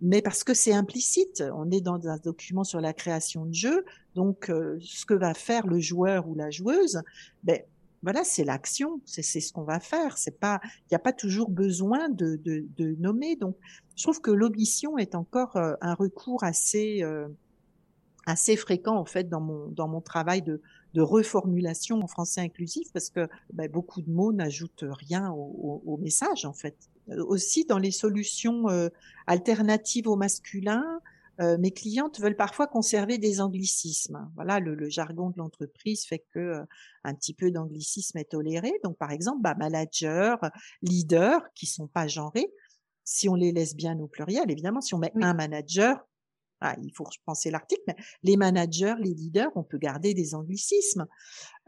mais 0.00 0.22
parce 0.22 0.44
que 0.44 0.54
c'est 0.54 0.72
implicite. 0.72 1.42
On 1.54 1.70
est 1.70 1.80
dans 1.80 2.08
un 2.08 2.16
document 2.18 2.64
sur 2.64 2.80
la 2.80 2.92
création 2.92 3.46
de 3.46 3.54
jeux, 3.54 3.84
donc 4.14 4.50
euh, 4.50 4.78
ce 4.80 5.06
que 5.06 5.14
va 5.14 5.34
faire 5.34 5.66
le 5.66 5.80
joueur 5.80 6.28
ou 6.28 6.34
la 6.34 6.50
joueuse, 6.50 7.00
ben 7.44 7.60
voilà, 8.02 8.24
c'est 8.24 8.44
l'action, 8.44 9.02
c'est 9.04 9.22
ce 9.22 9.52
qu'on 9.52 9.64
va 9.64 9.78
faire. 9.78 10.16
C'est 10.16 10.40
pas, 10.40 10.58
il 10.64 10.92
n'y 10.92 10.96
a 10.96 11.00
pas 11.00 11.12
toujours 11.12 11.50
besoin 11.50 12.08
de, 12.08 12.36
de, 12.36 12.64
de, 12.78 12.94
nommer. 12.98 13.36
Donc, 13.36 13.56
je 13.94 14.04
trouve 14.04 14.22
que 14.22 14.30
l'omission 14.30 14.96
est 14.96 15.14
encore 15.14 15.56
euh, 15.56 15.74
un 15.82 15.92
recours 15.94 16.42
assez 16.42 17.04
assez 18.26 18.56
fréquent 18.56 18.96
en 18.96 19.06
fait 19.06 19.28
dans 19.28 19.40
mon 19.40 19.68
dans 19.68 19.88
mon 19.88 20.00
travail 20.00 20.42
de 20.42 20.60
de 20.94 21.02
reformulation 21.02 22.00
en 22.02 22.06
français 22.06 22.40
inclusif 22.40 22.92
parce 22.92 23.10
que 23.10 23.28
ben, 23.52 23.70
beaucoup 23.70 24.02
de 24.02 24.10
mots 24.10 24.32
n'ajoutent 24.32 24.84
rien 24.88 25.30
au, 25.30 25.82
au, 25.86 25.96
message 25.96 26.44
en 26.44 26.52
fait. 26.52 26.76
Euh, 27.10 27.24
aussi 27.24 27.64
dans 27.64 27.78
les 27.78 27.90
solutions 27.90 28.66
alternatives 29.26 30.08
au 30.08 30.16
masculin, 30.16 31.00
euh, 31.40 31.56
mes 31.56 31.70
clientes 31.70 32.20
veulent 32.20 32.36
parfois 32.36 32.66
conserver 32.66 33.16
des 33.16 33.40
anglicismes. 33.40 34.30
Voilà, 34.34 34.60
le, 34.60 34.88
jargon 34.90 35.30
de 35.30 35.38
l'entreprise 35.38 36.04
fait 36.04 36.24
que 36.34 36.38
euh, 36.38 36.64
un 37.04 37.14
petit 37.14 37.32
peu 37.32 37.50
d'anglicisme 37.50 38.18
est 38.18 38.30
toléré. 38.30 38.72
Donc, 38.84 38.98
par 38.98 39.10
exemple, 39.10 39.40
bah, 39.40 39.54
manager, 39.54 40.38
leader, 40.82 41.42
qui 41.54 41.66
sont 41.66 41.86
pas 41.86 42.06
genrés, 42.06 42.52
si 43.04 43.28
on 43.28 43.34
les 43.34 43.52
laisse 43.52 43.74
bien 43.74 43.98
au 43.98 44.06
pluriel, 44.06 44.50
évidemment, 44.50 44.82
si 44.82 44.94
on 44.94 44.98
met 44.98 45.12
un 45.22 45.32
manager, 45.32 46.06
ah, 46.60 46.76
il 46.82 46.92
faut 46.92 47.06
penser 47.24 47.50
l'article, 47.50 47.82
mais 47.86 47.96
les 48.22 48.36
managers, 48.36 48.94
les 49.00 49.14
leaders, 49.14 49.50
on 49.54 49.62
peut 49.62 49.78
garder 49.78 50.12
des 50.12 50.34
anglicismes. 50.34 51.06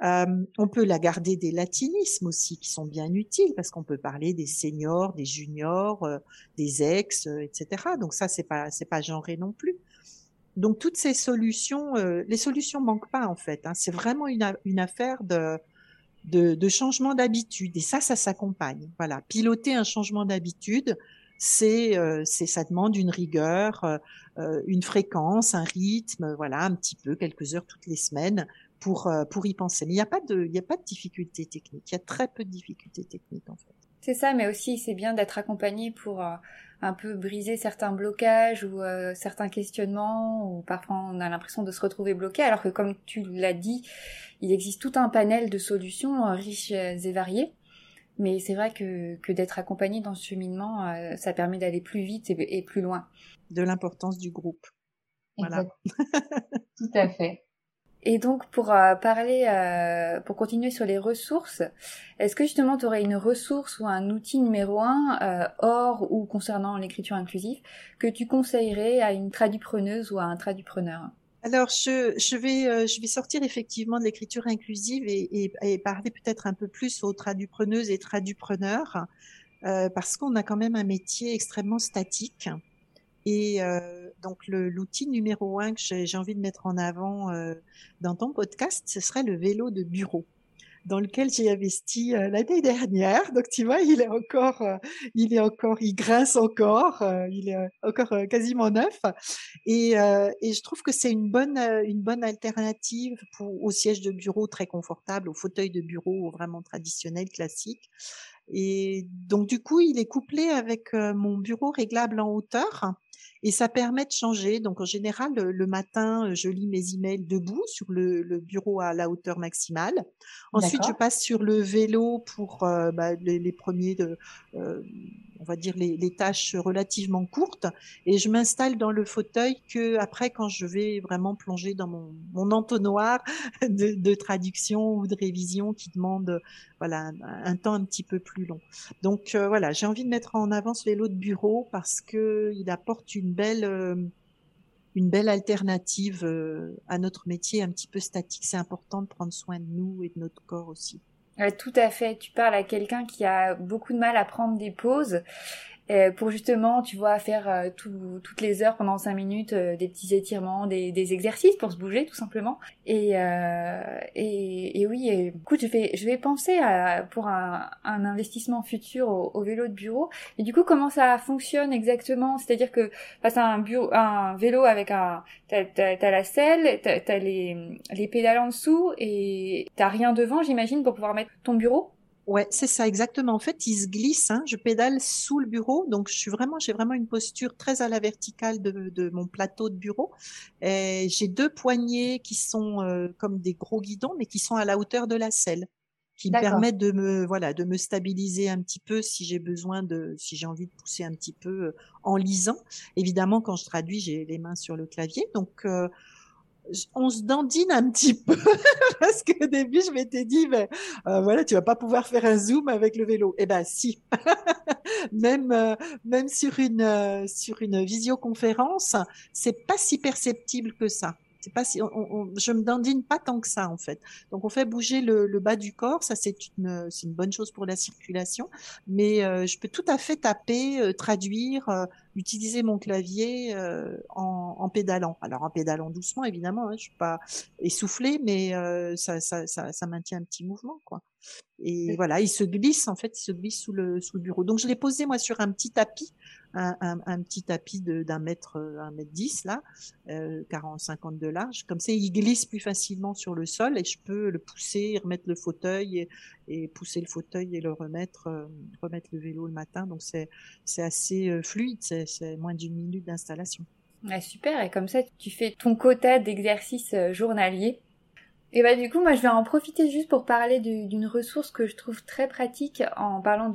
Euh, 0.03 0.27
on 0.59 0.69
peut 0.69 0.85
la 0.85 0.99
garder 0.99 1.37
des 1.37 1.51
latinismes 1.51 2.27
aussi, 2.27 2.59
qui 2.59 2.71
sont 2.71 2.85
bien 2.85 3.13
utiles, 3.15 3.55
parce 3.55 3.71
qu'on 3.71 3.85
peut 3.85 3.97
parler 3.97 4.35
des 4.35 4.47
seniors, 4.47 5.15
des 5.15 5.25
juniors, 5.25 6.03
euh, 6.05 6.19
des 6.59 6.83
ex, 6.83 7.27
euh, 7.27 7.41
etc. 7.41 7.85
Donc 7.99 8.13
ça, 8.13 8.29
c'est 8.29 8.43
pas 8.43 8.71
c'est 8.71 8.85
pas 8.85 9.01
genré 9.01 9.37
non 9.37 9.53
plus. 9.53 9.77
Donc 10.57 10.79
toutes 10.79 10.99
ces 10.99 11.15
solutions, 11.15 11.95
les 11.95 12.37
solutions 12.37 12.83
manquent 12.83 13.11
pas 13.11 13.27
en 13.27 13.37
fait. 13.37 13.67
Hein. 13.67 13.73
C'est 13.75 13.91
vraiment 13.91 14.27
une, 14.27 14.55
une 14.67 14.81
affaire 14.81 15.23
de 15.25 15.59
de, 16.25 16.55
de 16.55 16.69
changement 16.69 17.15
d'habitude, 17.15 17.77
et 17.77 17.81
ça, 17.81 18.01
ça 18.01 18.17
s'accompagne. 18.17 18.91
Voilà, 18.99 19.23
piloter 19.29 19.75
un 19.75 19.85
changement 19.85 20.25
d'habitude, 20.25 20.97
c'est 21.45 21.99
euh, 21.99 22.23
c'est 22.25 22.47
ça 22.47 22.63
demande 22.63 22.95
une 22.95 23.11
rigueur, 23.11 23.83
euh, 23.83 23.99
euh, 24.39 24.63
une 24.69 24.81
fréquence, 24.81 25.57
un 25.57 25.65
rythme, 25.65 26.35
voilà, 26.35 26.61
un 26.61 26.73
petit 26.77 26.95
peu 26.95 27.17
quelques 27.17 27.57
heures 27.57 27.67
toutes 27.67 27.89
les 27.89 27.97
semaines 27.97 28.47
pour 28.79 29.13
pour 29.29 29.45
y 29.45 29.53
penser. 29.53 29.85
Mais 29.85 29.95
il 29.95 29.97
n'y 29.97 30.01
a 30.01 30.07
pas 30.07 30.21
de 30.21 30.45
il 30.45 30.53
y 30.53 30.59
a 30.61 30.63
pas 30.63 30.77
de 30.77 30.85
difficulté 30.85 31.45
technique. 31.47 31.83
Il 31.91 31.95
y 31.95 31.97
a 31.97 31.99
très 31.99 32.29
peu 32.29 32.45
de 32.45 32.49
difficultés 32.49 33.03
techniques 33.03 33.51
en 33.51 33.57
fait. 33.57 33.75
C'est 34.03 34.15
ça, 34.15 34.35
mais 34.35 34.47
aussi 34.47 34.79
c'est 34.79 34.95
bien 34.95 35.15
d'être 35.15 35.37
accompagné 35.37 35.91
pour 35.91 36.23
un 36.23 36.93
peu 36.93 37.15
briser 37.15 37.57
certains 37.57 37.91
blocages 37.91 38.63
ou 38.63 38.81
certains 39.15 39.49
questionnements, 39.49 40.49
ou 40.49 40.63
parfois 40.63 40.95
on 41.11 41.19
a 41.19 41.29
l'impression 41.29 41.65
de 41.65 41.73
se 41.73 41.81
retrouver 41.81 42.15
bloqué, 42.15 42.43
alors 42.43 42.63
que 42.63 42.69
comme 42.69 42.95
tu 43.05 43.25
l'as 43.25 43.53
dit, 43.53 43.83
il 44.43 44.53
existe 44.53 44.81
tout 44.81 44.93
un 44.95 45.09
panel 45.09 45.51
de 45.51 45.59
solutions 45.59 46.25
riches 46.37 46.71
et 46.71 47.13
variées. 47.13 47.53
Mais 48.19 48.39
c'est 48.39 48.55
vrai 48.55 48.73
que, 48.73 49.17
que 49.17 49.33
d'être 49.33 49.59
accompagné 49.59 50.01
dans 50.01 50.15
ce 50.15 50.25
cheminement, 50.25 50.87
euh, 50.87 51.17
ça 51.17 51.33
permet 51.33 51.59
d'aller 51.59 51.81
plus 51.81 52.03
vite 52.03 52.31
et, 52.31 52.63
plus 52.63 52.83
loin. 52.83 53.07
De 53.51 53.63
l'importance 53.63 54.19
du 54.19 54.31
groupe. 54.31 54.67
Voilà. 55.39 55.65
Tout 56.77 56.91
à 56.95 57.09
fait. 57.09 57.45
Et 58.05 58.19
donc 58.19 58.47
pour 58.51 58.73
euh, 58.73 58.97
parler, 58.97 59.47
euh, 59.49 60.21
pour 60.21 60.37
continuer 60.37 60.71
sur 60.71 60.85
les 60.85 60.99
ressources, 60.99 61.63
est-ce 62.19 62.35
que 62.35 62.45
justement 62.45 62.77
tu 62.77 62.85
aurais 62.85 63.03
une 63.03 63.15
ressource 63.15 63.79
ou 63.79 63.87
un 63.87 64.11
outil 64.11 64.41
numéro 64.41 64.81
un 64.81 65.49
hors 65.61 66.11
ou 66.11 66.27
concernant 66.27 66.77
l'écriture 66.77 67.15
inclusive 67.15 67.63
que 68.01 68.09
tu 68.09 68.27
conseillerais 68.27 69.01
à 69.01 69.13
une 69.13 69.31
tradupreneuse 69.31 70.11
ou 70.11 70.19
à 70.19 70.25
un 70.25 70.37
tradupreneur 70.37 71.11
alors, 71.43 71.69
je, 71.69 72.37
vais, 72.37 72.69
euh, 72.69 72.87
je 72.87 73.01
vais 73.01 73.07
sortir 73.09 73.43
effectivement 73.43 73.99
de 73.99 74.05
l'écriture 74.05 74.47
inclusive 74.47 75.05
et 75.07 75.79
parler 75.79 76.11
peut-être 76.11 76.47
un 76.47 76.55
peu 76.55 76.69
plus 76.69 77.03
aux 77.03 77.13
tradupreneuses 77.13 77.91
et 77.91 77.99
tradupreneurs, 77.99 79.07
euh, 79.65 79.89
parce 79.89 80.17
qu'on 80.17 80.35
a 80.35 80.43
quand 80.43 80.57
même 80.57 80.75
un 80.75 80.85
métier 80.85 81.35
extrêmement 81.35 81.79
statique. 81.79 82.49
Et 83.25 83.63
euh, 83.63 84.11
donc, 84.21 84.49
l'outil 84.49 85.07
numéro 85.07 85.61
un 85.61 85.75
que 85.75 85.81
j'ai 85.81 86.17
envie 86.17 86.35
de 86.35 86.41
mettre 86.41 86.67
en 86.67 86.77
avant 86.77 87.31
euh, 87.31 87.55
dans 88.01 88.17
ton 88.17 88.33
podcast, 88.33 88.83
ce 88.87 88.99
serait 88.99 89.23
le 89.23 89.37
vélo 89.37 89.71
de 89.71 89.85
bureau 89.85 90.25
dans 90.85 91.01
lequel 91.01 91.31
j'ai 91.31 91.51
investi 91.51 92.15
euh, 92.15 92.29
l'année 92.29 92.61
dernière. 92.61 93.33
Donc 93.33 93.49
tu 93.51 93.65
vois, 93.65 93.81
il 93.81 94.01
est 94.01 94.09
encore, 94.09 94.63
euh, 94.63 94.77
il 95.15 95.33
est 95.35 95.41
encore, 95.41 95.77
il 95.81 95.95
grince 95.95 96.37
encore, 96.37 97.03
euh, 97.03 97.27
il 97.31 97.49
est 97.49 97.69
encore 97.83 98.13
quasiment 98.29 98.71
neuf. 98.71 99.01
Et, 99.67 99.91
et 99.93 100.53
je 100.53 100.63
trouve 100.63 100.83
que 100.83 100.93
c'est 100.93 101.11
une 101.11 101.31
bonne, 101.31 101.59
une 101.59 102.03
bonne 102.03 102.25
alternative 102.25 103.19
pour, 103.37 103.63
au 103.63 103.71
siège 103.71 104.01
de 104.01 104.11
bureau 104.11 104.47
très 104.47 104.67
confortable, 104.67 105.29
au 105.29 105.35
fauteuil 105.35 105.71
de 105.71 105.81
bureau 105.81 106.31
vraiment 106.31 106.63
traditionnel, 106.63 107.29
classique. 107.29 107.91
Et 108.53 109.07
donc 109.29 109.49
du 109.49 109.63
coup, 109.63 109.81
il 109.81 109.99
est 109.99 110.07
couplé 110.07 110.49
avec 110.49 110.93
mon 110.93 111.39
bureau 111.39 111.71
réglable 111.71 112.21
en 112.21 112.31
hauteur 112.33 112.95
et 113.43 113.51
ça 113.51 113.69
permet 113.69 114.05
de 114.05 114.13
changer. 114.13 114.61
Donc 114.61 114.81
en 114.81 114.85
général, 114.85 115.35
le, 115.35 115.67
matin, 115.67 116.35
je 116.35 116.49
lis 116.49 116.67
mes 116.67 116.95
emails 116.95 117.25
debout 117.25 117.63
sur 117.67 117.87
le, 117.91 118.23
le 118.23 118.39
bureau 118.39 118.81
à 118.81 118.93
la 118.95 119.09
hauteur 119.09 119.39
maximale. 119.39 120.05
Ensuite, 120.53 120.83
je 120.87 120.93
passe 120.93 121.21
sur 121.21 121.43
le 121.43 121.61
vélo 121.61 122.21
pour 122.21 122.63
euh, 122.63 122.93
bah, 122.93 123.15
les, 123.15 123.39
les, 123.39 123.53
premiers 123.53 123.95
de, 123.95 124.19
euh, 124.55 124.83
on 125.43 125.45
va 125.45 125.57
dire 125.57 125.75
les, 125.77 126.15
tâches 126.17 126.55
relativement 126.57 127.27
courtes 127.27 127.67
et 128.07 128.19
je 128.19 128.29
m'installe 128.29 128.79
dans 128.79 128.93
le 128.93 129.05
fauteuil 129.05 129.57
que 129.69 129.97
après 129.99 130.31
quand 130.31 130.49
je 130.49 130.67
vais 130.67 131.01
vraiment 131.01 131.35
plonger 131.35 131.75
dans 131.75 131.89
mon, 131.89 132.51
entonnoir 132.53 133.21
de, 133.63 133.95
de, 133.95 134.15
traduction 134.15 134.95
ou 134.95 135.07
de 135.07 135.17
révision 135.19 135.73
qui 135.73 135.91
demande 135.91 136.41
voilà 136.79 137.13
un, 137.23 137.57
temps 137.57 137.75
un 137.75 137.85
petit 137.85 138.03
peu 138.03 138.19
plus 138.19 138.45
long. 138.45 138.61
Donc 139.03 139.35
euh, 139.35 139.49
voilà, 139.49 139.73
j'ai 139.73 139.87
envie 139.87 140.05
de 140.05 140.09
mettre 140.09 140.35
en 140.35 140.51
avant 140.51 140.75
ce 140.75 140.85
vélo 140.85 141.09
de 141.09 141.15
bureau 141.15 141.69
parce 141.71 142.01
que 142.01 142.53
il 142.55 142.71
apporte 142.71 143.15
une 143.15 143.33
belle 143.33 143.65
euh, 143.65 143.95
une 144.95 145.09
belle 145.09 145.29
alternative 145.29 146.25
euh, 146.25 146.77
à 146.89 146.99
notre 146.99 147.29
métier 147.29 147.63
un 147.63 147.71
petit 147.71 147.87
peu 147.87 148.01
statique. 148.01 148.45
C'est 148.45 148.57
important 148.57 149.03
de 149.03 149.07
prendre 149.07 149.33
soin 149.33 149.59
de 149.59 149.67
nous 149.69 150.03
et 150.03 150.09
de 150.15 150.21
notre 150.21 150.43
corps 150.45 150.69
aussi. 150.69 151.01
Tout 151.51 151.73
à 151.77 151.91
fait. 151.91 152.17
Tu 152.17 152.31
parles 152.31 152.55
à 152.55 152.63
quelqu'un 152.63 153.05
qui 153.05 153.25
a 153.25 153.55
beaucoup 153.55 153.93
de 153.93 153.99
mal 153.99 154.17
à 154.17 154.25
prendre 154.25 154.59
des 154.59 154.71
pauses 154.71 155.23
pour 156.17 156.31
justement, 156.31 156.83
tu 156.83 156.97
vois, 156.97 157.19
faire 157.19 157.49
euh, 157.49 157.69
toutes 157.75 158.41
les 158.41 158.63
heures 158.63 158.77
pendant 158.77 158.99
cinq 158.99 159.15
minutes 159.15 159.53
euh, 159.53 159.77
des 159.77 159.89
petits 159.89 160.15
étirements, 160.15 160.67
des, 160.67 160.93
des, 160.93 161.13
exercices 161.13 161.57
pour 161.57 161.73
se 161.73 161.77
bouger 161.77 162.07
tout 162.07 162.15
simplement. 162.15 162.59
Et, 162.87 163.13
et, 164.15 164.81
et, 164.81 164.87
oui, 164.87 165.09
écoute, 165.09 165.61
je 165.61 165.67
vais, 165.67 165.91
je 165.95 166.05
vais 166.07 166.17
penser 166.17 166.59
à, 166.59 167.03
pour 167.11 167.29
un, 167.29 167.69
un 167.85 168.05
investissement 168.05 168.63
futur 168.63 169.09
au, 169.09 169.43
vélo 169.43 169.67
de 169.69 169.73
bureau. 169.73 170.11
Et 170.39 170.43
du 170.43 170.53
coup, 170.53 170.65
comment 170.65 170.91
ça 170.91 171.19
fonctionne 171.19 171.73
exactement? 171.73 172.39
C'est-à-dire 172.39 172.71
que 172.71 172.91
face 173.23 173.37
à 173.37 173.45
un, 173.47 173.59
bureau, 173.59 173.93
un 173.93 174.37
vélo 174.37 174.65
avec 174.65 174.91
un, 174.91 175.23
t'as, 175.49 175.65
t'as, 175.65 176.11
la 176.11 176.25
selle, 176.25 176.81
t'as, 176.83 177.01
t'as 177.01 177.19
les, 177.19 177.81
les 177.91 178.09
pédales 178.09 178.39
en 178.39 178.47
dessous 178.47 178.93
et 178.99 179.67
t'as 179.77 179.89
rien 179.89 180.13
devant, 180.13 180.43
j'imagine, 180.43 180.83
pour 180.83 180.95
pouvoir 180.95 181.15
mettre 181.15 181.31
ton 181.43 181.55
bureau? 181.55 181.93
Ouais, 182.29 182.47
c'est 182.51 182.69
ça 182.69 182.87
exactement. 182.87 183.35
En 183.35 183.41
fait, 183.41 183.67
il 183.67 183.77
se 183.77 183.89
glisse. 183.89 184.31
Hein. 184.31 184.43
Je 184.47 184.57
pédale 184.57 185.01
sous 185.01 185.41
le 185.41 185.47
bureau, 185.47 185.87
donc 185.89 186.09
je 186.09 186.17
suis 186.17 186.31
vraiment, 186.31 186.59
j'ai 186.61 186.73
vraiment 186.73 186.95
une 186.95 187.09
posture 187.09 187.57
très 187.57 187.83
à 187.83 187.89
la 187.89 187.99
verticale 187.99 188.63
de, 188.63 188.91
de 188.91 189.11
mon 189.11 189.27
plateau 189.27 189.69
de 189.69 189.75
bureau. 189.75 190.13
J'ai 190.61 191.29
deux 191.29 191.49
poignées 191.51 192.21
qui 192.21 192.37
sont 192.37 192.81
euh, 192.81 193.09
comme 193.19 193.41
des 193.41 193.55
gros 193.55 193.81
guidons, 193.81 194.15
mais 194.19 194.27
qui 194.27 194.39
sont 194.39 194.55
à 194.55 194.65
la 194.65 194.79
hauteur 194.79 195.09
de 195.09 195.17
la 195.17 195.33
selle, 195.33 195.67
qui 196.17 196.31
me 196.31 196.41
permettent 196.41 196.79
de 196.79 196.93
me, 196.93 197.27
voilà, 197.27 197.55
de 197.55 197.65
me 197.65 197.77
stabiliser 197.77 198.49
un 198.49 198.63
petit 198.63 198.79
peu 198.79 199.03
si 199.03 199.25
j'ai 199.25 199.41
besoin 199.41 199.83
de, 199.83 200.15
si 200.17 200.37
j'ai 200.37 200.47
envie 200.47 200.67
de 200.67 200.73
pousser 200.73 201.03
un 201.03 201.13
petit 201.13 201.33
peu 201.33 201.65
euh, 201.65 201.77
en 202.05 202.17
lisant. 202.17 202.59
Évidemment, 202.95 203.41
quand 203.41 203.57
je 203.57 203.65
traduis, 203.65 203.99
j'ai 203.99 204.25
les 204.27 204.39
mains 204.39 204.55
sur 204.55 204.77
le 204.77 204.87
clavier, 204.87 205.27
donc 205.35 205.65
euh, 205.65 205.89
on 206.95 207.11
se 207.11 207.23
dandine 207.23 207.71
un 207.71 207.91
petit 207.91 208.15
peu 208.15 208.37
parce 209.01 209.23
qu'au 209.23 209.47
début 209.47 209.81
je 209.85 209.91
m'étais 209.91 210.25
dit 210.25 210.47
mais 210.49 210.69
euh, 211.07 211.21
voilà 211.21 211.45
tu 211.45 211.55
vas 211.55 211.63
pas 211.63 211.77
pouvoir 211.77 212.07
faire 212.07 212.25
un 212.25 212.39
zoom 212.39 212.69
avec 212.69 212.97
le 212.97 213.05
vélo. 213.05 213.35
Eh 213.39 213.47
ben 213.47 213.65
si. 213.65 214.01
Même 215.13 215.51
euh, 215.53 215.75
même 216.05 216.29
sur 216.29 216.59
une 216.59 216.83
euh, 216.83 217.27
sur 217.27 217.61
une 217.63 217.85
visioconférence 217.85 218.95
c'est 219.33 219.67
pas 219.67 219.77
si 219.77 219.99
perceptible 219.99 220.73
que 220.75 220.87
ça 220.87 221.17
c'est 221.43 221.53
pas 221.53 221.65
si 221.65 221.83
on, 221.83 222.31
je 222.37 222.53
me 222.53 222.63
dandine 222.63 223.03
pas 223.03 223.19
tant 223.19 223.41
que 223.41 223.49
ça 223.49 223.69
en 223.69 223.77
fait. 223.77 224.01
Donc 224.31 224.45
on 224.45 224.49
fait 224.49 224.65
bouger 224.65 225.01
le, 225.01 225.27
le 225.27 225.41
bas 225.41 225.57
du 225.57 225.75
corps, 225.75 226.05
ça 226.05 226.15
c'est 226.15 226.37
une 226.57 226.87
c'est 226.89 227.07
une 227.07 227.13
bonne 227.13 227.33
chose 227.33 227.51
pour 227.51 227.67
la 227.67 227.75
circulation, 227.75 228.49
mais 228.87 229.25
euh, 229.25 229.45
je 229.45 229.59
peux 229.59 229.69
tout 229.69 229.85
à 229.89 229.99
fait 229.99 230.17
taper, 230.17 230.81
euh, 230.81 230.93
traduire, 230.93 231.69
euh, 231.69 231.87
utiliser 232.15 232.63
mon 232.63 232.79
clavier 232.79 233.55
en, 234.11 234.57
en, 234.59 234.69
pédalant. 234.69 235.19
Alors 235.21 235.43
en 235.43 235.51
pédalant 235.51 235.91
doucement 235.91 236.25
évidemment, 236.25 236.69
hein, 236.69 236.77
je 236.77 236.83
suis 236.83 236.97
pas 236.97 237.19
essoufflée, 237.59 238.21
mais 238.23 238.53
ça, 238.97 239.21
ça, 239.21 239.47
ça, 239.47 239.73
ça 239.73 239.87
maintient 239.87 240.19
un 240.19 240.25
petit 240.25 240.45
mouvement 240.45 240.81
quoi. 240.85 241.03
Et 241.65 241.95
voilà, 241.97 242.21
il 242.21 242.29
se 242.29 242.45
glisse 242.45 242.89
en 242.89 242.97
fait, 242.97 243.19
il 243.19 243.23
se 243.23 243.33
glisse 243.33 243.61
sous 243.61 243.73
le 243.73 244.01
sous 244.01 244.17
le 244.17 244.23
bureau. 244.23 244.45
Donc 244.45 244.59
je 244.59 244.67
l'ai 244.67 244.77
posé 244.77 245.07
moi 245.07 245.19
sur 245.19 245.41
un 245.41 245.51
petit 245.53 245.71
tapis 245.71 246.13
un, 246.55 247.23
petit 247.23 247.43
tapis 247.43 247.81
d'un 247.81 248.19
mètre, 248.19 248.59
un 248.59 248.91
mètre 248.91 249.11
dix 249.13 249.45
là, 249.45 249.63
euh, 250.09 250.43
40, 250.51 250.81
50 250.81 251.19
de 251.19 251.29
large. 251.29 251.65
Comme 251.65 251.81
ça, 251.81 251.93
il 251.93 252.11
glisse 252.11 252.45
plus 252.45 252.61
facilement 252.61 253.15
sur 253.15 253.35
le 253.35 253.47
sol 253.47 253.79
et 253.79 253.85
je 253.85 253.99
peux 253.99 254.31
le 254.31 254.39
pousser, 254.39 255.01
remettre 255.03 255.25
le 255.27 255.35
fauteuil 255.35 256.09
et, 256.49 256.69
pousser 256.69 257.01
le 257.01 257.07
fauteuil 257.07 257.57
et 257.57 257.61
le 257.61 257.73
remettre, 257.73 258.27
euh, 258.27 258.47
remettre 258.83 259.09
le 259.13 259.19
vélo 259.19 259.47
le 259.47 259.53
matin. 259.53 259.87
Donc 259.87 260.03
c'est 260.03 260.29
c'est 260.65 260.83
assez 260.83 261.29
euh, 261.29 261.43
fluide, 261.43 261.79
c'est 261.83 262.37
moins 262.37 262.55
d'une 262.55 262.75
minute 262.75 263.05
d'installation. 263.05 263.65
super, 264.21 264.63
et 264.63 264.71
comme 264.71 264.89
ça 264.89 265.01
tu 265.19 265.31
fais 265.31 265.55
ton 265.59 265.77
quota 265.77 266.19
d'exercices 266.19 266.95
euh, 266.95 267.13
journaliers 267.13 267.81
et 268.55 268.63
bah 268.63 268.77
du 268.77 268.91
coup, 268.91 269.01
moi 269.01 269.15
je 269.15 269.23
vais 269.23 269.29
en 269.29 269.43
profiter 269.45 269.91
juste 269.91 270.09
pour 270.09 270.27
parler 270.27 270.61
d'une 270.61 271.07
ressource 271.07 271.51
que 271.51 271.67
je 271.67 271.75
trouve 271.75 272.05
très 272.05 272.29
pratique 272.29 272.83
en 272.97 273.23
parlant 273.23 273.49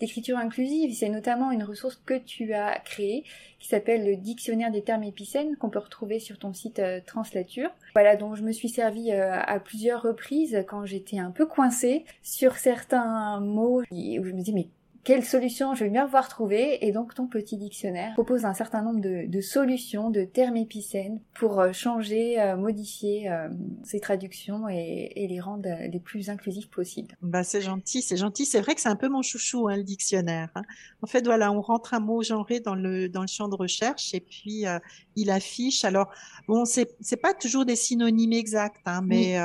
d'écriture 0.00 0.38
inclusive. 0.38 0.94
C'est 0.94 1.08
notamment 1.08 1.50
une 1.50 1.64
ressource 1.64 2.00
que 2.06 2.14
tu 2.14 2.54
as 2.54 2.78
créée 2.80 3.24
qui 3.58 3.68
s'appelle 3.68 4.06
le 4.06 4.16
dictionnaire 4.16 4.70
des 4.70 4.82
termes 4.82 5.04
épicènes 5.04 5.56
qu'on 5.56 5.70
peut 5.70 5.78
retrouver 5.78 6.18
sur 6.18 6.38
ton 6.38 6.52
site 6.52 6.78
euh, 6.80 7.00
Translature. 7.04 7.70
Voilà, 7.94 8.14
dont 8.14 8.34
je 8.34 8.42
me 8.42 8.52
suis 8.52 8.68
servi 8.68 9.10
euh, 9.10 9.40
à 9.40 9.58
plusieurs 9.58 10.02
reprises 10.02 10.64
quand 10.68 10.84
j'étais 10.84 11.18
un 11.18 11.30
peu 11.30 11.46
coincée 11.46 12.04
sur 12.22 12.56
certains 12.56 13.40
mots 13.40 13.80
où 13.80 14.24
je 14.24 14.32
me 14.32 14.42
dis 14.42 14.52
mais 14.52 14.68
quelle 15.04 15.24
solution 15.24 15.74
je 15.74 15.84
vais 15.84 15.90
bien 15.90 16.06
voir 16.06 16.28
trouver 16.28 16.84
Et 16.84 16.90
donc 16.90 17.14
ton 17.14 17.26
petit 17.26 17.58
dictionnaire 17.58 18.14
propose 18.14 18.46
un 18.46 18.54
certain 18.54 18.82
nombre 18.82 19.00
de, 19.00 19.40
solutions, 19.40 20.10
de 20.10 20.24
termes 20.24 20.56
épicènes 20.56 21.20
pour 21.34 21.60
euh, 21.60 21.72
changer, 21.72 22.40
euh, 22.40 22.56
modifier 22.56 23.30
euh, 23.30 23.48
ces 23.84 24.00
traductions 24.00 24.68
et, 24.68 25.12
les 25.14 25.40
rendre 25.40 25.68
les 25.90 26.00
plus 26.00 26.30
inclusives 26.30 26.68
possibles. 26.68 27.16
Bah 27.22 27.44
c'est 27.44 27.60
gentil, 27.60 28.02
c'est 28.02 28.16
gentil. 28.16 28.46
C'est 28.46 28.60
vrai 28.60 28.74
que 28.74 28.80
c'est 28.80 28.88
un 28.88 28.96
peu 28.96 29.08
mon 29.08 29.22
chouchou 29.22 29.68
hein, 29.68 29.76
le 29.76 29.84
dictionnaire. 29.84 30.48
Hein. 30.54 30.62
En 31.02 31.06
fait 31.06 31.24
voilà, 31.24 31.52
on 31.52 31.60
rentre 31.60 31.92
un 31.94 32.00
mot 32.00 32.22
genré 32.22 32.60
dans 32.60 32.74
le 32.74 33.08
dans 33.08 33.20
le 33.20 33.26
champ 33.26 33.48
de 33.48 33.54
recherche 33.54 34.14
et 34.14 34.20
puis 34.20 34.64
il 35.16 35.30
affiche. 35.30 35.84
Alors 35.84 36.10
bon, 36.48 36.64
c'est 36.64 36.94
c'est 37.00 37.16
pas 37.16 37.34
toujours 37.34 37.64
des 37.64 37.76
synonymes 37.76 38.32
exacts, 38.32 38.82
hein, 38.86 39.02
mais 39.04 39.36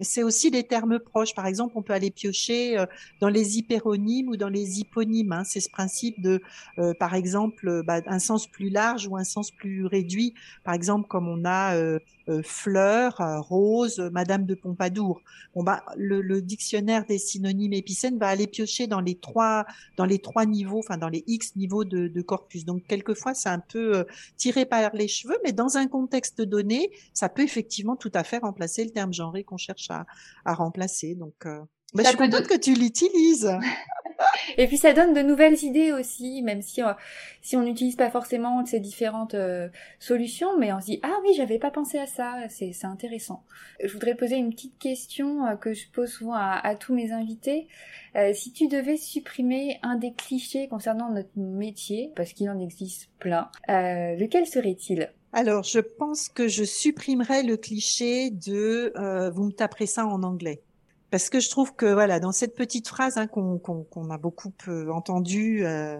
c'est 0.00 0.22
aussi 0.22 0.50
des 0.50 0.64
termes 0.64 0.98
proches. 0.98 1.34
Par 1.34 1.46
exemple, 1.46 1.74
on 1.76 1.82
peut 1.82 1.92
aller 1.92 2.10
piocher 2.10 2.84
dans 3.20 3.28
les 3.28 3.58
hyperonymes 3.58 4.28
ou 4.28 4.36
dans 4.36 4.48
les 4.48 4.80
hyponymes 4.80 5.07
Hein. 5.30 5.44
C'est 5.44 5.60
ce 5.60 5.70
principe 5.70 6.20
de, 6.20 6.40
euh, 6.78 6.94
par 6.94 7.14
exemple, 7.14 7.68
euh, 7.68 7.82
bah, 7.82 8.00
un 8.06 8.18
sens 8.18 8.46
plus 8.46 8.70
large 8.70 9.06
ou 9.06 9.16
un 9.16 9.24
sens 9.24 9.50
plus 9.50 9.86
réduit. 9.86 10.34
Par 10.64 10.74
exemple, 10.74 11.08
comme 11.08 11.28
on 11.28 11.44
a 11.44 11.74
euh, 11.76 11.98
fleur, 12.42 13.16
rose, 13.48 14.00
Madame 14.12 14.44
de 14.44 14.54
Pompadour. 14.54 15.22
Bon 15.54 15.62
bah 15.62 15.82
le, 15.96 16.42
dictionnaire 16.42 17.06
des 17.06 17.16
synonymes 17.16 17.72
épicènes 17.72 18.18
va 18.18 18.28
aller 18.28 18.46
piocher 18.46 18.86
dans 18.86 19.00
les 19.00 19.14
trois 19.14 19.64
dans 19.96 20.04
les 20.04 20.18
trois 20.18 20.44
niveaux, 20.44 20.80
enfin 20.80 20.98
dans 20.98 21.08
les 21.08 21.24
X 21.26 21.56
niveaux 21.56 21.84
de, 21.84 22.20
corpus. 22.20 22.66
Donc 22.66 22.84
quelquefois 22.86 23.32
c'est 23.32 23.48
un 23.48 23.60
peu 23.60 24.04
tiré 24.36 24.66
par 24.66 24.94
les 24.94 25.08
cheveux, 25.08 25.38
mais 25.42 25.52
dans 25.52 25.78
un 25.78 25.86
contexte 25.86 26.42
donné, 26.42 26.90
ça 27.14 27.30
peut 27.30 27.42
effectivement 27.42 27.96
tout 27.96 28.12
à 28.12 28.24
fait 28.24 28.38
remplacer 28.38 28.84
le 28.84 28.90
terme 28.90 29.14
genré 29.14 29.42
qu'on 29.42 29.56
cherche 29.56 29.90
à, 29.90 30.04
à 30.44 30.52
remplacer. 30.52 31.14
Donc 31.14 31.46
bah, 31.94 32.02
je 32.02 32.08
suis 32.08 32.18
contente 32.18 32.46
que 32.46 32.58
tu 32.58 32.74
l'utilises. 32.74 33.50
et 34.56 34.66
puis 34.66 34.76
ça 34.76 34.92
donne 34.92 35.14
de 35.14 35.20
nouvelles 35.20 35.62
idées 35.62 35.92
aussi, 35.92 36.42
même 36.42 36.62
si 36.62 36.82
euh, 36.82 36.92
si 37.40 37.56
on 37.56 37.62
n'utilise 37.62 37.96
pas 37.96 38.10
forcément 38.10 38.64
ces 38.66 38.80
différentes 38.80 39.34
euh, 39.34 39.68
solutions, 39.98 40.58
mais 40.58 40.72
on 40.72 40.80
se 40.80 40.86
dit 40.86 41.00
ah 41.02 41.16
oui 41.22 41.34
j'avais 41.36 41.58
pas 41.58 41.70
pensé 41.70 41.98
à 41.98 42.06
ça, 42.06 42.34
c'est 42.48 42.72
intéressant. 42.84 43.44
Je 43.82 43.92
voudrais 43.92 44.14
poser 44.14 44.36
une 44.36 44.50
petite 44.50 44.78
question 44.78 45.46
euh, 45.46 45.56
que 45.56 45.72
je 45.72 45.88
pose 45.90 46.10
souvent 46.10 46.34
à, 46.34 46.74
tous 46.74 46.94
mes 46.94 47.12
invités. 47.12 47.68
si 48.34 48.52
tu 48.52 48.68
devais 48.68 48.96
supprimer 48.96 49.78
un 49.82 49.96
des 49.96 50.12
clichés 50.12 50.68
concernant 50.68 51.10
notre 51.10 51.36
métier, 51.36 52.12
parce 52.16 52.32
qu'il 52.32 52.48
en 52.50 52.58
existe 52.58 53.10
plein, 53.18 53.50
lequel 53.68 54.46
serait-il? 54.46 55.12
Alors, 55.32 55.62
je 55.62 55.80
pense 55.80 56.28
que 56.28 56.48
je 56.48 56.64
supprimerais 56.64 57.42
le 57.42 57.56
cliché 57.56 58.30
de 58.30 58.92
vous 59.30 59.44
me 59.44 59.52
taperez 59.52 59.86
ça 59.86 60.06
en 60.06 60.22
anglais 60.22 60.62
parce 61.10 61.30
que 61.30 61.40
je 61.40 61.50
trouve 61.50 61.74
que 61.74 61.86
voilà 61.86 62.20
dans 62.20 62.32
cette 62.32 62.54
petite 62.54 62.88
phrase 62.88 63.16
hein, 63.16 63.26
qu'on 63.26 64.10
a 64.10 64.18
beaucoup 64.18 64.52
euh, 64.68 64.90
entendue 64.90 65.64
euh, 65.64 65.98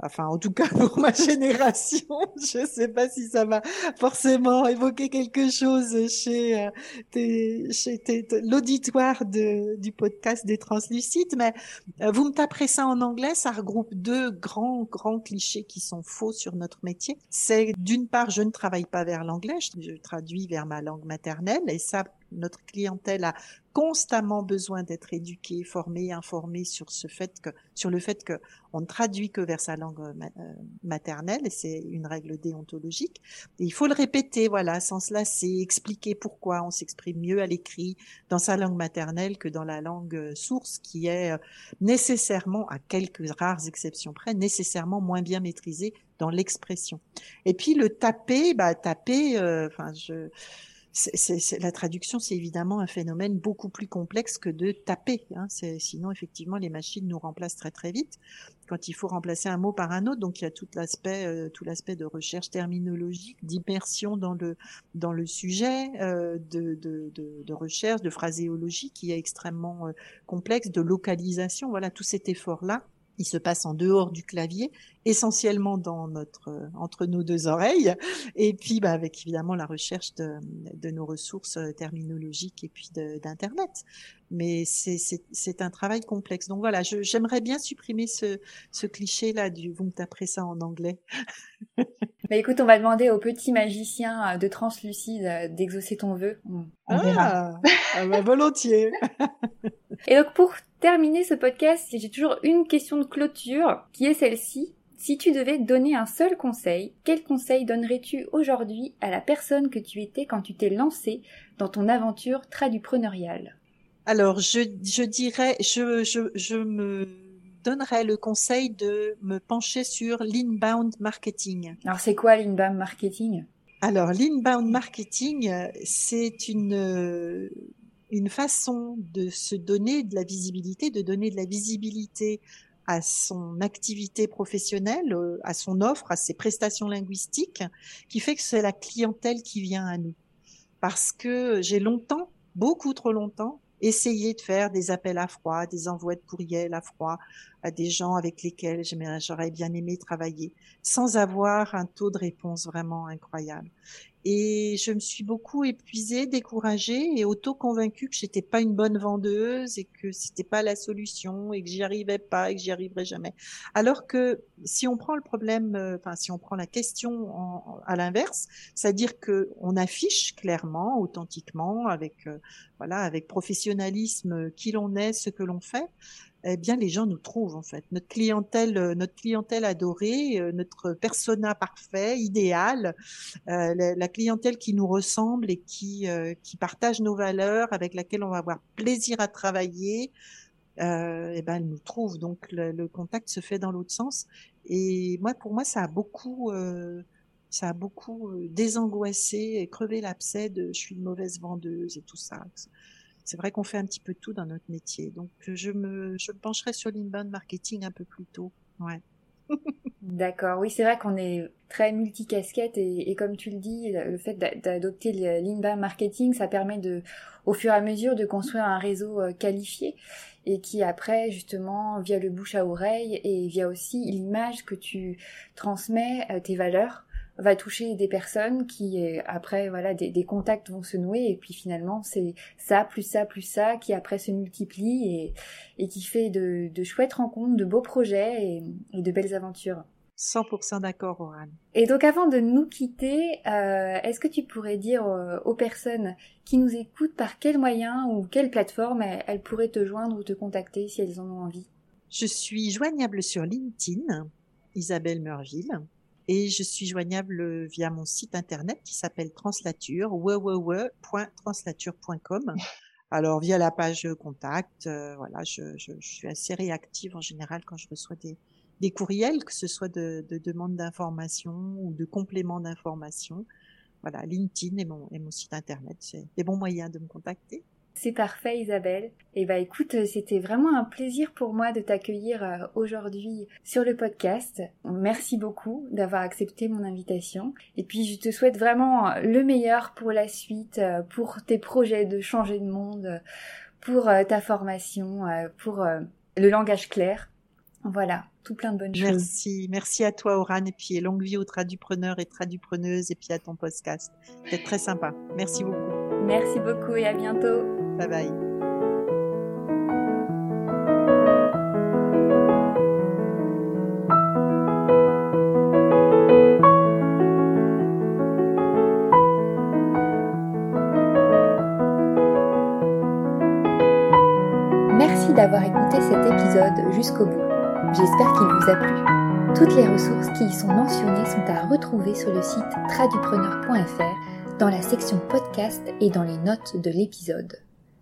enfin 0.00 0.26
en 0.26 0.38
tout 0.38 0.50
cas 0.50 0.68
pour 0.68 0.98
ma 0.98 1.12
génération, 1.12 2.06
je 2.36 2.66
sais 2.66 2.88
pas 2.88 3.08
si 3.08 3.28
ça 3.28 3.44
va 3.44 3.62
forcément 3.96 4.66
évoquer 4.66 5.08
quelque 5.08 5.50
chose 5.50 6.08
chez, 6.08 6.66
euh, 6.66 7.72
chez 7.72 8.00
l'auditoire 8.42 9.24
du 9.24 9.92
podcast 9.92 10.46
des 10.46 10.58
translucides, 10.58 11.34
mais 11.36 11.52
euh, 12.00 12.10
vous 12.10 12.24
me 12.26 12.32
taperez 12.32 12.68
ça 12.68 12.86
en 12.86 13.00
anglais, 13.00 13.34
ça 13.34 13.50
regroupe 13.50 13.94
deux 13.94 14.30
grands 14.30 14.84
grands 14.84 15.20
clichés 15.20 15.64
qui 15.64 15.80
sont 15.80 16.02
faux 16.02 16.32
sur 16.32 16.54
notre 16.54 16.78
métier. 16.82 17.18
C'est 17.30 17.72
d'une 17.78 18.06
part, 18.06 18.30
je 18.30 18.42
ne 18.42 18.50
travaille 18.50 18.86
pas 18.86 19.04
vers 19.04 19.24
l'anglais, 19.24 19.58
je, 19.60 19.92
traduis 20.02 20.46
vers 20.46 20.66
ma 20.66 20.80
langue 20.80 21.04
maternelle, 21.04 21.62
et 21.68 21.78
ça 21.78 22.04
notre 22.32 22.64
clientèle 22.64 23.24
a 23.24 23.34
constamment 23.78 24.42
besoin 24.42 24.82
d'être 24.82 25.14
éduquée, 25.14 25.62
formée, 25.62 26.10
informée 26.12 26.64
sur 26.64 26.90
ce 26.90 27.06
fait 27.06 27.40
que, 27.40 27.50
sur 27.76 27.90
le 27.90 28.00
fait 28.00 28.24
que 28.24 28.40
on 28.72 28.80
ne 28.80 28.86
traduit 28.86 29.30
que 29.30 29.40
vers 29.40 29.60
sa 29.60 29.76
langue 29.76 30.00
euh, 30.00 30.12
euh, 30.36 30.52
maternelle 30.82 31.42
et 31.44 31.50
c'est 31.50 31.78
une 31.88 32.06
règle 32.06 32.38
déontologique. 32.38 33.22
Et 33.60 33.64
il 33.64 33.70
faut 33.70 33.86
le 33.86 33.94
répéter, 33.94 34.48
voilà, 34.48 34.80
sans 34.80 34.98
se 34.98 35.14
lasser, 35.14 35.60
expliquer 35.60 36.16
pourquoi 36.16 36.64
on 36.64 36.72
s'exprime 36.72 37.20
mieux 37.20 37.40
à 37.40 37.46
l'écrit 37.46 37.96
dans 38.30 38.40
sa 38.40 38.56
langue 38.56 38.76
maternelle 38.76 39.38
que 39.38 39.48
dans 39.48 39.64
la 39.64 39.80
langue 39.80 40.16
euh, 40.16 40.34
source 40.34 40.78
qui 40.78 41.06
est 41.06 41.32
nécessairement, 41.80 42.66
à 42.68 42.80
quelques 42.80 43.30
rares 43.38 43.68
exceptions 43.68 44.12
près, 44.12 44.34
nécessairement 44.34 45.00
moins 45.00 45.22
bien 45.22 45.38
maîtrisée 45.38 45.94
dans 46.18 46.30
l'expression. 46.30 46.98
Et 47.44 47.54
puis 47.54 47.74
le 47.74 47.90
taper, 47.90 48.54
bah 48.54 48.74
taper, 48.74 49.38
enfin 49.38 49.92
je 49.94 50.30
c'est, 50.98 51.60
la 51.60 51.70
traduction, 51.70 52.18
c'est 52.18 52.34
évidemment 52.34 52.80
un 52.80 52.88
phénomène 52.88 53.38
beaucoup 53.38 53.68
plus 53.68 53.86
complexe 53.86 54.36
que 54.36 54.50
de 54.50 54.72
taper. 54.72 55.26
Hein. 55.36 55.46
sinon, 55.48 56.10
effectivement, 56.10 56.56
les 56.56 56.70
machines 56.70 57.06
nous 57.06 57.18
remplacent 57.18 57.56
très 57.56 57.70
très 57.70 57.92
vite 57.92 58.18
quand 58.66 58.88
il 58.88 58.92
faut 58.92 59.06
remplacer 59.06 59.48
un 59.48 59.56
mot 59.58 59.72
par 59.72 59.92
un 59.92 60.06
autre. 60.06 60.18
Donc, 60.18 60.40
il 60.40 60.44
y 60.44 60.46
a 60.46 60.50
tout 60.50 60.66
l'aspect, 60.74 61.24
euh, 61.26 61.48
tout 61.48 61.64
l'aspect 61.64 61.94
de 61.94 62.04
recherche 62.04 62.50
terminologique, 62.50 63.38
d'immersion 63.42 64.16
dans 64.16 64.34
le 64.34 64.56
dans 64.94 65.12
le 65.12 65.26
sujet, 65.26 65.90
euh, 66.00 66.38
de, 66.50 66.74
de, 66.74 67.12
de, 67.14 67.54
recherche, 67.54 68.02
de 68.02 68.10
phraséologie 68.10 68.90
qui 68.90 69.12
est 69.12 69.18
extrêmement 69.18 69.86
euh, 69.86 69.92
complexe, 70.26 70.70
de 70.70 70.80
localisation. 70.80 71.70
Voilà, 71.70 71.90
tout 71.90 72.02
cet 72.02 72.28
effort 72.28 72.64
là 72.64 72.84
il 73.18 73.24
se 73.24 73.36
passe 73.36 73.66
en 73.66 73.74
dehors 73.74 74.10
du 74.10 74.22
clavier, 74.22 74.70
essentiellement 75.04 75.78
dans 75.78 76.08
notre 76.08 76.48
euh, 76.48 76.68
entre 76.74 77.06
nos 77.06 77.22
deux 77.22 77.46
oreilles, 77.46 77.94
et 78.36 78.54
puis 78.54 78.80
bah, 78.80 78.92
avec 78.92 79.20
évidemment 79.22 79.54
la 79.54 79.66
recherche 79.66 80.14
de, 80.14 80.36
de 80.74 80.90
nos 80.90 81.06
ressources 81.06 81.56
euh, 81.56 81.72
terminologiques 81.72 82.64
et 82.64 82.68
puis 82.68 82.90
d'internet. 82.92 83.84
Mais 84.30 84.64
c'est 84.66 85.62
un 85.62 85.70
travail 85.70 86.00
complexe. 86.02 86.48
Donc 86.48 86.58
voilà, 86.58 86.82
j'aimerais 86.82 87.40
bien 87.40 87.58
supprimer 87.58 88.06
ce, 88.06 88.38
ce 88.70 88.86
cliché 88.86 89.32
là 89.32 89.48
du 89.48 89.72
vous 89.72 89.84
me 89.84 90.26
ça 90.26 90.44
en 90.44 90.60
anglais. 90.60 90.98
Bah 92.30 92.36
écoute, 92.36 92.60
on 92.60 92.66
va 92.66 92.76
demander 92.76 93.08
au 93.08 93.18
petit 93.18 93.52
magicien 93.52 94.36
de 94.36 94.48
Translucide 94.48 95.54
d'exaucer 95.54 95.96
ton 95.96 96.12
vœu. 96.14 96.38
On, 96.46 96.66
ah, 96.86 97.54
ah 97.96 98.06
bah 98.06 98.20
volontiers. 98.20 98.90
et 100.06 100.14
donc 100.14 100.34
pour 100.34 100.52
terminer 100.80 101.24
ce 101.24 101.32
podcast, 101.32 101.88
j'ai 101.90 102.10
toujours 102.10 102.36
une 102.42 102.66
question 102.66 102.98
de 102.98 103.04
clôture 103.04 103.82
qui 103.94 104.04
est 104.04 104.12
celle-ci. 104.12 104.74
Si 104.98 105.16
tu 105.16 105.32
devais 105.32 105.58
donner 105.58 105.94
un 105.96 106.04
seul 106.04 106.36
conseil, 106.36 106.92
quel 107.02 107.22
conseil 107.22 107.64
donnerais-tu 107.64 108.26
aujourd'hui 108.32 108.94
à 109.00 109.08
la 109.08 109.22
personne 109.22 109.70
que 109.70 109.78
tu 109.78 110.02
étais 110.02 110.26
quand 110.26 110.42
tu 110.42 110.54
t'es 110.54 110.68
lancé 110.68 111.22
dans 111.56 111.68
ton 111.68 111.88
aventure 111.88 112.42
tradupreneuriale 112.50 113.56
Alors, 114.04 114.40
je, 114.40 114.60
je 114.82 115.02
dirais, 115.04 115.56
je, 115.60 116.04
je, 116.04 116.30
je 116.34 116.56
me 116.56 117.08
donnerais 117.64 118.04
le 118.04 118.16
conseil 118.16 118.70
de 118.70 119.16
me 119.22 119.38
pencher 119.38 119.84
sur 119.84 120.22
l'inbound 120.22 120.94
marketing. 121.00 121.76
Alors, 121.84 122.00
c'est 122.00 122.14
quoi 122.14 122.36
l'inbound 122.36 122.76
marketing? 122.76 123.44
Alors, 123.80 124.12
l'inbound 124.12 124.68
marketing, 124.68 125.52
c'est 125.84 126.48
une 126.48 127.48
une 128.10 128.28
façon 128.28 128.96
de 128.98 129.28
se 129.28 129.54
donner 129.54 130.02
de 130.02 130.14
la 130.14 130.24
visibilité, 130.24 130.90
de 130.90 131.02
donner 131.02 131.30
de 131.30 131.36
la 131.36 131.44
visibilité 131.44 132.40
à 132.86 133.02
son 133.02 133.60
activité 133.60 134.26
professionnelle, 134.26 135.12
euh, 135.12 135.38
à 135.44 135.52
son 135.52 135.82
offre, 135.82 136.10
à 136.10 136.16
ses 136.16 136.32
prestations 136.32 136.88
linguistiques, 136.88 137.62
qui 138.08 138.18
fait 138.18 138.34
que 138.34 138.42
c'est 138.42 138.62
la 138.62 138.72
clientèle 138.72 139.42
qui 139.42 139.60
vient 139.60 139.86
à 139.86 139.98
nous. 139.98 140.14
Parce 140.80 141.12
que 141.12 141.60
j'ai 141.60 141.80
longtemps, 141.80 142.30
beaucoup 142.54 142.94
trop 142.94 143.12
longtemps, 143.12 143.60
essayé 143.80 144.34
de 144.34 144.40
faire 144.40 144.70
des 144.70 144.90
appels 144.90 145.18
à 145.18 145.28
froid, 145.28 145.66
des 145.66 145.88
envois 145.88 146.14
de 146.14 146.22
courriels 146.26 146.74
à 146.74 146.80
froid 146.80 147.18
à 147.62 147.70
des 147.70 147.90
gens 147.90 148.14
avec 148.14 148.42
lesquels 148.42 148.82
j'aurais 149.20 149.50
bien 149.50 149.72
aimé 149.74 149.96
travailler, 149.96 150.52
sans 150.82 151.16
avoir 151.16 151.74
un 151.74 151.86
taux 151.86 152.10
de 152.10 152.18
réponse 152.18 152.66
vraiment 152.66 153.06
incroyable. 153.06 153.70
Et 154.24 154.76
je 154.76 154.92
me 154.92 155.00
suis 155.00 155.24
beaucoup 155.24 155.64
épuisée, 155.64 156.26
découragée 156.26 157.18
et 157.18 157.24
auto-convaincue 157.24 158.08
que 158.08 158.16
j'étais 158.16 158.42
pas 158.42 158.60
une 158.60 158.74
bonne 158.74 158.98
vendeuse 158.98 159.78
et 159.78 159.84
que 159.84 160.12
c'était 160.12 160.44
pas 160.44 160.62
la 160.62 160.76
solution 160.76 161.52
et 161.52 161.62
que 161.62 161.68
j'y 161.68 161.82
arrivais 161.82 162.18
pas 162.18 162.50
et 162.50 162.56
que 162.56 162.60
j'y 162.60 162.72
arriverais 162.72 163.04
jamais. 163.04 163.32
Alors 163.74 164.06
que 164.06 164.42
si 164.64 164.88
on 164.88 164.96
prend 164.96 165.14
le 165.14 165.22
problème, 165.22 165.76
euh, 165.76 165.96
enfin 165.96 166.16
si 166.16 166.30
on 166.32 166.38
prend 166.38 166.56
la 166.56 166.66
question 166.66 167.32
à 167.86 167.96
l'inverse, 167.96 168.48
c'est-à-dire 168.74 169.18
que 169.20 169.50
on 169.60 169.76
affiche 169.76 170.34
clairement, 170.34 170.98
authentiquement, 171.00 171.86
avec 171.86 172.26
euh, 172.26 172.38
voilà, 172.78 173.00
avec 173.00 173.26
professionnalisme 173.26 174.50
qui 174.52 174.72
l'on 174.72 174.94
est, 174.96 175.12
ce 175.12 175.30
que 175.30 175.42
l'on 175.42 175.60
fait, 175.60 175.88
eh 176.44 176.56
bien 176.56 176.76
les 176.76 176.88
gens 176.88 177.06
nous 177.06 177.18
trouvent 177.18 177.56
en 177.56 177.62
fait. 177.62 177.84
Notre 177.90 178.06
clientèle, 178.06 178.78
euh, 178.78 178.94
notre 178.94 179.14
clientèle 179.14 179.64
adorée, 179.64 180.38
euh, 180.38 180.52
notre 180.52 180.92
persona 180.92 181.54
parfait, 181.54 182.18
idéal, 182.18 182.94
euh, 183.48 183.74
la, 183.74 184.08
clientèle 184.08 184.56
qui 184.56 184.72
nous 184.72 184.86
ressemble 184.86 185.50
et 185.50 185.58
qui 185.58 186.06
qui 186.42 186.56
partage 186.56 187.00
nos 187.00 187.14
valeurs, 187.14 187.68
avec 187.72 187.94
laquelle 187.94 188.22
on 188.22 188.30
va 188.30 188.38
avoir 188.38 188.60
plaisir 188.76 189.16
à 189.20 189.28
travailler, 189.28 190.12
eh 190.78 191.42
ben 191.42 191.56
elle 191.56 191.68
nous 191.68 191.78
trouve. 191.78 192.18
Donc 192.18 192.46
le, 192.52 192.86
contact 192.86 193.28
se 193.28 193.40
fait 193.40 193.58
dans 193.58 193.72
l'autre 193.72 193.92
sens. 193.92 194.26
Et 194.66 195.18
moi, 195.20 195.34
pour 195.34 195.52
moi, 195.52 195.64
ça 195.64 195.82
a 195.82 195.88
beaucoup 195.88 196.52
ça 197.50 197.68
a 197.68 197.72
beaucoup 197.72 198.32
désangoissé 198.50 199.58
et 199.60 199.66
crevé 199.68 200.00
l'abcès 200.00 200.48
de 200.48 200.68
je 200.68 200.78
suis 200.78 200.94
une 200.94 201.02
mauvaise 201.02 201.40
vendeuse 201.40 201.96
et 201.96 202.02
tout 202.02 202.16
ça 202.16 202.44
c'est 203.28 203.36
vrai 203.36 203.50
qu'on 203.50 203.62
fait 203.62 203.76
un 203.76 203.84
petit 203.84 204.00
peu 204.00 204.14
tout 204.14 204.32
dans 204.32 204.46
notre 204.46 204.64
métier. 204.70 205.10
Donc, 205.10 205.28
je 205.46 205.70
me, 205.70 206.16
je 206.18 206.32
pencherai 206.32 206.72
sur 206.72 206.90
l'inbound 206.90 207.28
marketing 207.28 207.84
un 207.84 207.90
peu 207.90 208.04
plus 208.04 208.24
tôt. 208.24 208.50
Ouais. 208.80 209.02
D'accord, 210.00 210.60
oui, 210.60 210.70
c'est 210.70 210.82
vrai 210.82 210.96
qu'on 210.96 211.14
est 211.18 211.46
très 211.68 211.92
multicasquette 211.92 212.78
et, 212.78 213.10
et 213.10 213.14
comme 213.16 213.36
tu 213.36 213.50
le 213.50 213.58
dis, 213.58 213.92
le 213.92 214.16
fait 214.16 214.34
d'adopter 214.34 215.12
l'inbound 215.12 215.78
marketing, 215.78 216.32
ça 216.32 216.48
permet 216.48 216.78
de, 216.78 217.02
au 217.44 217.52
fur 217.52 217.70
et 217.70 217.76
à 217.76 217.82
mesure, 217.82 218.14
de 218.14 218.24
construire 218.24 218.64
un 218.64 218.78
réseau 218.78 219.20
euh, 219.20 219.32
qualifié 219.32 219.96
et 220.46 220.60
qui 220.62 220.82
après, 220.82 221.30
justement, 221.30 222.00
via 222.00 222.18
le 222.18 222.30
bouche 222.30 222.54
à 222.54 222.64
oreille 222.64 223.20
et 223.24 223.46
via 223.48 223.68
aussi 223.68 224.10
l'image 224.10 224.64
que 224.64 224.74
tu 224.74 225.18
transmets, 225.54 226.26
euh, 226.30 226.40
tes 226.40 226.56
valeurs, 226.56 227.04
va 227.38 227.56
toucher 227.56 227.94
des 227.94 228.08
personnes 228.08 228.66
qui 228.66 229.02
euh, 229.04 229.22
après 229.26 229.68
voilà 229.68 229.94
des, 229.94 230.10
des 230.10 230.24
contacts 230.24 230.70
vont 230.70 230.82
se 230.82 230.96
nouer 230.96 231.26
et 231.28 231.36
puis 231.36 231.54
finalement 231.54 232.02
c'est 232.02 232.34
ça 232.56 232.84
plus 232.84 233.02
ça 233.02 233.24
plus 233.24 233.42
ça 233.42 233.76
qui 233.76 233.92
après 233.92 234.18
se 234.18 234.30
multiplie 234.30 235.14
et, 235.14 235.34
et 235.78 235.88
qui 235.88 236.02
fait 236.02 236.30
de, 236.30 236.68
de 236.72 236.84
chouettes 236.84 237.14
rencontres, 237.14 237.56
de 237.56 237.64
beaux 237.64 237.80
projets 237.80 238.60
et, 238.92 239.02
de 239.02 239.12
belles 239.12 239.34
aventures. 239.34 239.84
100% 240.16 240.80
d'accord, 240.80 241.20
Oran. 241.20 241.46
Et 241.74 241.86
donc, 241.86 242.02
avant 242.02 242.26
de 242.26 242.38
nous 242.38 242.66
quitter, 242.66 243.38
euh, 243.46 244.00
est-ce 244.02 244.18
que 244.18 244.26
tu 244.26 244.42
pourrais 244.42 244.76
dire 244.76 245.06
euh, 245.06 245.38
aux 245.44 245.54
personnes 245.54 246.16
qui 246.44 246.58
nous 246.58 246.74
écoutent 246.74 247.14
par 247.14 247.38
quels 247.38 247.58
moyens 247.58 248.04
ou 248.10 248.24
quelle 248.24 248.50
plateforme 248.50 249.02
elles, 249.02 249.40
pourraient 249.40 249.68
te 249.68 249.84
joindre 249.84 250.16
ou 250.18 250.24
te 250.24 250.32
contacter 250.32 250.88
si 250.88 251.02
elles 251.02 251.20
en 251.20 251.30
ont 251.30 251.42
envie? 251.42 251.68
Je 252.10 252.26
suis 252.26 252.70
joignable 252.72 253.22
sur 253.22 253.44
LinkedIn, 253.44 254.26
Isabelle 254.74 255.22
Meurville. 255.22 255.82
Et 256.30 256.50
je 256.50 256.62
suis 256.62 256.86
joignable 256.86 257.64
via 257.68 257.88
mon 257.88 258.04
site 258.04 258.34
internet 258.34 258.78
qui 258.84 258.94
s'appelle 258.94 259.32
Translature, 259.32 260.12
www.translature.com. 260.12 262.54
Alors 263.10 263.40
via 263.40 263.56
la 263.56 263.70
page 263.70 264.06
contact, 264.20 264.86
euh, 264.86 265.16
voilà, 265.16 265.42
je, 265.42 265.74
je, 265.78 265.92
je, 265.98 266.06
suis 266.06 266.28
assez 266.28 266.52
réactive 266.52 267.16
en 267.16 267.22
général 267.22 267.64
quand 267.64 267.78
je 267.78 267.88
reçois 267.88 268.16
des, 268.16 268.36
des 268.80 268.90
courriels, 268.90 269.42
que 269.44 269.54
ce 269.54 269.66
soit 269.66 269.88
de, 269.88 270.26
de 270.28 270.36
demandes 270.36 270.76
d'information 270.76 271.54
ou 271.78 271.94
de 271.94 272.04
compléments 272.04 272.60
d'information. 272.60 273.46
Voilà, 274.02 274.26
LinkedIn 274.26 274.76
et 274.76 274.84
mon, 274.84 275.08
et 275.10 275.18
mon 275.18 275.30
site 275.30 275.54
internet, 275.54 275.96
c'est 276.00 276.26
des 276.36 276.44
bons 276.44 276.58
moyens 276.58 276.90
de 276.90 276.98
me 276.98 277.06
contacter. 277.06 277.64
C'est 278.00 278.12
parfait 278.12 278.60
Isabelle. 278.60 279.10
Et 279.34 279.42
eh 279.42 279.44
bah 279.44 279.54
ben, 279.54 279.62
écoute, 279.62 280.06
c'était 280.06 280.38
vraiment 280.38 280.76
un 280.76 280.84
plaisir 280.84 281.32
pour 281.32 281.52
moi 281.52 281.72
de 281.72 281.80
t'accueillir 281.80 282.44
euh, 282.44 282.58
aujourd'hui 282.76 283.48
sur 283.64 283.82
le 283.82 283.96
podcast. 283.96 284.62
Merci 284.84 285.36
beaucoup 285.36 285.84
d'avoir 285.90 286.22
accepté 286.22 286.68
mon 286.68 286.84
invitation. 286.84 287.54
Et 287.76 287.82
puis 287.82 288.04
je 288.04 288.20
te 288.20 288.30
souhaite 288.30 288.56
vraiment 288.56 289.14
le 289.20 289.42
meilleur 289.42 289.94
pour 289.94 290.12
la 290.12 290.28
suite, 290.28 290.78
euh, 290.78 291.02
pour 291.02 291.42
tes 291.44 291.58
projets 291.58 292.04
de 292.04 292.20
changer 292.20 292.60
de 292.60 292.70
monde, 292.70 293.20
pour 293.80 294.08
euh, 294.08 294.22
ta 294.22 294.40
formation, 294.40 295.24
pour 295.56 295.84
le 296.36 296.50
langage 296.50 296.88
clair. 296.88 297.28
Voilà, 297.82 298.26
tout 298.44 298.54
plein 298.54 298.72
de 298.72 298.78
bonnes 298.78 298.94
choses. 298.94 299.08
Merci, 299.08 299.66
merci 299.70 300.04
à 300.04 300.12
toi 300.12 300.38
Oran 300.38 300.64
et 300.66 300.72
puis 300.72 301.00
longue 301.00 301.22
vie 301.22 301.36
aux 301.36 301.44
tradupreneurs 301.44 302.20
et 302.20 302.26
tradupreneuses 302.26 303.10
et 303.10 303.16
puis 303.16 303.32
à 303.32 303.40
ton 303.40 303.56
podcast. 303.56 304.12
C'est 304.46 304.62
très 304.62 304.78
sympa. 304.78 305.12
Merci 305.36 305.64
beaucoup. 305.64 306.24
Merci 306.26 306.60
beaucoup 306.60 306.94
et 306.94 307.06
à 307.06 307.12
bientôt. 307.12 307.77
Bye 307.98 308.06
bye. 308.06 308.30
Merci 324.96 325.32
d'avoir 325.32 325.64
écouté 325.64 326.00
cet 326.00 326.24
épisode 326.24 326.92
jusqu'au 326.92 327.26
bout. 327.26 327.32
J'espère 327.94 328.32
qu'il 328.34 328.46
vous 328.46 328.70
a 328.70 328.76
plu. 328.76 328.94
Toutes 329.56 329.74
les 329.74 329.88
ressources 329.88 330.28
qui 330.38 330.44
y 330.44 330.52
sont 330.52 330.68
mentionnées 330.68 331.26
sont 331.26 331.52
à 331.52 331.66
retrouver 331.66 332.14
sur 332.14 332.32
le 332.32 332.42
site 332.42 332.62
tradupreneur.fr 332.90 334.58
dans 334.60 334.68
la 334.68 334.82
section 334.82 335.18
podcast 335.28 335.82
et 336.00 336.10
dans 336.10 336.22
les 336.22 336.38
notes 336.38 336.80
de 336.80 336.90
l'épisode. 336.90 337.58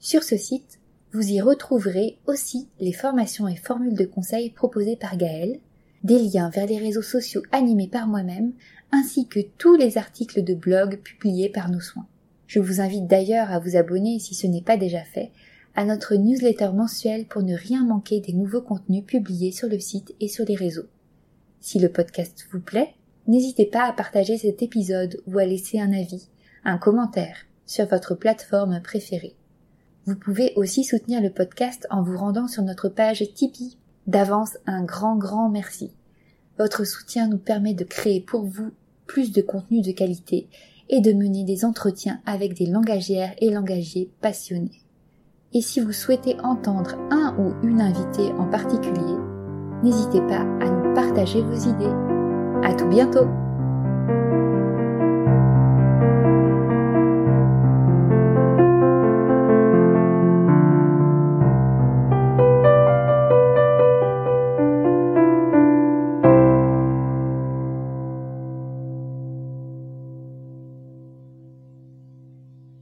Sur 0.07 0.23
ce 0.23 0.37
site, 0.37 0.79
vous 1.13 1.33
y 1.33 1.41
retrouverez 1.41 2.21
aussi 2.29 2.69
les 2.79 2.93
formations 2.93 3.49
et 3.49 3.57
formules 3.57 3.97
de 3.97 4.05
conseils 4.05 4.51
proposées 4.51 4.95
par 4.95 5.17
Gaël, 5.17 5.59
des 6.05 6.21
liens 6.21 6.49
vers 6.49 6.67
les 6.67 6.79
réseaux 6.79 7.03
sociaux 7.03 7.43
animés 7.51 7.89
par 7.89 8.07
moi-même, 8.07 8.53
ainsi 8.93 9.27
que 9.27 9.41
tous 9.59 9.75
les 9.75 9.99
articles 9.99 10.45
de 10.45 10.55
blog 10.55 11.01
publiés 11.03 11.49
par 11.49 11.73
nos 11.73 11.81
soins. 11.81 12.07
Je 12.47 12.61
vous 12.61 12.81
invite 12.81 13.09
d'ailleurs 13.09 13.51
à 13.51 13.59
vous 13.59 13.75
abonner, 13.75 14.21
si 14.21 14.37
ce 14.37 14.47
n'est 14.47 14.63
pas 14.63 14.77
déjà 14.77 15.03
fait, 15.03 15.33
à 15.75 15.85
notre 15.85 16.15
newsletter 16.15 16.71
mensuelle 16.73 17.27
pour 17.27 17.43
ne 17.43 17.57
rien 17.57 17.85
manquer 17.85 18.21
des 18.21 18.33
nouveaux 18.33 18.63
contenus 18.63 19.05
publiés 19.05 19.51
sur 19.51 19.67
le 19.67 19.81
site 19.81 20.15
et 20.21 20.29
sur 20.29 20.45
les 20.45 20.55
réseaux. 20.55 20.87
Si 21.59 21.81
le 21.81 21.89
podcast 21.89 22.47
vous 22.53 22.61
plaît, 22.61 22.95
n'hésitez 23.27 23.67
pas 23.67 23.89
à 23.89 23.93
partager 23.93 24.39
cet 24.39 24.63
épisode 24.63 25.21
ou 25.27 25.41
à 25.41 25.45
laisser 25.45 25.81
un 25.81 25.93
avis, 25.93 26.29
un 26.63 26.79
commentaire 26.79 27.39
sur 27.67 27.87
votre 27.87 28.15
plateforme 28.15 28.81
préférée. 28.85 29.35
Vous 30.07 30.15
pouvez 30.15 30.53
aussi 30.55 30.85
soutenir 30.85 31.21
le 31.21 31.31
podcast 31.31 31.87
en 31.91 32.01
vous 32.01 32.17
rendant 32.17 32.47
sur 32.47 32.63
notre 32.63 32.89
page 32.89 33.25
Tipeee. 33.35 33.77
D'avance, 34.07 34.57
un 34.65 34.85
grand 34.85 35.17
grand 35.17 35.49
merci. 35.49 35.91
Votre 36.59 36.85
soutien 36.85 37.27
nous 37.27 37.39
permet 37.39 37.75
de 37.75 37.83
créer 37.83 38.21
pour 38.21 38.45
vous 38.45 38.71
plus 39.07 39.33
de 39.33 39.43
contenu 39.43 39.83
de 39.83 39.91
qualité 39.91 40.49
et 40.89 41.01
de 41.01 41.13
mener 41.13 41.43
des 41.43 41.65
entretiens 41.65 42.21
avec 42.25 42.55
des 42.55 42.67
langagières 42.67 43.35
et 43.39 43.51
langagiers 43.51 44.09
passionnés. 44.21 44.81
Et 45.53 45.61
si 45.61 45.81
vous 45.81 45.93
souhaitez 45.93 46.37
entendre 46.41 46.97
un 47.11 47.35
ou 47.39 47.67
une 47.67 47.81
invitée 47.81 48.33
en 48.35 48.49
particulier, 48.49 49.17
n'hésitez 49.83 50.21
pas 50.21 50.43
à 50.61 50.71
nous 50.71 50.95
partager 50.95 51.43
vos 51.43 51.69
idées. 51.69 52.65
À 52.65 52.75
tout 52.75 52.87
bientôt! 52.87 53.27